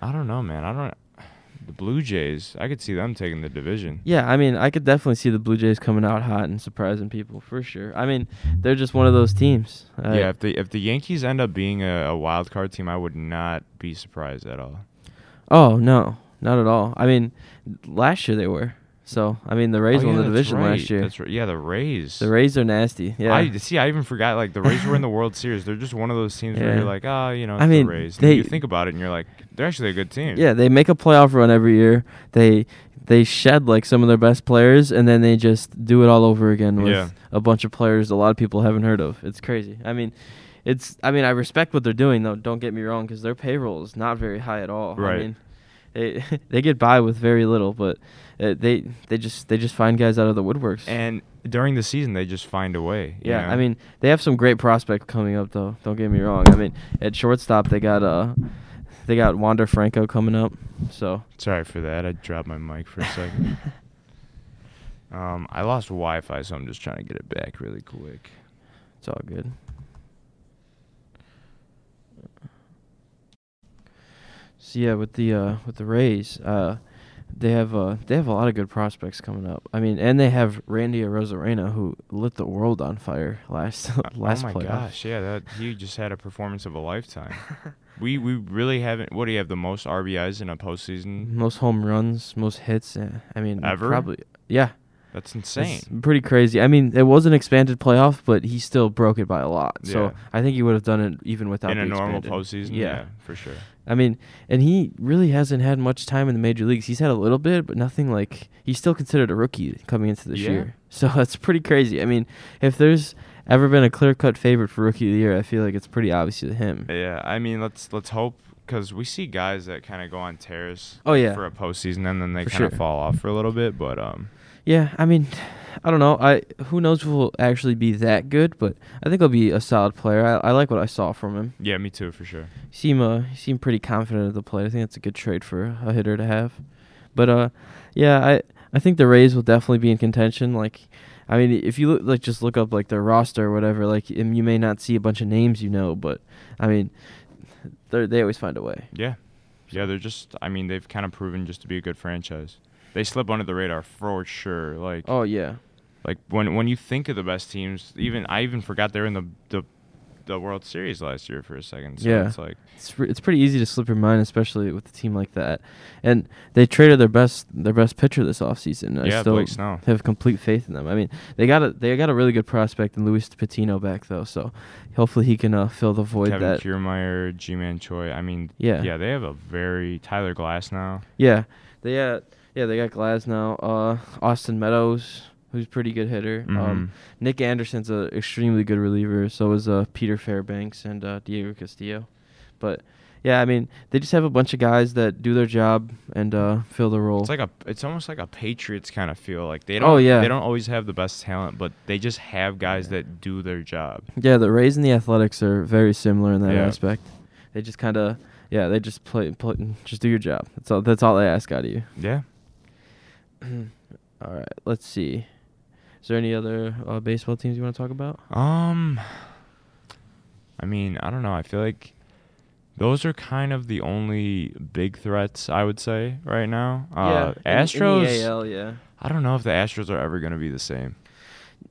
[0.00, 0.64] I don't know, man.
[0.64, 0.94] I don't.
[1.66, 4.00] The Blue Jays, I could see them taking the division.
[4.04, 7.08] Yeah, I mean, I could definitely see the Blue Jays coming out hot and surprising
[7.08, 7.96] people for sure.
[7.96, 9.86] I mean, they're just one of those teams.
[10.02, 12.88] Uh, yeah, if the if the Yankees end up being a, a wild card team,
[12.88, 14.80] I would not be surprised at all.
[15.50, 16.92] Oh no, not at all.
[16.96, 17.32] I mean,
[17.86, 18.74] last year they were.
[19.06, 20.70] So I mean, the Rays Oh, won yeah, the division right.
[20.78, 21.02] last year.
[21.02, 21.28] That's right.
[21.28, 22.18] Yeah, the Rays.
[22.18, 23.14] The Rays are nasty.
[23.18, 23.34] Yeah.
[23.34, 23.76] I see.
[23.76, 24.36] I even forgot.
[24.36, 25.64] Like the Rays were in the World Series.
[25.66, 27.92] They're just one of those teams where you're like, ah, you know, I mean, the
[27.92, 28.16] Rays.
[28.16, 30.36] they- you think about it, and you're like, they're actually a good team.
[30.38, 32.04] yeah, they make a playoff run every year.
[32.32, 32.64] They
[33.06, 36.24] they shed like some of their best players, and then they just do it all
[36.24, 37.10] over again with Yeah.
[37.30, 39.22] a bunch of players a lot of people haven't heard of.
[39.22, 39.78] It's crazy.
[39.84, 40.12] I mean,
[40.64, 40.96] it's.
[41.02, 42.36] I mean, I respect what they're doing though.
[42.36, 44.98] Don't get me wrong, because their payroll is not very high at all.
[44.98, 45.36] I mean,
[45.94, 47.96] they they get by with very little, but
[48.38, 50.86] uh, they they just they just find guys out of the woodworks.
[50.86, 53.16] And during the season, they just find a way.
[53.22, 53.52] you Yeah, know?
[53.52, 55.76] I mean they have some great prospects coming up though.
[55.84, 56.48] Don't get me wrong.
[56.48, 58.34] I mean at shortstop they got uh
[59.06, 60.52] they got Wander Franco coming up.
[60.90, 62.04] So sorry for that.
[62.06, 63.56] I dropped my mic for a second.
[65.12, 68.30] um, I lost Wi-Fi, so I'm just trying to get it back really quick.
[68.98, 69.52] it's all good.
[74.74, 76.78] So yeah, with the uh with the Rays, uh
[77.36, 79.68] they have uh they have a lot of good prospects coming up.
[79.72, 84.42] I mean, and they have Randy Arozarena who lit the world on fire last last
[84.42, 84.66] oh my playoff.
[84.66, 87.32] gosh, yeah, that he just had a performance of a lifetime.
[88.00, 89.12] we we really haven't.
[89.12, 89.46] What do you have?
[89.46, 91.28] The most RBIs in a postseason?
[91.28, 92.96] Most home runs, most hits.
[92.96, 93.86] uh, I mean, Ever?
[93.88, 94.70] probably yeah.
[95.14, 96.00] That's It's insane.
[96.02, 96.60] pretty crazy.
[96.60, 99.78] I mean, it was an expanded playoff, but he still broke it by a lot.
[99.84, 103.04] So I think he would have done it even without in a normal postseason, Yeah.
[103.20, 103.54] for sure.
[103.86, 106.86] I mean, and he really hasn't had much time in the major leagues.
[106.86, 110.28] He's had a little bit, but nothing like he's still considered a rookie coming into
[110.28, 110.50] this Yeah.
[110.50, 110.74] year.
[110.94, 112.00] So that's pretty crazy.
[112.00, 112.24] I mean,
[112.60, 113.16] if there's
[113.48, 116.12] ever been a clear-cut favorite for rookie of the year, I feel like it's pretty
[116.12, 116.86] obviously him.
[116.88, 120.36] Yeah, I mean, let's let's hope because we see guys that kind of go on
[120.36, 121.00] tears.
[121.04, 121.34] Oh, yeah.
[121.34, 122.78] for a postseason, and then they kind of sure.
[122.78, 123.76] fall off for a little bit.
[123.76, 124.28] But um,
[124.64, 125.26] Yeah, I mean,
[125.82, 126.16] I don't know.
[126.18, 129.60] I who knows if he'll actually be that good, but I think he'll be a
[129.60, 130.24] solid player.
[130.24, 131.54] I, I like what I saw from him.
[131.60, 132.46] yeah, me too for sure.
[132.70, 134.64] He seem uh he seemed pretty confident at the plate.
[134.66, 136.52] I think that's a good trade for a hitter to have.
[137.14, 137.48] But uh,
[137.94, 138.42] yeah, I
[138.72, 140.54] I think the Rays will definitely be in contention.
[140.54, 140.88] Like,
[141.28, 144.08] I mean, if you look like just look up like their roster or whatever, like
[144.10, 146.20] you may not see a bunch of names you know, but
[146.58, 146.90] I mean,
[147.90, 148.88] they they always find a way.
[148.92, 149.14] Yeah.
[149.70, 152.56] Yeah, they're just I mean, they've kind of proven just to be a good franchise.
[152.94, 154.76] They slip under the radar for sure.
[154.78, 155.56] Like Oh yeah,
[156.04, 159.14] like when when you think of the best teams, even I even forgot they're in
[159.14, 159.62] the the
[160.26, 161.98] the World Series last year for a second.
[162.00, 162.26] So Yeah.
[162.28, 165.14] it's like it's re- it's pretty easy to slip your mind, especially with a team
[165.14, 165.60] like that.
[166.02, 169.02] And they traded their best their best pitcher this offseason.
[169.02, 169.80] I yeah, still Blake Snell.
[169.84, 170.88] have complete faith in them.
[170.88, 174.06] I mean, they got a they got a really good prospect in Luis Patino back
[174.06, 174.50] though, so
[174.96, 176.60] hopefully he can uh, fill the void Kevin that.
[176.60, 178.10] Kiermaier, Ji-Man Choi.
[178.10, 178.82] I mean, Yeah.
[178.82, 181.02] yeah, they have a very Tyler Glasnow.
[181.18, 181.44] Yeah,
[181.82, 182.24] they got
[182.54, 183.56] yeah they got Glasnow.
[183.62, 186.44] Uh, Austin Meadows, who's a pretty good hitter.
[186.48, 186.88] Um, Mhm.
[187.20, 189.28] Nick Anderson's a extremely good reliever.
[189.28, 192.06] So is uh Peter Fairbanks and uh, Diego Castillo.
[192.58, 192.80] But
[193.22, 196.34] yeah, I mean they just have a bunch of guys that do their job and
[196.34, 197.20] uh, fill the role.
[197.20, 199.46] It's like a it's almost like a Patriots kind of feel.
[199.46, 200.20] Like they don't Oh, yeah.
[200.20, 203.62] they don't always have the best talent, but they just have guys that do their
[203.62, 204.02] job.
[204.20, 206.66] yeah, the Rays and the Athletics are very similar in that Yeah.
[206.66, 207.02] aspect.
[207.54, 208.16] They just kind of
[208.50, 210.46] yeah they just play, play just do your job.
[210.56, 211.82] That's all that's all they ask out of you.
[211.98, 212.22] Yeah.
[214.24, 215.26] all right, let's see.
[216.02, 218.20] Is there any other uh, baseball teams you want to talk about?
[218.36, 219.00] Um
[220.60, 221.32] I mean, I don't know.
[221.34, 221.92] I feel like
[222.76, 226.86] those are kind of the only big threats I would say right now.
[226.94, 228.72] Uh in- in Astros the AL, yeah.
[229.00, 230.96] I don't know if the Astros are ever going to be the same.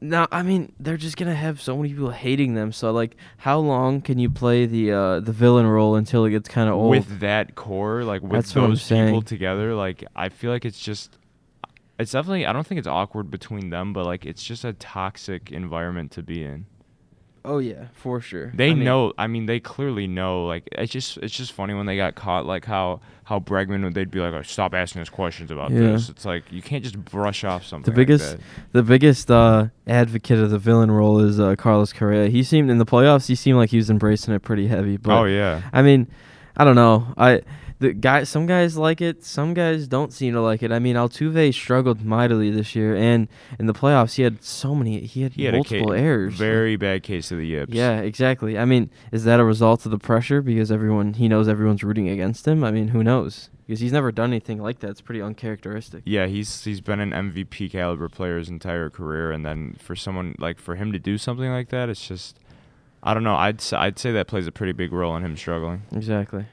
[0.02, 2.72] No, I mean they're just gonna have so many people hating them.
[2.74, 6.50] So like, how long can you play the uh, the villain role until it gets
[6.50, 6.90] kind of old?
[6.90, 11.18] With that core, like with That's those people together, like I feel like it's just
[12.00, 15.52] it's definitely I don't think it's awkward between them, but like it's just a toxic
[15.52, 16.66] environment to be in.
[17.46, 18.52] oh yeah, for sure.
[18.56, 19.14] They I mean, know.
[19.18, 20.46] I mean, they clearly know.
[20.46, 22.46] Like, it's just it's just funny when they got caught.
[22.46, 25.80] Like how how Bregman would they'd be like, oh, "Stop asking us questions about Yeah.
[25.92, 27.92] this." It's like you can't just brush off something.
[27.94, 28.46] The biggest Like that.
[28.74, 32.30] the biggest uh, advocate of the villain role is uh, Carlos Correa.
[32.30, 33.28] He seemed in the playoffs.
[33.28, 34.96] He seemed like he was embracing it pretty heavy.
[34.98, 35.62] But oh yeah.
[35.74, 36.08] I mean,
[36.58, 37.14] I don't know.
[37.18, 37.42] I
[37.84, 38.24] the guy.
[38.24, 39.24] Some guys like it.
[39.24, 40.72] Some guys don't seem to like it.
[40.72, 43.28] I mean, Altuve struggled mightily this year, and
[43.60, 45.02] in the playoffs, he had so many.
[45.02, 46.36] He had He had multiple ca- errors.
[46.36, 47.74] Very bad case of the yips.
[47.74, 48.58] Yeah, exactly.
[48.58, 52.10] I mean, is that a result of the pressure because everyone he knows everyone's rooting
[52.10, 52.64] against him?
[52.64, 53.50] I mean, who knows?
[53.68, 54.90] Because he's never done anything like that.
[54.90, 56.04] It's pretty uncharacteristic.
[56.06, 60.36] Yeah, he's he's been an MVP caliber player his entire career, and then for someone
[60.40, 62.40] like for him to do something like that, it's just
[63.02, 63.36] I don't know.
[63.36, 65.84] I'd I'd say that plays a pretty big role in him struggling.
[65.94, 66.46] Exactly.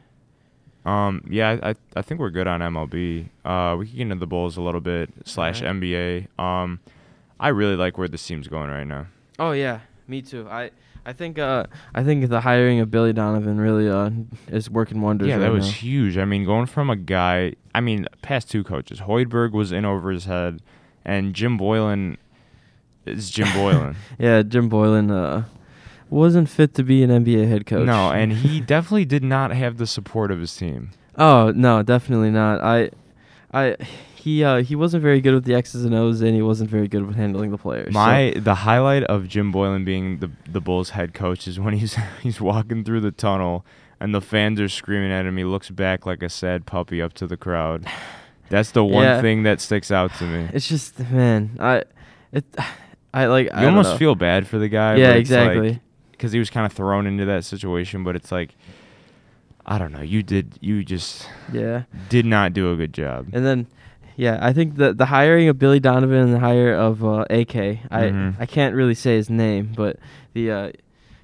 [0.85, 3.27] Um, yeah, I I, think we're good on MLB.
[3.45, 5.77] Uh, we can get into the Bulls a little bit slash Alright.
[5.77, 6.39] NBA.
[6.39, 6.81] Um,
[7.39, 9.07] I really like where this team's going right now.
[9.39, 10.49] Oh yeah, me too.
[10.51, 10.71] I
[11.05, 11.65] I think uh
[11.95, 14.11] I think the hiring of Billy Donovan really uh
[14.49, 15.29] is working wonders.
[15.29, 15.73] Yeah, right that was now.
[15.73, 16.19] huge.
[16.19, 20.11] I mean, going from a guy, I mean, past two coaches, Hoiberg was in over
[20.11, 20.63] his head,
[21.05, 22.17] and Jim Boylen
[23.07, 23.97] is Jim Boylen.
[24.19, 25.45] Yeah, Jim Boylen uh
[26.11, 27.87] wasn't fit to be an NBA head coach.
[27.87, 30.91] No, and he definitely did not have the support of his team.
[31.17, 32.61] Oh no, definitely not.
[32.61, 32.91] I,
[33.53, 33.77] I,
[34.15, 36.89] he uh he wasn't very good with the X's and O's, and he wasn't very
[36.89, 37.93] good with handling the players.
[37.93, 41.75] so- My the highlight of Jim Boylen being the the Bulls head coach is when
[41.75, 43.65] he's he's walking through the tunnel
[43.99, 45.37] and the fans are screaming at him.
[45.37, 47.87] He looks back like a sad puppy up to the crowd.
[48.49, 49.21] That's the one Yeah.
[49.21, 50.49] thing that sticks out to me.
[50.53, 51.85] it's just man, I,
[52.33, 52.45] it,
[53.15, 53.49] I like.
[53.53, 54.97] I You don't almost feel bad for the guy.
[54.97, 55.81] Yeah, it's like- exactly.
[56.21, 58.05] Because he was kind of thrown into that situation.
[58.05, 58.55] But it's like,
[59.65, 60.03] I don't know.
[60.03, 60.59] You did.
[60.61, 63.29] You just yeah, did not do a good job.
[63.33, 63.67] and then.
[64.17, 67.57] Yeah, I think the the hiring of Billy Donovan and the hire of uh, AK.
[67.57, 68.35] I Mhm.
[68.39, 69.97] I can't really say his name, but
[70.35, 70.73] the uh,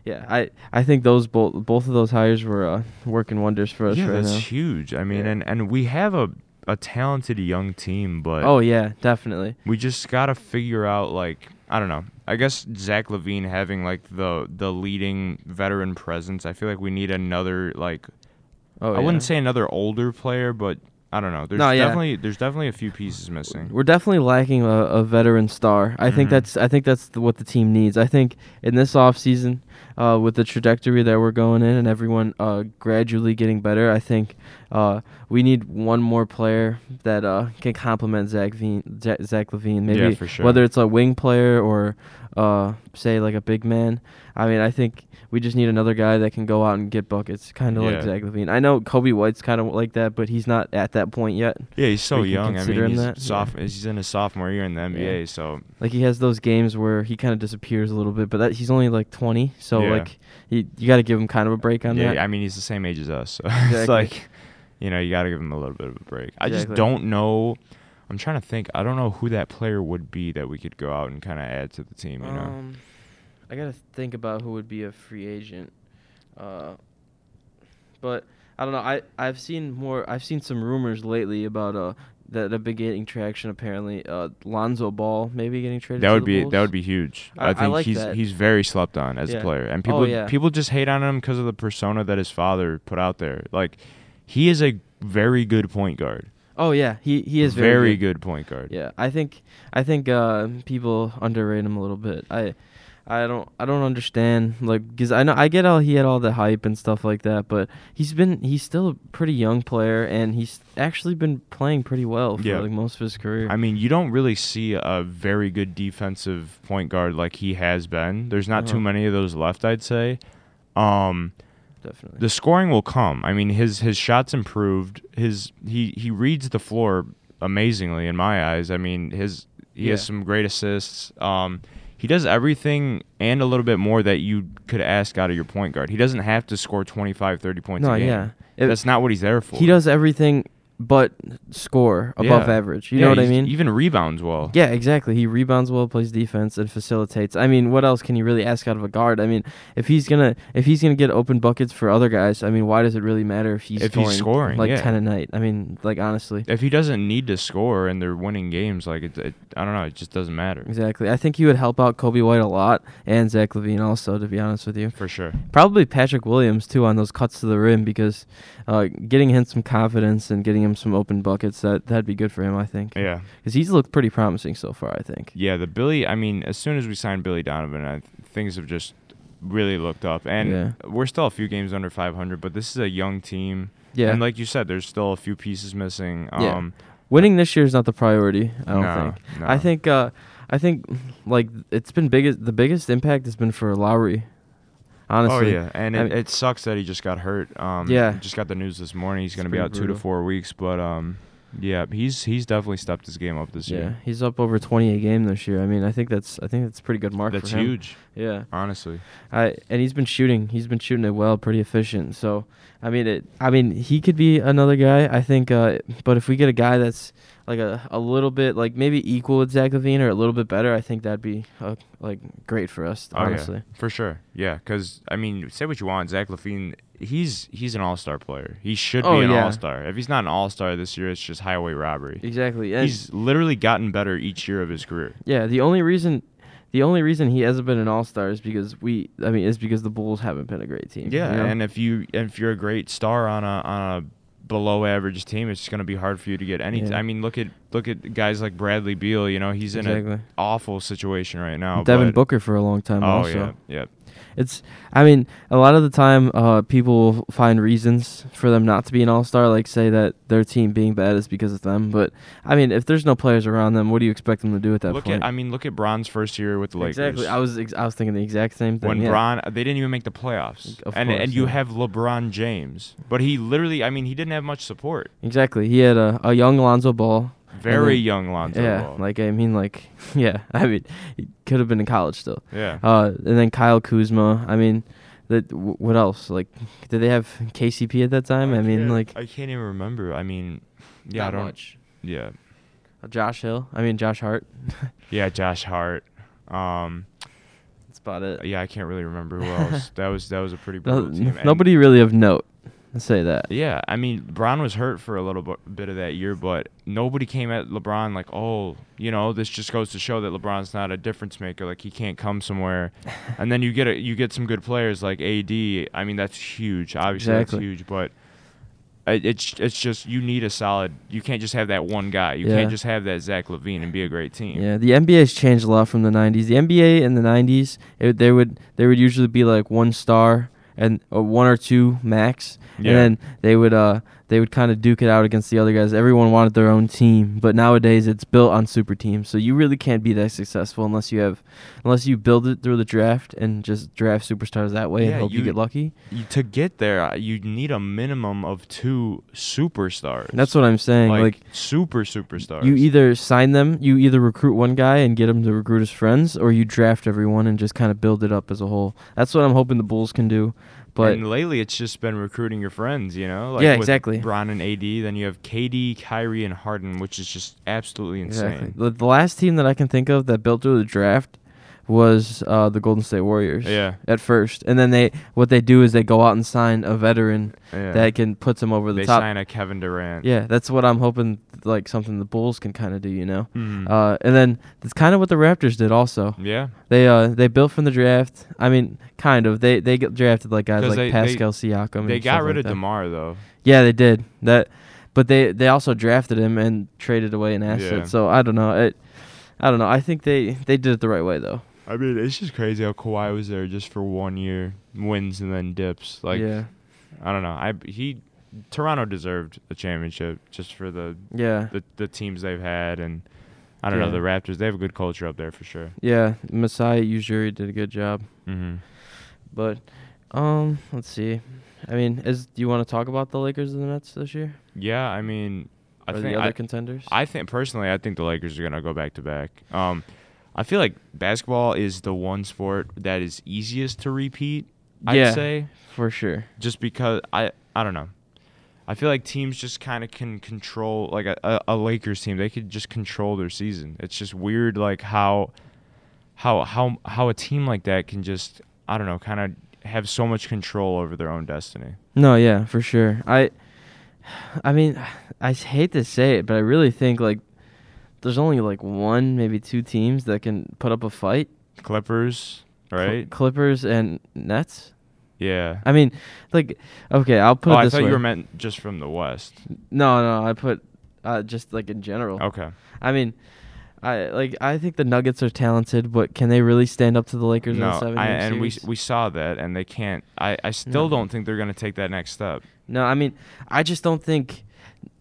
[0.07, 3.87] yeah, I I think those both both of those hires were uh, working wonders for
[3.89, 4.39] us yeah, right that's now.
[4.39, 4.95] huge.
[4.95, 5.33] I mean, Yeah.
[5.33, 6.31] and and we have a
[6.67, 9.57] a talented young team, but Oh yeah, definitely.
[9.67, 12.05] we just gotta figure out like I don't know.
[12.29, 16.47] I guess Zach LaVine having like the the leading veteran presence.
[16.47, 18.07] I feel like we need another like
[18.81, 20.79] Oh, I wouldn't say another older player, but
[21.13, 21.47] I don't know.
[21.47, 21.85] There's No, yeah.
[21.85, 23.69] definitely there's definitely a few pieces missing.
[23.73, 25.97] We're definitely lacking a, a veteran star.
[25.99, 26.31] I think Mhm.
[26.31, 27.97] that's I think that's the, what the team needs.
[27.97, 29.61] I think in this offseason,
[29.97, 33.99] uh, with the trajectory that we're going in and everyone uh, gradually getting better, I
[33.99, 34.37] think
[34.71, 39.83] uh, we need one more player that uh, can complement Zach, Veen, Zach, Zach LaVine.
[39.83, 40.45] Maybe Yeah, sure.
[40.45, 41.97] whether it's a wing player or
[42.37, 44.01] uh, say like a big man.
[44.37, 47.09] I mean, I think we just need another guy that can go out and get
[47.09, 47.91] buckets, kind of Yeah.
[47.93, 48.49] like Zach LaVine.
[48.49, 51.57] I know Coby White's kind of like that, but he's not at that point yet.
[51.77, 52.59] Yeah, he's so young.
[52.59, 53.63] I mean, he's that, soph- yeah.
[53.63, 55.25] he's in his sophomore year in the NBA, Yeah.
[55.27, 58.39] so Like he has those games where he kind of disappears a little bit, but
[58.39, 60.19] that he's only like 20, so like
[60.51, 62.03] he, you got to give him kind of a break on that.
[62.03, 62.21] yeah, that.
[62.21, 63.79] I mean, he's the same age as us, so Exactly.
[63.81, 64.29] it's like,
[64.81, 66.31] you know, you got to give him a little bit of a break.
[66.39, 67.57] I just don't know.
[68.09, 68.69] I'm trying to think.
[68.75, 71.41] I don't know who that player would be that we could go out and kind
[71.41, 72.23] of add to the team.
[72.23, 72.77] You know, Um,
[73.51, 75.73] I gotta think about who would be a free agent.
[76.37, 76.75] Uh,
[78.01, 78.25] but
[78.59, 78.79] I don't know.
[78.79, 80.09] I I've seen more.
[80.09, 81.95] I've seen some rumors lately about uh
[82.31, 83.51] that have been getting traction.
[83.51, 86.03] Apparently, uh, Lonzo Ball maybe getting traded.
[86.03, 86.53] That would be Bulls.
[86.53, 87.31] that would be huge.
[87.39, 88.15] I- I I think like he's that.
[88.17, 89.39] he's very slept on as Yeah.
[89.39, 90.27] a player, and Oh, people yeah.
[90.27, 93.45] people just hate on him because of the persona that his father put out there.
[93.53, 93.77] Like,
[94.25, 96.31] he is a very good point guard.
[96.59, 98.21] Oh yeah, he he is very, very, good.
[98.23, 98.71] point guard.
[98.73, 99.43] Yeah, I think
[99.73, 102.25] I think uh, people underrate him a little bit.
[102.31, 102.55] I
[103.09, 106.19] I don't I don't understand like because I know I get all he had all
[106.19, 110.05] the hype and stuff like that, but he's been he's still a pretty young player
[110.05, 112.59] and he's actually been playing pretty well for Yeah.
[112.59, 113.49] like most of his career.
[113.49, 117.87] I mean, you don't really see a very good defensive point guard like he has
[117.87, 118.29] been.
[118.29, 118.81] There's not too Uh-huh.
[118.81, 120.19] many of those left, I'd say.
[120.75, 121.33] Um,
[121.85, 122.19] Definitely.
[122.19, 123.25] the scoring will come.
[123.25, 125.01] I mean, his his shots improved.
[125.17, 127.07] His he he reads the floor
[127.41, 128.71] amazingly in my eyes.
[128.71, 131.13] I mean, his he has some great assists.
[131.21, 131.61] Um,
[131.97, 135.45] he does everything and a little bit more that you could ask out of your
[135.45, 135.91] point guard.
[135.91, 138.09] He doesn't have to score 25, 30 points no, a game.
[138.09, 138.29] yeah.
[138.57, 139.57] That's not what he's there for.
[139.57, 140.45] he does everything
[140.79, 141.13] but
[141.51, 142.55] score above Yeah.
[142.55, 142.93] average.
[142.93, 143.47] You Yeah, know what I mean?
[143.47, 144.51] Even rebounds well.
[144.55, 145.15] Yeah, exactly.
[145.15, 147.35] He rebounds well, plays defense, and facilitates.
[147.35, 149.19] I mean, what else can you really ask out of a guard?
[149.21, 149.43] I mean,
[149.75, 152.83] if he's gonna if he's gonna get open buckets for other guys, I mean, why
[152.83, 154.81] does it really matter if he's If he's scoring, scoring, like yeah.
[154.83, 155.31] ten a night?
[155.33, 159.03] I mean, like honestly, If he doesn't need to score and they're winning games, like
[159.03, 160.63] it, it I don't know, it just doesn't matter.
[160.67, 161.09] exactly.
[161.11, 164.19] I think he would help out Coby White a lot and Zach LaVine also.
[164.19, 165.33] To be honest with you, For sure.
[165.53, 168.27] probably Patrick Williams too on those cuts to the rim because
[168.69, 172.33] uh, getting him some confidence and getting him some open buckets that that'd be good
[172.33, 172.57] for him.
[172.57, 172.95] I think.
[172.97, 173.21] Yeah.
[173.39, 174.95] Because he's looked pretty promising so far.
[174.99, 175.33] I think.
[175.35, 176.07] Yeah, the Billy.
[176.07, 178.95] I mean, as soon as we signed Billy Donovan, I, things have just
[179.41, 180.73] really looked up, and Yeah.
[180.89, 182.41] we're still a few games under 500.
[182.41, 184.11] But this is a young team, Yeah.
[184.11, 186.29] and like you said, there's still a few pieces missing.
[186.33, 186.57] Yeah.
[186.57, 186.73] Um,
[187.09, 188.51] Winning this year is not the priority.
[188.67, 189.41] I don't no, think.
[189.41, 189.47] no.
[189.47, 190.11] I think uh,
[190.51, 190.85] I think
[191.25, 194.25] like it's been biggest the biggest impact has been for Lauri.
[195.09, 195.57] Honestly.
[195.57, 197.49] Oh yeah, and I it, mean- it sucks that he just got hurt.
[197.61, 198.13] Um, Yeah.
[198.21, 199.23] just got the news this morning.
[199.23, 201.19] He's going to be out two to four weeks, but um,
[201.61, 203.79] yeah, he's he's definitely stepped his game up this year.
[203.81, 203.99] Yeah, year.
[204.05, 205.63] he's up over 20 a game this year.
[205.63, 207.67] I mean, I think that's I think that's a pretty good mark That's for him.
[207.67, 208.45] huge, Yeah.
[208.53, 209.01] honestly.
[209.33, 210.49] I and he's been shooting.
[210.49, 212.17] He's been shooting it well, pretty efficient.
[212.17, 212.45] So,
[212.83, 216.27] I mean it I mean, he could be another guy, I think uh but if
[216.29, 217.13] we get a guy that's
[217.47, 220.49] like a, a little bit like maybe equal with Zach LaVine or a little bit
[220.49, 223.27] better, I think that'd be uh, like great for us, Oh, yeah.
[223.27, 223.63] honestly.
[223.75, 224.55] For sure, yeah.
[224.55, 226.75] Because I mean, say what you want, Zach LaVine.
[226.99, 228.57] He's he's an all star player.
[228.63, 229.45] He should Oh, be an yeah.
[229.45, 229.85] all star.
[229.85, 232.21] If he's not an all star this year, it's just highway robbery.
[232.23, 232.73] Exactly.
[232.73, 235.15] And He's literally gotten better each year of his career.
[235.27, 236.23] Yeah, the only reason
[236.73, 239.59] the only reason he hasn't been an all star is because we I mean is
[239.59, 241.11] because the Bulls haven't been a great team.
[241.13, 241.45] Yeah, you know?
[241.45, 244.05] and if you if you're a great star on a on a
[244.47, 246.81] below average team, it's just going to be hard for you to get any.
[246.83, 246.97] Yeah.
[246.97, 249.29] I mean, look at look at guys like Bradley Beal.
[249.29, 251.83] You know, he's in an awful situation right now.
[251.83, 253.55] Devin Booker for a long time Oh also.
[253.69, 253.85] yeah, yeah.
[254.37, 254.63] It's
[254.93, 258.85] I mean, a lot of the time uh people will find reasons for them not
[258.87, 261.63] to be an all star, like say that their team being bad is because of
[261.63, 261.91] them.
[261.91, 262.13] But
[262.45, 264.75] I mean, if there's no players around them, what do you expect them to do
[264.75, 265.23] at that Look point?
[265.23, 266.99] at I mean, look at Bron's first year with the Lakers.
[266.99, 267.27] exactly.
[267.27, 268.89] I was ex- I was thinking the exact same thing.
[268.89, 269.09] when yeah.
[269.11, 272.95] Bron they didn't even make the playoffs, Of and course, and you have LeBron James,
[273.09, 275.11] but he literally, I mean, he didn't have much support.
[275.23, 275.69] Exactly.
[275.69, 277.33] He had a, a young Lonzo Ball.
[277.61, 278.97] Very then- young Lonzo yeah, Ball.
[278.99, 280.39] like I mean, like yeah.
[280.53, 280.85] I mean,
[281.17, 282.43] he could have been in college still.
[282.53, 284.45] yeah, Uh, and then Kyle Kuzma.
[284.49, 284.83] I mean,
[285.29, 286.31] that w- what else?
[286.31, 286.47] Like,
[286.89, 288.55] did they have KCP at that time?
[288.55, 290.15] I, mean, like, I can't even remember.
[290.15, 290.61] I mean,
[291.09, 291.45] yeah, not I don't.
[291.47, 291.79] much.
[292.03, 292.31] Yeah,
[293.03, 293.69] Uh, Josh Hill.
[293.73, 294.47] I mean, Josh Hart.
[295.11, 296.05] yeah, Josh Hart.
[296.49, 297.07] Um,
[297.89, 298.45] That's about it.
[298.45, 299.91] yeah, I can't really remember who else.
[299.97, 301.29] that was that was a pretty No, brutal team.
[301.37, 302.47] And- nobody really of note.
[302.95, 303.47] Let's say that.
[303.51, 305.43] Yeah, I mean, Bron was hurt for a little
[305.75, 309.71] bit of that year, but nobody came at LeBron like, oh, you know, this just
[309.71, 311.67] goes to show that LeBron's not a difference maker.
[311.67, 312.93] Like he can't come somewhere,
[313.39, 315.51] and then you get a, you get some good players like AD.
[315.93, 316.97] I mean, that's huge.
[316.97, 317.59] Obviously, Exactly.
[317.59, 318.13] that's huge, but.
[319.09, 320.93] It's it's just you need a solid.
[321.09, 322.35] You can't just have that one guy.
[322.35, 322.57] You Yeah.
[322.57, 324.61] can't just have that Zach LaVine and be a great team.
[324.61, 326.47] Yeah, the NBA's changed a lot from the '90s.
[326.47, 330.51] The NBA in the '90s, it, there would they would usually be like one star
[330.77, 332.91] and or one or two max, Yeah.
[332.93, 335.73] and then they would uh they would kind of duke it out against the other
[335.73, 335.95] guys.
[335.95, 339.29] Everyone wanted their own team, but nowadays it's built on super teams.
[339.29, 341.43] So you really can't be that successful unless you have
[341.85, 345.33] unless you build it through the draft and just draft superstars that way and hope
[345.33, 345.93] you, you- get lucky.
[346.11, 350.31] You- to get there, uh, you need a minimum of two superstars.
[350.33, 351.09] That's what I'm saying.
[351.11, 352.65] like, like super superstars.
[352.65, 355.91] You either sign them, you either recruit one guy and get him to recruit his
[355.91, 358.95] friends, or you draft everyone and just kind of build it up as a whole.
[359.15, 360.55] That's what I'm hoping the Bulls can do.
[360.97, 363.61] But and lately, it's just been recruiting your friends, you know?
[363.61, 364.19] Yeah, with exactly.
[364.19, 364.81] Bron and AD.
[364.81, 368.53] Then you have KD, Kyrie, and Harden, which is just absolutely insane.
[368.53, 371.39] exactly, the, the last team that I can think of that built through the draft
[371.89, 373.65] was uh, the Golden State Warriors.
[373.65, 373.95] Yeah.
[374.09, 376.97] At first, and then they what they do is they go out and sign a
[376.97, 377.93] veteran Yeah.
[377.93, 379.21] that can puts them over the they top.
[379.23, 380.25] sign a Kevin Durant.
[380.25, 381.39] Yeah, that's what I'm hoping.
[381.65, 383.49] Like something the Bulls can kind of do, you know.
[383.57, 383.91] Mhm.
[383.91, 386.35] Uh, and then that's kind of what the Raptors did also.
[386.39, 386.69] yeah.
[386.89, 388.47] They uh they built from the draft.
[388.59, 389.61] I mean, kind of.
[389.61, 392.07] They they drafted like guys like they- they- Pascal Siakam.
[392.09, 392.69] They got rid like of that.
[392.71, 393.37] Demar though.
[393.65, 394.69] Yeah, they did that,
[395.15, 397.99] but they they also drafted him and traded away an asset.
[397.99, 398.05] Yeah.
[398.05, 398.73] So I don't know.
[398.87, 398.97] It,
[399.59, 399.89] I don't know.
[399.89, 401.63] I think they they did it the right way though.
[401.87, 405.53] I mean, it's just crazy how Kawhi was there just for one year, wins and
[405.53, 406.21] then dips.
[406.25, 406.65] Like yeah,
[407.23, 407.51] I don't know.
[407.51, 408.23] I he
[408.71, 413.23] Toronto deserved a championship just for the yeah, the, the teams they've had and
[413.83, 414.57] I don't know the Raptors.
[414.57, 415.91] They have a good culture up there for sure.
[416.01, 416.35] yeah.
[416.51, 418.77] Masai Ujiri did a good job, Mm-hmm.
[419.53, 419.79] but
[420.33, 421.41] um, let's see.
[421.89, 424.35] I mean, is do you want to talk about the Lakers and the Nets this
[424.35, 424.57] year?
[424.75, 425.69] Yeah, I mean,
[426.09, 427.05] I or think the other I, contenders?
[427.13, 429.51] I think personally, I think the Lakers are gonna go back to back.
[429.71, 430.03] Um,
[430.57, 434.67] I feel like basketball is the one sport that is easiest to repeat.
[435.05, 435.29] Yeah.
[435.29, 436.47] I'd say for sure.
[436.59, 438.09] just because I I don't know.
[438.89, 442.37] I feel like teams just kind of can control like a, a, a Lakers team.
[442.37, 443.97] They could just control their season.
[444.01, 445.51] It's just weird like how
[446.37, 449.53] how how how a team like that can just I don't know kind of
[449.87, 451.95] have so much control over their own destiny.
[452.15, 453.23] No, yeah, for sure.
[453.27, 453.51] I,
[454.65, 455.01] I mean,
[455.41, 457.39] I hate to say it, but I really think like
[458.21, 461.49] there's only like one, maybe two teams that can put up a fight.
[461.83, 463.31] Clippers, Cl- right?
[463.31, 464.93] Clippers and Nets.
[465.39, 465.81] yeah.
[465.85, 466.13] I mean,
[466.53, 466.79] like,
[467.13, 468.07] okay, I'll put oh, it I this thought way.
[468.09, 469.55] you were meant just from the West.
[469.91, 470.83] no, no, I put
[471.25, 472.43] uh, just like in general.
[472.43, 472.69] Okay.
[473.03, 473.35] I mean,
[474.03, 477.37] I like I think the Nuggets are talented, but can they really stand up to
[477.39, 479.85] the Lakers in No, a seven I, game and we we saw that, and they
[479.85, 480.23] can't.
[480.39, 481.17] I I still No.
[481.17, 482.63] don't think they're gonna take that next step.
[482.89, 483.33] No, I mean,
[483.69, 484.65] I just don't think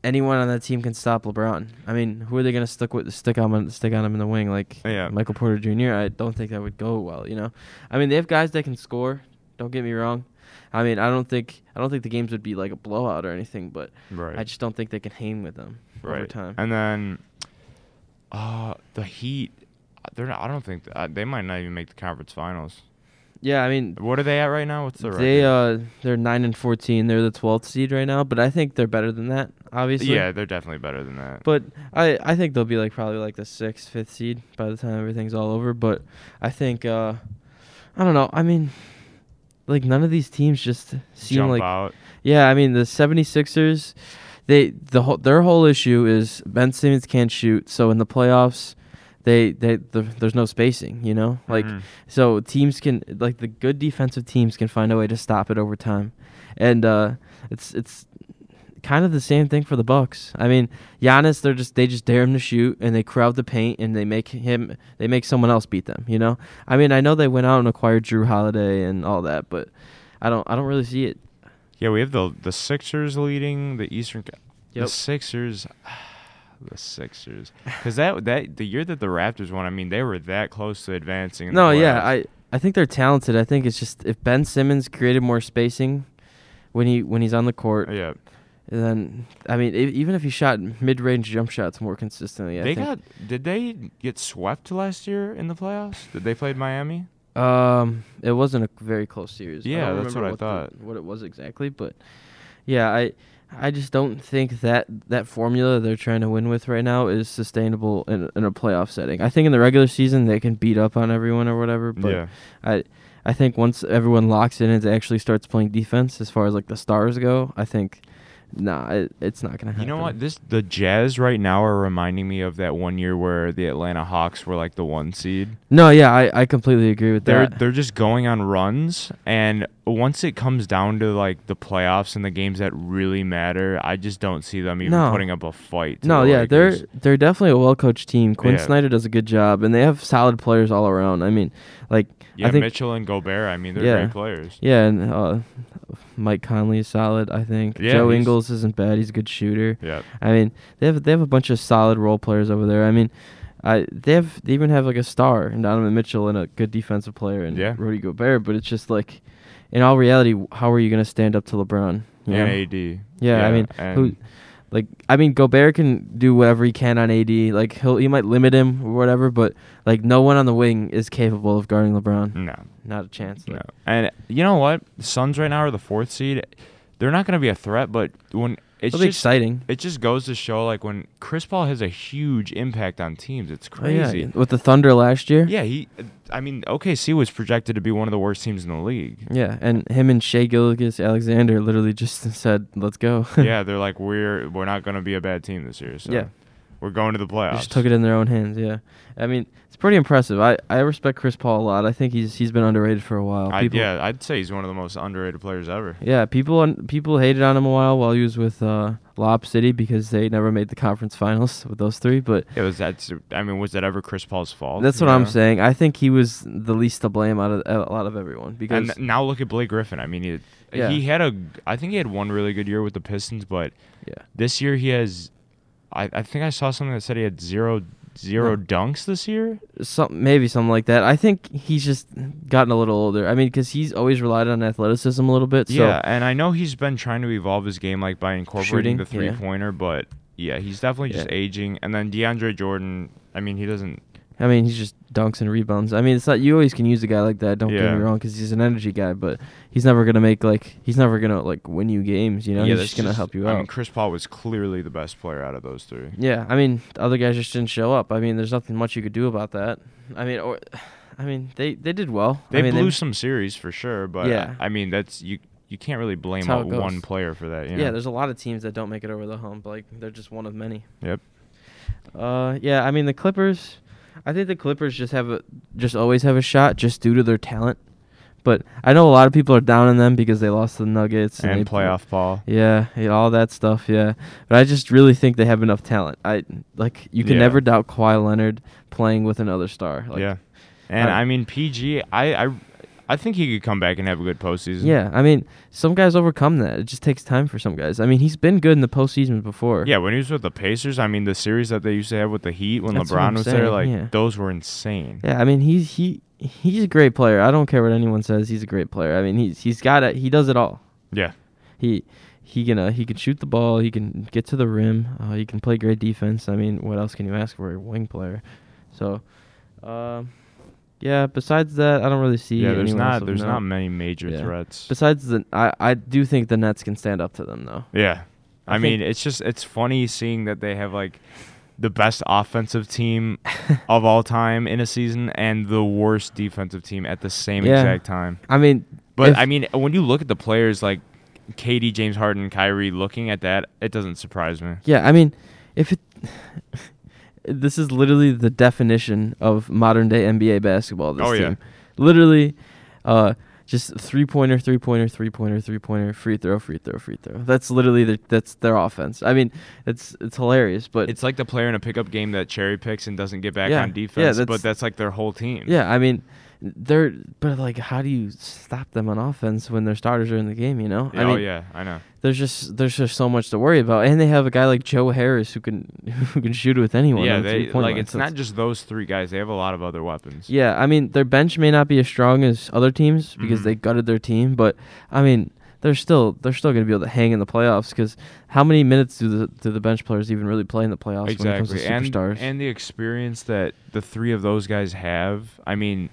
[0.05, 1.67] anyone on that team can stop LeBron.
[1.87, 3.11] I mean, who are they gonna stick with?
[3.13, 5.09] Stick on stick on him in the wing like Yeah.
[5.09, 5.93] Michael Porter Jr.
[5.93, 7.27] I don't think that would go well.
[7.27, 7.51] You know,
[7.91, 9.21] I mean, they have guys that can score.
[9.57, 10.25] Don't get me wrong.
[10.71, 13.25] I mean, I don't think I don't think the games would be like a blowout
[13.25, 14.37] or anything, but Right.
[14.37, 16.55] I just don't think they can hang with them over time.
[16.57, 17.19] And then,
[18.31, 19.51] uh, the Heat.
[20.15, 22.81] They're not, I don't think uh, they might not even make the conference finals.
[23.41, 24.85] yeah, I mean, What are they at right now?
[24.85, 25.81] What's the they record?
[25.81, 27.07] uh they're nine and fourteen.
[27.07, 29.51] They're the twelfth seed right now, but I think they're better than that.
[29.73, 31.43] Obviously, yeah, they're definitely better than that.
[31.43, 31.63] But
[31.93, 34.97] I, I think they'll be like probably like the sixth, fifth seed by the time
[34.99, 35.73] everything's all over.
[35.73, 36.01] But
[36.41, 37.13] I think uh
[37.97, 38.29] I don't know.
[38.31, 38.69] I mean
[39.67, 41.93] like none of these teams just seem Jump like out.
[42.23, 43.93] Yeah, I mean the 76ers
[44.47, 48.75] they the whole their whole issue is Ben Simmons can't shoot, so in the playoffs
[49.23, 51.39] they they the, there's no spacing, you know?
[51.47, 51.81] Like Mhm.
[52.07, 55.57] so teams can like the good defensive teams can find a way to stop it
[55.57, 56.11] over time.
[56.57, 57.13] And uh
[57.49, 58.05] it's it's
[58.85, 60.31] kind of the same thing for the Bucks.
[60.37, 60.69] I mean,
[61.01, 63.95] Giannis they're just they just dare him to shoot and they crowd the paint and
[63.95, 66.37] they make him they make someone else beat them, you know?
[66.67, 69.69] I mean, I know they went out and acquired Jrue Holiday and all that, but
[70.21, 71.17] I don't I don't really see it.
[71.79, 74.23] Yeah, we have the the Sixers leading the Eastern.
[74.23, 74.37] Co-
[74.73, 75.67] The Sixers.
[76.61, 80.19] The Sixers, because that that the year that the Raptors won, I mean, they were
[80.19, 81.47] that close to advancing.
[81.49, 82.05] in the No, yeah.
[82.05, 83.35] I I think they're talented.
[83.35, 86.05] I think it's just if Ben Simmons created more spacing
[86.71, 88.13] when he when he's on the court, yeah,
[88.69, 92.75] then I mean, e- even if he shot mid-range jump shots more consistently, I they
[92.75, 92.99] think, got.
[93.27, 96.11] Did they get swept last year in the playoffs?
[96.11, 97.07] Did they play Miami?
[97.35, 99.65] Um, it wasn't a very close series.
[99.65, 100.81] Yeah, that's remember what I the- thought.
[100.81, 101.93] what it was exactly, but
[102.65, 103.11] yeah, I
[103.57, 107.27] I just don't think that that formula they're trying to win with right now is
[107.29, 109.21] sustainable in in a playoff setting.
[109.21, 112.11] I think in the regular season they can beat up on everyone or whatever, but
[112.11, 112.27] yeah,
[112.63, 112.83] I
[113.25, 116.67] I think once everyone locks in and actually starts playing defense, as far as like
[116.67, 118.01] the stars go, I think
[118.55, 119.81] nah, it, it's not gonna happen.
[119.87, 120.19] you know what?
[120.19, 124.03] This the Jazz right now are reminding me of that one year where the Atlanta
[124.05, 125.49] Hawks were like the one seed.
[125.69, 127.59] No, yeah, I, I completely agree with They're that.
[127.59, 132.23] they're just going on runs, and once it comes down to like the playoffs and
[132.25, 135.11] the games that really matter, I just don't see them even No.
[135.11, 136.03] putting up a fight.
[136.03, 136.79] No, the yeah, Lakers.
[136.79, 138.35] they're they're definitely a well coached team.
[138.35, 138.65] Quin Yeah.
[138.65, 141.23] Snyder does a good job, and they have solid players all around.
[141.23, 141.51] I mean,
[141.89, 142.07] like
[142.37, 143.47] yeah, I think Mitchell and Gobert.
[143.49, 143.97] I mean, they're Yeah.
[144.03, 144.57] great players.
[144.61, 145.39] yeah, and uh,
[146.17, 147.29] Mike Conley is solid.
[147.29, 148.97] I think Yeah, Joe Ingles isn't bad.
[148.97, 149.77] He's a good shooter.
[149.81, 152.85] Yeah, I mean, they have they have a bunch of solid role players over there.
[152.85, 153.09] I mean,
[153.63, 156.71] I they have they even have like a star in Donovan Mitchell and a good
[156.71, 157.75] defensive player and Yeah.
[157.77, 158.43] Rudy Gobert.
[158.43, 159.21] But it's just like,
[159.71, 162.01] in all reality, how are you gonna stand up to LeBron?
[162.27, 162.45] you know?
[162.45, 162.73] and AD.
[162.73, 164.15] Yeah, yeah, I mean, who,
[164.75, 167.29] like, I mean, Gobert can do whatever he can on AD.
[167.29, 169.53] Like, he'll he might limit him or whatever, but
[169.85, 172.35] like, no one on the wing is capable of guarding LeBron.
[172.35, 172.53] no,
[172.83, 173.47] Not a chance.
[173.47, 173.61] no.
[173.85, 174.81] And you know what?
[174.97, 176.45] The Suns right now are the fourth seed.
[176.99, 179.61] They're not going to be a threat, but when it's It'll just exciting.
[179.67, 183.49] it just goes to show like when Chris Paul has a huge impact on teams,
[183.49, 184.25] it's Oh, yeah, crazy.
[184.33, 185.45] With the Thunder last year.
[185.47, 185.87] yeah, he.
[186.31, 189.27] I mean, OKC was projected to be one of the worst teams in the league.
[189.31, 194.49] Yeah, and him and Shai Gilgeous-Alexander literally just said, "Let's go." yeah, they're like we're
[194.49, 195.97] we're not going to be a bad team this year.
[195.99, 196.25] So Yeah.
[196.79, 197.57] we're going to the playoffs.
[197.57, 198.57] just took it in their own hands.
[198.57, 198.77] Yeah,
[199.17, 199.45] I mean
[199.75, 200.39] it's pretty impressive.
[200.39, 201.85] I, I respect Chris Paul a lot.
[201.85, 203.51] I think he's he's been underrated for a while.
[203.51, 205.97] I, People, yeah, I'd say he's one of the most underrated players ever.
[205.99, 206.23] yeah.
[206.23, 209.73] People un- people hated on him a while while he was with uh, Lob City
[209.73, 212.21] because they never made the conference finals with those three.
[212.21, 213.05] But It was that.
[213.31, 214.81] I mean, was that ever Chris Paul's fault?
[214.81, 215.59] that's what I'm saying.
[215.59, 218.91] I think he was the least to blame out of a lot of everyone because
[218.91, 219.99] And now look at Blake Griffin.
[219.99, 220.39] I mean, he
[220.71, 220.87] Yeah.
[220.87, 221.33] he had a.
[221.67, 223.73] I think he had one really good year with the Pistons, but
[224.07, 224.13] yeah.
[224.33, 225.31] this year he has.
[225.91, 227.81] I, I think I saw something that said he had zero
[228.17, 229.59] zero dunks this year.
[229.81, 231.03] some maybe something like that.
[231.03, 232.07] I think he's just
[232.47, 233.27] gotten a little older.
[233.27, 235.67] I mean, because he's always relied on athleticism a little bit.
[235.67, 238.97] So yeah, and I know he's been trying to evolve his game like by incorporating
[238.97, 239.31] Shooting, the yeah.
[239.31, 240.05] three pointer, but
[240.37, 241.35] yeah, he's definitely just Yeah.
[241.35, 241.79] aging.
[241.81, 243.09] And then DeAndre Jordan.
[243.33, 244.01] I mean, he doesn't.
[244.39, 245.93] I mean, he's just dunks and rebounds.
[245.93, 247.57] I mean, it's not you always can use a guy like that.
[247.57, 249.39] Don't get me wrong, because he's an energy guy, but
[249.71, 252.45] he's never gonna make like he's never gonna like win you games.
[252.47, 253.55] You know, yeah, he's just gonna help you I out.
[253.55, 256.11] I mean, Chris Paul was clearly the best player out of those three.
[256.17, 258.11] yeah, I mean, the other guys just didn't show up.
[258.11, 259.79] I mean, there's nothing much you could do about that.
[260.15, 260.59] I mean, or
[261.17, 262.43] I mean, they they did well.
[262.51, 264.55] They I mean, blew some series for sure, but Yeah.
[264.59, 265.39] I mean that's you.
[265.67, 266.79] You can't really blame That's how a- it goes.
[266.79, 267.69] one player for that.
[267.69, 269.65] You Yeah, there's a lot of teams that don't make it over the hump.
[269.65, 270.83] Like they're just one of many.
[271.01, 271.21] Yep.
[272.13, 272.83] Uh, yeah.
[272.83, 273.77] I mean, the Clippers.
[274.25, 275.41] I think the Clippers just have a
[275.75, 277.77] just always have a shot just due to their talent.
[278.43, 280.85] But I know a lot of people are down on them because they lost the
[280.85, 282.43] Nuggets and they- playoff ball.
[282.45, 283.89] Yeah, yeah, all that stuff.
[283.89, 284.13] Yeah,
[284.47, 286.19] but I just really think they have enough talent.
[286.23, 286.43] I
[286.75, 287.39] like you can Yeah.
[287.39, 288.61] never doubt Kawhi Leonard
[288.91, 290.05] playing with another star.
[290.07, 290.35] Like, yeah,
[290.89, 292.03] and I- I, mean PG.
[292.13, 292.51] I, I
[293.07, 294.85] I think he could come back and have a good postseason.
[294.85, 296.79] Yeah, I mean, some guys overcome that.
[296.79, 297.99] It just takes time for some guys.
[297.99, 299.85] I mean, he's been good in the postseason before.
[299.85, 302.17] Yeah, when he was with the Pacers, I mean the series that they used to
[302.17, 304.07] have with the Heat when That's LeBron was there, like yeah.
[304.11, 305.21] those were insane.
[305.23, 307.41] Yeah, I mean, he's he he's a great player.
[307.41, 308.49] I don't care what anyone says.
[308.49, 309.17] He's a great player.
[309.17, 310.15] I mean, he's he's got it.
[310.15, 310.81] He does it all.
[311.11, 311.33] Yeah.
[311.77, 312.03] He
[312.41, 313.79] he can uh, he can shoot the ball.
[313.79, 315.07] He can get to the rim.
[315.19, 316.47] Uh, he can play great defense.
[316.47, 318.43] I mean, what else can you ask for a wing player?
[318.91, 319.21] So,
[319.83, 320.31] um,
[320.99, 321.27] yeah.
[321.27, 322.57] Besides that, I don't really see.
[322.57, 324.39] Yeah, there's not there's not many major Yeah.
[324.39, 324.87] threats.
[324.87, 327.83] Besides the, I I do think the Nets can stand up to them though.
[327.93, 328.21] Yeah.
[328.67, 331.19] I I, mean, it's just it's funny seeing that they have like
[331.77, 333.37] the best offensive team
[333.89, 337.79] of all time in a season and the worst defensive team at the same Yeah.
[337.81, 338.39] exact time.
[338.49, 338.85] I mean,
[339.15, 341.01] But if- I mean, when you look at the players like
[341.57, 344.75] KD, James Harden, Kyrie, looking at that, it doesn't surprise me.
[344.85, 345.33] Yeah, I mean,
[345.75, 345.99] if it
[347.47, 351.13] this is literally the definition of modern day NBA basketball.
[351.13, 351.55] This Oh, yeah.
[351.97, 352.55] literally,
[353.03, 353.33] uh,
[353.65, 357.39] just three pointer, three pointer, three pointer, three pointer, free throw, free throw, free throw.
[357.39, 359.23] That's literally the, that's their offense.
[359.23, 359.51] I mean,
[359.87, 363.07] it's it's hilarious, but It's like the player in a pickup game that cherry picks
[363.07, 365.63] and doesn't get back Yeah, on yeah, defense, that's- but that's like their whole team.
[365.67, 366.21] yeah, I mean,
[366.61, 370.47] they're but like, how do you stop them on offense when their starters are in
[370.47, 370.79] the game?
[370.79, 371.99] You know, I oh yeah, I know.
[372.21, 374.83] there's just there's just so much to worry about, and they have a guy like
[374.83, 375.89] Joe Harris who can
[376.33, 377.25] who can shoot with anyone.
[377.25, 379.31] Yeah, they like line, it's so not just those three guys.
[379.31, 380.49] They have a lot of other weapons.
[380.49, 383.63] Yeah, I mean their bench may not be as strong as other teams because Mhm.
[383.63, 384.75] they gutted their team, but
[385.11, 385.51] I mean
[385.81, 388.17] they're still they're still going to be able to hang in the playoffs because
[388.47, 391.37] how many minutes do the do the bench players even really play in the playoffs
[391.37, 392.37] when it comes to Exactly, and superstars?
[392.39, 395.59] and the experience that the three of those guys have.
[395.67, 396.09] I mean,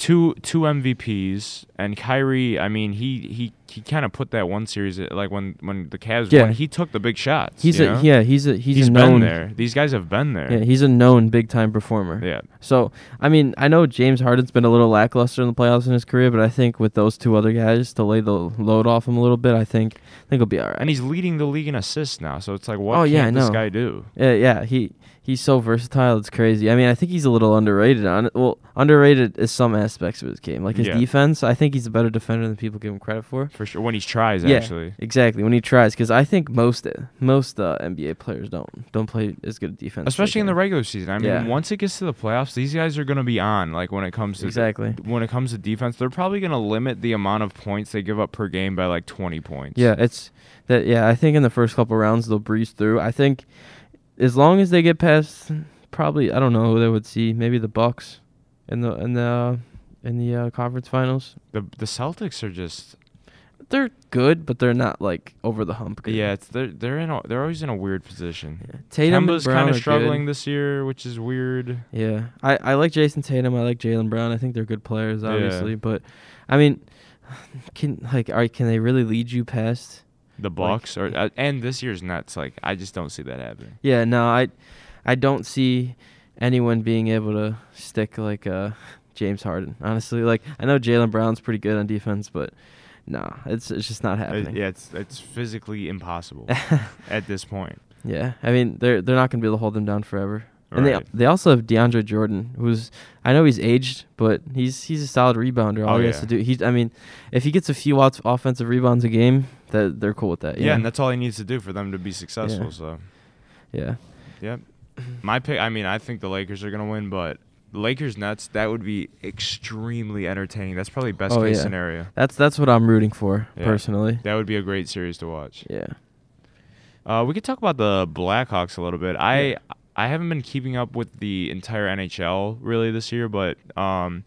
[0.00, 2.58] two two MVPs and Kyrie.
[2.58, 5.88] I mean, he he he kind of put that one series uh, like when when
[5.90, 6.42] the Cavs Yeah.
[6.42, 6.52] won.
[6.52, 7.62] He took the big shots.
[7.62, 8.00] he's a know?
[8.00, 9.52] yeah he's a he's, he's a been known there.
[9.54, 10.52] These guys have been there.
[10.52, 12.20] yeah he's a known big time performer.
[12.24, 12.40] Yeah.
[12.60, 15.92] So I mean I know James Harden's been a little lackluster in the playoffs in
[15.92, 19.06] his career, but I think with those two other guys to lay the load off
[19.08, 20.76] him a little bit, I think I think he'll be all right.
[20.78, 22.38] And he's leading the league in assists now.
[22.38, 24.04] So it's like, what Oh, can yeah, I this guy do?
[24.16, 24.92] Yeah, yeah, he
[25.22, 26.16] he's so versatile.
[26.18, 26.70] It's crazy.
[26.70, 28.34] I mean, I think he's a little underrated on it.
[28.34, 30.96] Well, underrated is some aspects of his game, like his Yeah.
[30.98, 31.42] defense.
[31.42, 33.50] I think he's a better defender than people give him credit for.
[33.60, 33.82] For sure.
[33.82, 34.56] When he tries, Yeah.
[34.56, 34.94] actually.
[34.98, 36.86] Exactly when he tries, because I think most
[37.18, 41.10] most uh, NBA players don't don't play as good defense, Especially in the regular season.
[41.10, 41.46] I mean, Yeah.
[41.46, 43.74] once it gets to the playoffs, these guys are going to be on.
[43.74, 44.94] Like when it comes to Exactly.
[45.04, 48.00] when it comes to defense, they're probably going to limit the amount of points they
[48.00, 49.76] give up per game by like 20 points.
[49.78, 50.30] Yeah, it's
[50.68, 50.86] that.
[50.86, 52.98] Yeah, I think in the first couple rounds they'll breeze through.
[52.98, 53.44] I think
[54.18, 55.52] as long as they get past,
[55.90, 57.34] probably I don't know who they would see.
[57.34, 58.20] Maybe the Bucks
[58.68, 59.56] in the in the uh,
[60.02, 61.36] in the uh, conference finals.
[61.52, 62.96] The the Celtics are just
[63.70, 66.02] They're good, but they're not like over the hump.
[66.02, 66.14] Good.
[66.14, 68.60] yeah, it's they're they're in a, they're always in a weird position.
[68.68, 68.80] Yeah.
[68.90, 69.80] Tatum Kemba's kind of good.
[69.80, 71.78] struggling this year, which is weird.
[71.92, 73.54] Yeah, I, I like Jayson Tatum.
[73.54, 74.32] I like Jaylen Brown.
[74.32, 75.30] I think they're good players, Yeah.
[75.30, 75.76] obviously.
[75.76, 76.02] But
[76.48, 76.80] I mean,
[77.74, 80.02] can like are can they really lead you past
[80.38, 82.36] the Bucks or uh, and this year's nuts?
[82.36, 83.78] Like I just don't see that happening.
[83.82, 84.48] Yeah, no, I
[85.06, 85.94] I don't see
[86.40, 88.70] anyone being able to stick like uh
[89.14, 89.76] James Harden.
[89.80, 92.52] Honestly, like I know Jaylen Brown's pretty good on defense, but
[93.10, 94.56] nah, it's it's just not Uh, happening.
[94.56, 96.46] yeah, it's it's physically impossible
[97.10, 97.80] at this point.
[98.04, 100.44] Yeah, I mean they're they're not gonna be able to hold them down forever.
[100.72, 101.06] And they Right.
[101.12, 102.92] they also have DeAndre Jordan, who's
[103.24, 105.84] I know he's aged, but he's he's a solid rebounder.
[105.86, 106.92] All Oh, he has to do, he's I mean,
[107.32, 110.58] if he gets a few offensive rebounds a game, that they're cool with that.
[110.58, 112.66] Yeah, Yeah, and that's all he needs to do for them to be successful.
[112.66, 112.70] Yeah.
[112.70, 112.98] So,
[113.72, 113.94] yeah.
[114.40, 114.60] yep.
[115.22, 115.58] My pick.
[115.58, 117.38] I mean, I think the Lakers are gonna win, but
[117.72, 120.74] Lakers Nets that would be extremely entertaining.
[120.76, 121.62] That's probably best Oh, case yeah.
[121.62, 122.06] scenario.
[122.14, 123.64] That's that's what I'm rooting for Yeah.
[123.64, 124.18] personally.
[124.24, 125.64] That would be a great series to watch.
[125.70, 125.86] Yeah.
[127.06, 129.16] Uh, we could talk about the Blackhawks a little bit.
[129.16, 129.58] I Yeah.
[129.96, 134.24] I haven't been keeping up with the entire NHL really this year, but um,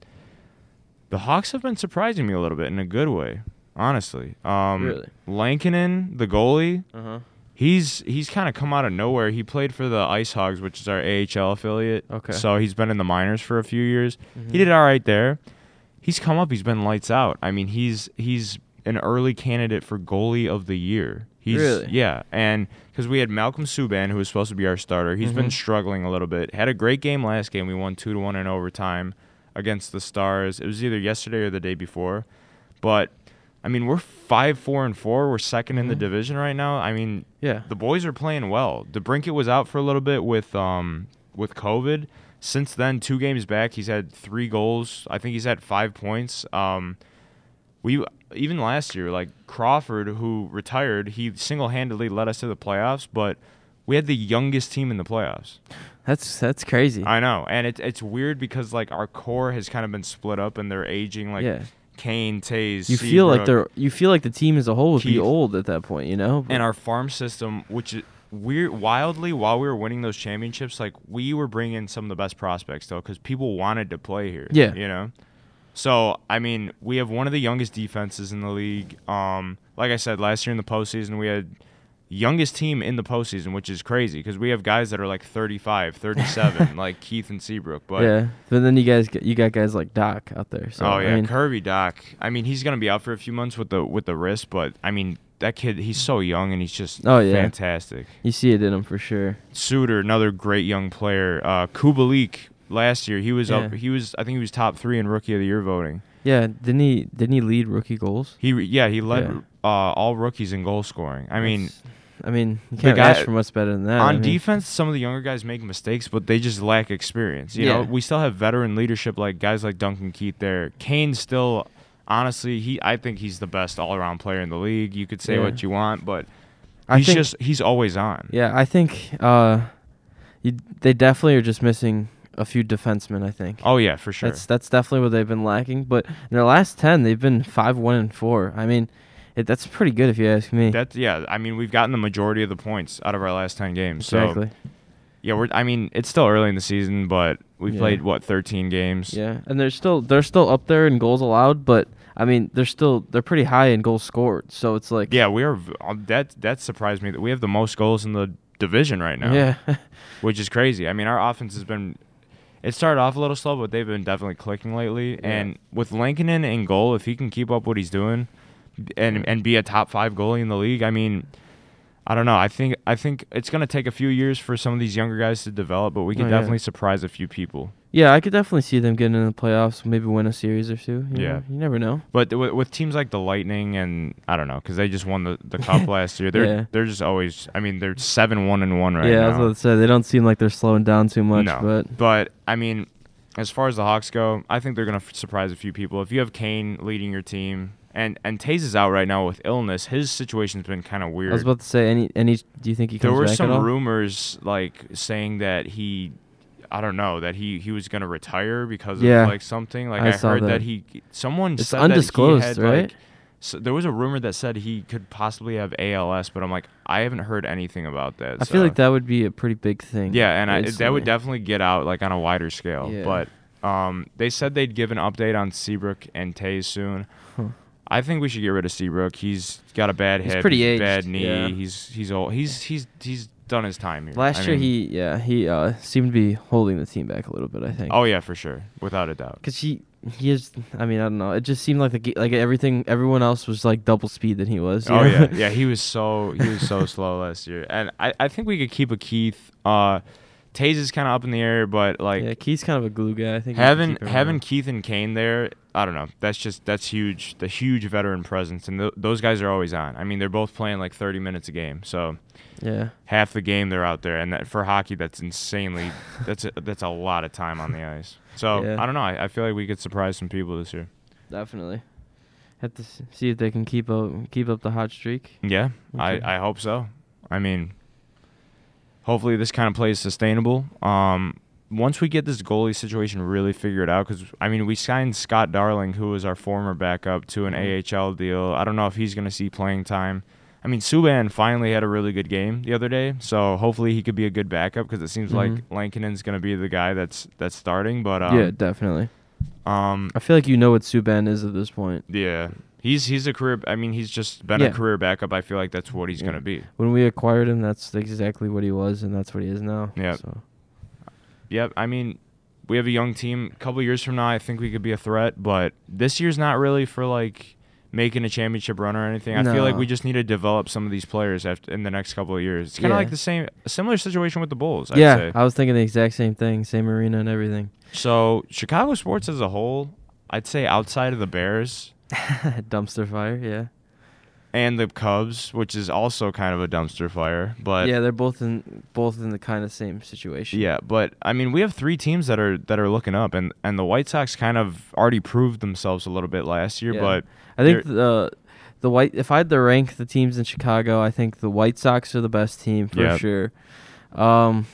[1.09, 3.41] the Hawks have been surprising me a little bit in a good way,
[3.75, 4.35] honestly.
[4.45, 5.07] Um, Really?
[5.25, 7.19] Lankinen, the goalie, Uh huh.
[7.53, 9.29] He's he's kind of come out of nowhere.
[9.31, 12.05] He played for the Ice Hogs, which is our AHL affiliate.
[12.11, 12.33] Okay.
[12.33, 14.17] So he's been in the minors for a few years.
[14.37, 14.51] Mhm.
[14.51, 15.39] He did all right there.
[16.01, 16.51] He's come up.
[16.51, 17.37] He's been lights out.
[17.41, 21.27] I mean, he's he's an early candidate for goalie of the year.
[21.39, 21.87] He's Really?
[21.89, 25.31] yeah, and because we had Malcolm Subban, who was supposed to be our starter, He's
[25.33, 25.51] been Mhm.
[25.51, 26.53] struggling a little bit.
[26.55, 27.67] Had a great game last game.
[27.67, 29.13] We won two to one in overtime
[29.55, 30.59] against the Stars.
[30.61, 32.25] It was either yesterday or the day before,
[32.81, 33.09] but
[33.63, 35.29] I mean, we're five, four, and four.
[35.29, 35.99] We're 2nd in the Mhm.
[35.99, 36.77] division right now.
[36.79, 37.61] I mean, Yeah.
[37.69, 38.85] the boys are playing well.
[38.91, 42.07] DeBrincat was out for a little bit with um with COVID.
[42.39, 45.07] Since then, two games back, he's had three goals.
[45.09, 46.45] I think he's had five points.
[46.51, 46.97] Um,
[47.81, 48.03] we
[48.35, 53.07] even last year, like Crawford, who retired, he single handedly led us to the playoffs.
[53.13, 53.37] But
[53.85, 55.59] we had the youngest team in the playoffs.
[56.05, 57.05] That's that's crazy.
[57.05, 60.37] I know, and it's it's weird because like our core has kind of been split
[60.37, 61.31] up, and they're aging.
[61.31, 61.59] Like yeah.
[61.97, 65.03] Kane, Toews, You feel like they're you feel like the team as a whole would
[65.03, 66.45] be old at that point, you know?
[66.49, 70.93] and our farm system, which is weird, wildly while we were winning those championships, like
[71.07, 74.47] we were bringing some of the best prospects though, because people wanted to play here.
[74.51, 74.73] Yeah.
[74.73, 75.11] you know.
[75.73, 78.97] So I mean, we have one of the youngest defenses in the league.
[79.09, 81.49] Um, like I said, last year in the postseason, we had
[82.13, 85.23] youngest team in the postseason, which is crazy because we have guys that are like
[85.23, 87.83] 35, 37, like Keith and Seabrook.
[87.87, 88.27] But yeah.
[88.49, 90.71] But then you guys get, you got guys like Dach out there.
[90.71, 91.95] So oh yeah, I mean, Kirby Dach.
[92.21, 94.49] I mean, he's gonna be out for a few months with the with the wrist,
[94.49, 97.33] but I mean, that kid, he's so young and he's just Oh, yeah.
[97.33, 98.05] fantastic.
[98.21, 99.37] you see it in them for sure.
[99.51, 101.41] Suter, another great young player.
[101.43, 102.35] Uh, Kubalik
[102.69, 103.73] last year, he was up.
[103.73, 106.01] He was, I think, he was top three in rookie of the year voting.
[106.23, 108.37] Yeah, didn't he didn't he lead rookie goals?
[108.39, 109.39] He, yeah, he led Yeah.
[109.65, 111.27] Uh, all rookies in goal scoring.
[111.29, 111.81] I mean, That's-
[112.23, 113.99] I mean, you the can't guy- ask for much better than that.
[113.99, 116.89] I on mean, defense, some of the younger guys make mistakes, but they just lack
[116.89, 117.55] experience.
[117.55, 117.87] You know, Yeah.
[117.89, 120.71] we still have veteran leadership like guys like Duncan Keith there.
[120.79, 121.67] Kane still,
[122.07, 124.95] honestly, he I think he's the best all around player in the league.
[124.95, 125.41] You could say Yeah.
[125.43, 126.25] what you want, but
[126.87, 128.29] I he's think- just he's always on.
[128.31, 129.61] Yeah, I think uh,
[130.41, 133.23] you, they definitely are just missing a few defensemen.
[133.23, 133.59] I think.
[133.63, 134.29] Oh yeah, for sure.
[134.29, 135.83] That's that's definitely what they've been lacking.
[135.85, 138.53] But in their last ten, they've been five one and four.
[138.55, 138.89] I mean,
[139.35, 140.69] it, that's pretty good if you ask me.
[140.69, 141.25] That's yeah.
[141.27, 144.05] I mean, we've gotten the majority of the points out of our last ten games.
[144.05, 144.47] exactly.
[144.47, 144.69] So
[145.21, 145.47] yeah, we're.
[145.51, 147.79] I mean, it's still early in the season, but we Yeah.
[147.79, 149.13] played what thirteen games.
[149.13, 151.87] Yeah, and they're still they're still up there in goals allowed, but
[152.17, 154.51] I mean they're still they're pretty high in goals scored.
[154.51, 155.57] So it's like Yeah, we are.
[155.81, 159.17] uh, That that surprised me that we have the most goals in the division right
[159.19, 159.33] now.
[159.33, 159.55] yeah,
[160.21, 160.87] which is crazy.
[160.87, 161.97] I mean, our offense has been.
[162.61, 165.15] It started off a little slow, but they've been definitely clicking lately.
[165.15, 165.19] Yeah.
[165.29, 168.27] And with Lankinen in goal, if he can keep up what he's doing,
[168.97, 171.27] and and be a top five goalie in the league, I mean,
[172.07, 172.37] I don't know.
[172.37, 175.17] I think I think it's gonna take a few years for some of these younger
[175.17, 176.37] guys to develop, but we can Oh, yeah.
[176.37, 177.71] definitely surprise a few people.
[177.91, 178.11] yeah.
[178.11, 181.05] I could definitely see them getting in the playoffs, maybe win a series or two.
[181.15, 181.31] you Yeah.
[181.33, 181.43] know?
[181.49, 182.01] you never know.
[182.11, 185.05] But th- with, with teams like the Lightning and I don't know, because they just
[185.05, 186.31] won the, the cup last year.
[186.31, 186.65] They're Yeah.
[186.71, 187.47] they're just always.
[187.53, 189.19] I mean, they're seven one and one right yeah, now.
[189.19, 191.45] Yeah, I was about to say they don't seem like they're slowing down too much,
[191.45, 192.87] no, but but I mean,
[193.37, 196.01] as far as the Hawks go, I think they're gonna f- surprise a few people.
[196.01, 199.41] If you have Kane leading your team, and and Toews is out right now with
[199.45, 201.31] illness, his situation's been kind of weird.
[201.31, 202.37] I was about to say any any.
[202.61, 206.11] Do you think he there were some rumors like saying that he.
[206.71, 209.23] I don't know that he, he was gonna retire because Yeah.
[209.23, 210.47] of like something like I I, heard that.
[210.47, 210.61] that.
[210.63, 212.81] he someone It's said undisclosed, had, right?
[212.83, 212.93] Like,
[213.39, 216.65] so there was a rumor that said he could possibly have ALS, but I'm like
[216.87, 218.37] I haven't heard anything about that.
[218.41, 220.15] I feel like that would be a pretty big thing.
[220.15, 222.89] yeah, and I, that would definitely get out like on a wider scale.
[222.91, 223.03] Yeah.
[223.03, 227.05] But um, they said they'd give an update on Seabrook and Toews soon.
[227.37, 227.49] Huh.
[227.93, 229.15] I think we should get rid of Seabrook.
[229.15, 231.25] He's got a bad He's hip, pretty he's a bad knee.
[231.25, 231.47] yeah.
[231.47, 232.33] He's he's old.
[232.33, 234.15] He's he's he's done his time here.
[234.15, 237.27] Last I year mean- he yeah he uh seemed to be holding the team back
[237.27, 237.63] a little bit.
[237.63, 237.91] I think.
[237.93, 239.35] Oh yeah, for sure, without a doubt.
[239.41, 240.51] Because he he is.
[240.77, 241.31] I mean, I don't know.
[241.31, 242.83] It just seemed like the like everything.
[242.87, 244.89] Everyone else was like double speed than he was.
[244.89, 245.05] Oh know?
[245.05, 245.49] yeah, yeah.
[245.49, 248.71] He was so he was so slow last year, and I, I think we could
[248.71, 249.51] keep a Keith.
[249.63, 250.01] Uh,
[250.53, 252.89] Toews is kind of up in the air, but like yeah, Keith's kind of a
[252.89, 253.35] glue guy.
[253.35, 254.41] I think we having having around.
[254.41, 256.07] Keith and Kane there, I don't know.
[256.19, 257.35] That's just that's huge.
[257.39, 259.95] The huge veteran presence, and th- those guys are always on.
[259.95, 262.17] I mean, they're both playing like 30 minutes a game, so
[262.61, 265.91] yeah, half the game they're out there, and that, for hockey, that's insanely.
[266.25, 268.17] that's a, that's a lot of time on the ice.
[268.35, 268.81] So Yeah.
[268.81, 269.01] I don't know.
[269.01, 270.87] I, I feel like we could surprise some people this year.
[271.31, 271.81] definitely.
[272.59, 275.37] Have to see if they can keep up keep up the hot streak.
[275.41, 276.21] Yeah, Okay.
[276.21, 276.87] I, I hope so.
[277.29, 277.73] I mean,
[279.03, 280.65] hopefully this kind of play is sustainable.
[280.81, 281.37] Um,
[281.71, 285.51] once we get this goalie situation really figured out, because I mean, we signed Scott
[285.51, 287.79] Darling, who was our former backup, to an Mhm.
[287.93, 288.53] AHL deal.
[288.55, 290.23] I don't know if he's going to see playing time.
[290.63, 294.01] I mean, Subban finally had a really good game the other day, so hopefully he
[294.01, 295.61] could be a good backup because it seems like Mhm.
[295.71, 298.01] Lankinen's going to be the guy that's that's starting.
[298.03, 299.09] But um, yeah, definitely.
[299.65, 302.05] um, I feel like you know what Subban is at this point.
[302.07, 302.49] yeah,
[302.83, 303.59] he's he's a career.
[303.65, 304.67] I mean, he's just been Yeah.
[304.67, 305.33] a career backup.
[305.33, 306.25] I feel like that's what he's Yeah.
[306.27, 306.63] going to be.
[306.75, 309.91] When we acquired him, that's exactly what he was, and that's what he is now.
[309.95, 310.17] Yeah.
[310.17, 310.41] So
[311.49, 311.73] Yep.
[311.77, 312.19] I mean,
[312.67, 313.51] we have a young team.
[313.53, 315.41] A couple years from now, I think we could be a threat.
[315.41, 317.55] But this year's not really for like
[317.91, 319.37] making a championship run or anything.
[319.37, 321.91] I feel like we just need to develop some of these players after in the
[321.91, 322.69] next couple of years.
[322.69, 322.97] It's kind of Yeah.
[322.97, 324.89] like the same, a similar situation with the Bulls.
[324.89, 325.31] I'd yeah, say.
[325.35, 326.63] I was thinking the exact same thing.
[326.63, 327.69] Same arena and everything.
[327.91, 329.93] So Chicago sports as a whole,
[330.31, 331.92] I'd say outside of the Bears
[332.69, 333.35] Dumpster fire.
[333.37, 333.65] Yeah.
[334.53, 337.55] and the Cubs, which is also kind of a dumpster fire.
[337.59, 340.59] But yeah, they're both in both in the kind of same situation.
[340.59, 343.51] Yeah, but I mean, we have three teams that are that are looking up, and
[343.63, 346.93] and the White Sox kind of already proved themselves a little bit last year.
[346.93, 347.01] Yeah.
[347.01, 347.25] But
[347.57, 348.31] I think the
[348.81, 349.15] the white.
[349.15, 352.21] If I had to rank the teams in Chicago, I think the White Sox are
[352.21, 353.19] the best team for Yep.
[353.19, 353.51] sure.
[354.11, 354.67] Um,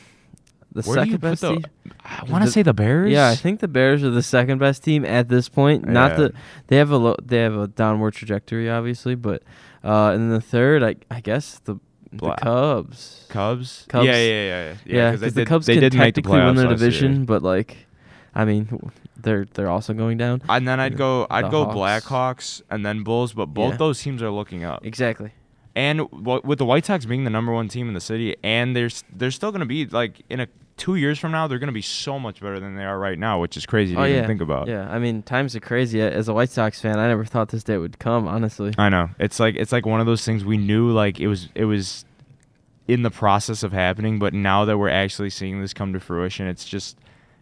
[0.71, 1.65] the Where second best the- team.
[2.05, 3.11] I want to say the Bears.
[3.11, 5.87] Yeah, I think the Bears are the second best team at this point.
[5.87, 6.17] Not Yeah.
[6.17, 6.33] the
[6.67, 9.43] they have a lo- they have a downward trajectory, obviously, but
[9.83, 11.75] uh, and then the third, I I guess the
[12.11, 13.25] the Cubs.
[13.29, 13.85] Cubs.
[13.87, 14.05] Cubs.
[14.07, 14.73] Yeah, yeah, yeah, yeah.
[14.85, 16.89] Yeah, because the Cubs they can make the technically win their last year.
[16.89, 17.85] division, but like,
[18.33, 18.91] I mean,
[19.21, 20.41] they're they're also going down.
[20.49, 21.75] And then I'd go, I'd The go Hawks.
[22.07, 23.77] Blackhawks and then Bulls, but both Yeah.
[23.77, 24.83] those teams are looking up.
[24.85, 25.31] Exactly.
[25.79, 28.89] And with the White Sox being the number one team in the city, and they're
[29.15, 31.73] they're still going to be like in a two years from now, they're going to
[31.73, 34.17] be so much better than they are right now, which is crazy to oh even
[34.17, 34.27] yeah.
[34.27, 34.67] think about.
[34.67, 36.01] Yeah, I mean, times are crazy.
[36.01, 38.27] As a White Sox fan, I never thought this day would come.
[38.27, 38.73] Honestly.
[38.77, 39.09] I know.
[39.19, 42.03] It's like it's like one of those things we knew like it was it was
[42.89, 46.45] in the process of happening, but now that we're actually seeing this come to fruition,
[46.47, 46.97] it's just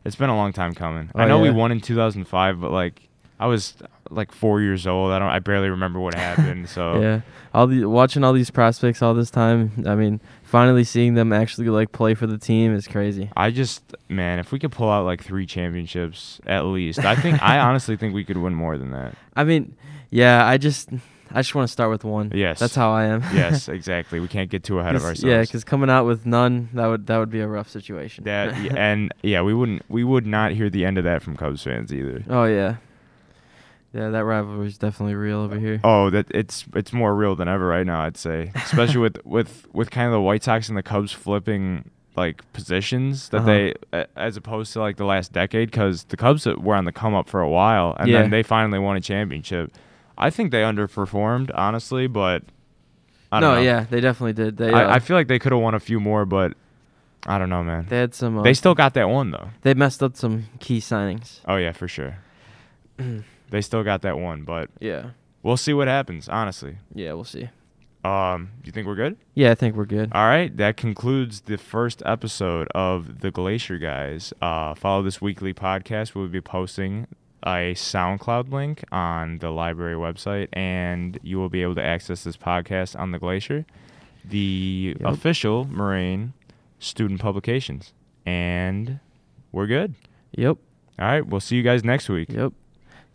[0.05, 1.09] it's been a long time coming.
[1.15, 3.06] Oh, I Oh, know we won in 2005, but like
[3.39, 3.75] I was
[4.09, 5.11] like 4 years old.
[5.11, 6.69] I don't I barely remember what happened.
[6.69, 7.21] So Yeah,
[7.53, 9.71] all the watching all these prospects all this time.
[9.85, 13.29] I mean, finally seeing them actually like play for the team is crazy.
[13.35, 16.99] I just man, if we could pull out like 3 championships at least.
[16.99, 19.15] I think I honestly think we could win more than that.
[19.35, 19.75] I mean,
[20.09, 20.89] yeah, I just
[21.29, 22.31] I just want to start with one.
[22.33, 22.59] Yes.
[22.59, 23.21] that's how I am.
[23.33, 24.21] yes, exactly.
[24.21, 25.23] We can't get too ahead of ourselves.
[25.23, 28.23] Yeah, because coming out with none, that would that would be a rough situation.
[28.23, 31.61] that and yeah, we wouldn't we would not hear the end of that from Cubs
[31.63, 32.23] fans either.
[32.29, 32.77] oh yeah,
[33.93, 35.79] yeah, that rivalry is definitely real over here.
[35.83, 38.01] Oh, that it's it's more real than ever right now.
[38.01, 41.89] I'd say, especially with with with kind of the White Sox and the Cubs flipping
[42.15, 43.45] like positions that Uh-huh.
[43.93, 47.13] they as opposed to like the last decade because the Cubs were on the come
[47.13, 48.21] up for a while and Yeah.
[48.23, 49.71] then they finally won a championship.
[50.17, 52.41] I think they underperformed honestly, but
[53.31, 53.61] I don't no, know.
[53.61, 54.57] yeah, they definitely did.
[54.57, 56.53] They uh, I, I feel like they could have won a few more, but
[57.27, 57.85] I don't know, man.
[57.87, 58.39] they had some.
[58.39, 59.49] Uh, They still got that one though.
[59.61, 61.41] they messed up some key signings.
[61.47, 62.17] Oh yeah, for sure.
[63.49, 65.11] They still got that one, but yeah,
[65.43, 66.27] we'll see what happens.
[66.29, 67.49] Honestly, yeah, we'll see.
[68.03, 69.17] um, you think we're good?
[69.35, 70.09] Yeah, I think we're good.
[70.13, 74.33] All right, that concludes the first episode of the Glacier Guys.
[74.41, 76.15] Uh, follow this weekly podcast.
[76.15, 77.07] We'll be posting
[77.45, 82.35] a SoundCloud link on the library website, and you will be able to access this
[82.37, 83.65] podcast on the Glacier,
[84.25, 85.09] the Yep.
[85.09, 86.33] official Moraine
[86.79, 87.93] student publications.
[88.25, 88.99] And
[89.51, 89.93] we're good.
[90.31, 90.57] Yep,
[90.99, 92.29] All right, we'll see you guys next week.
[92.31, 92.51] yep.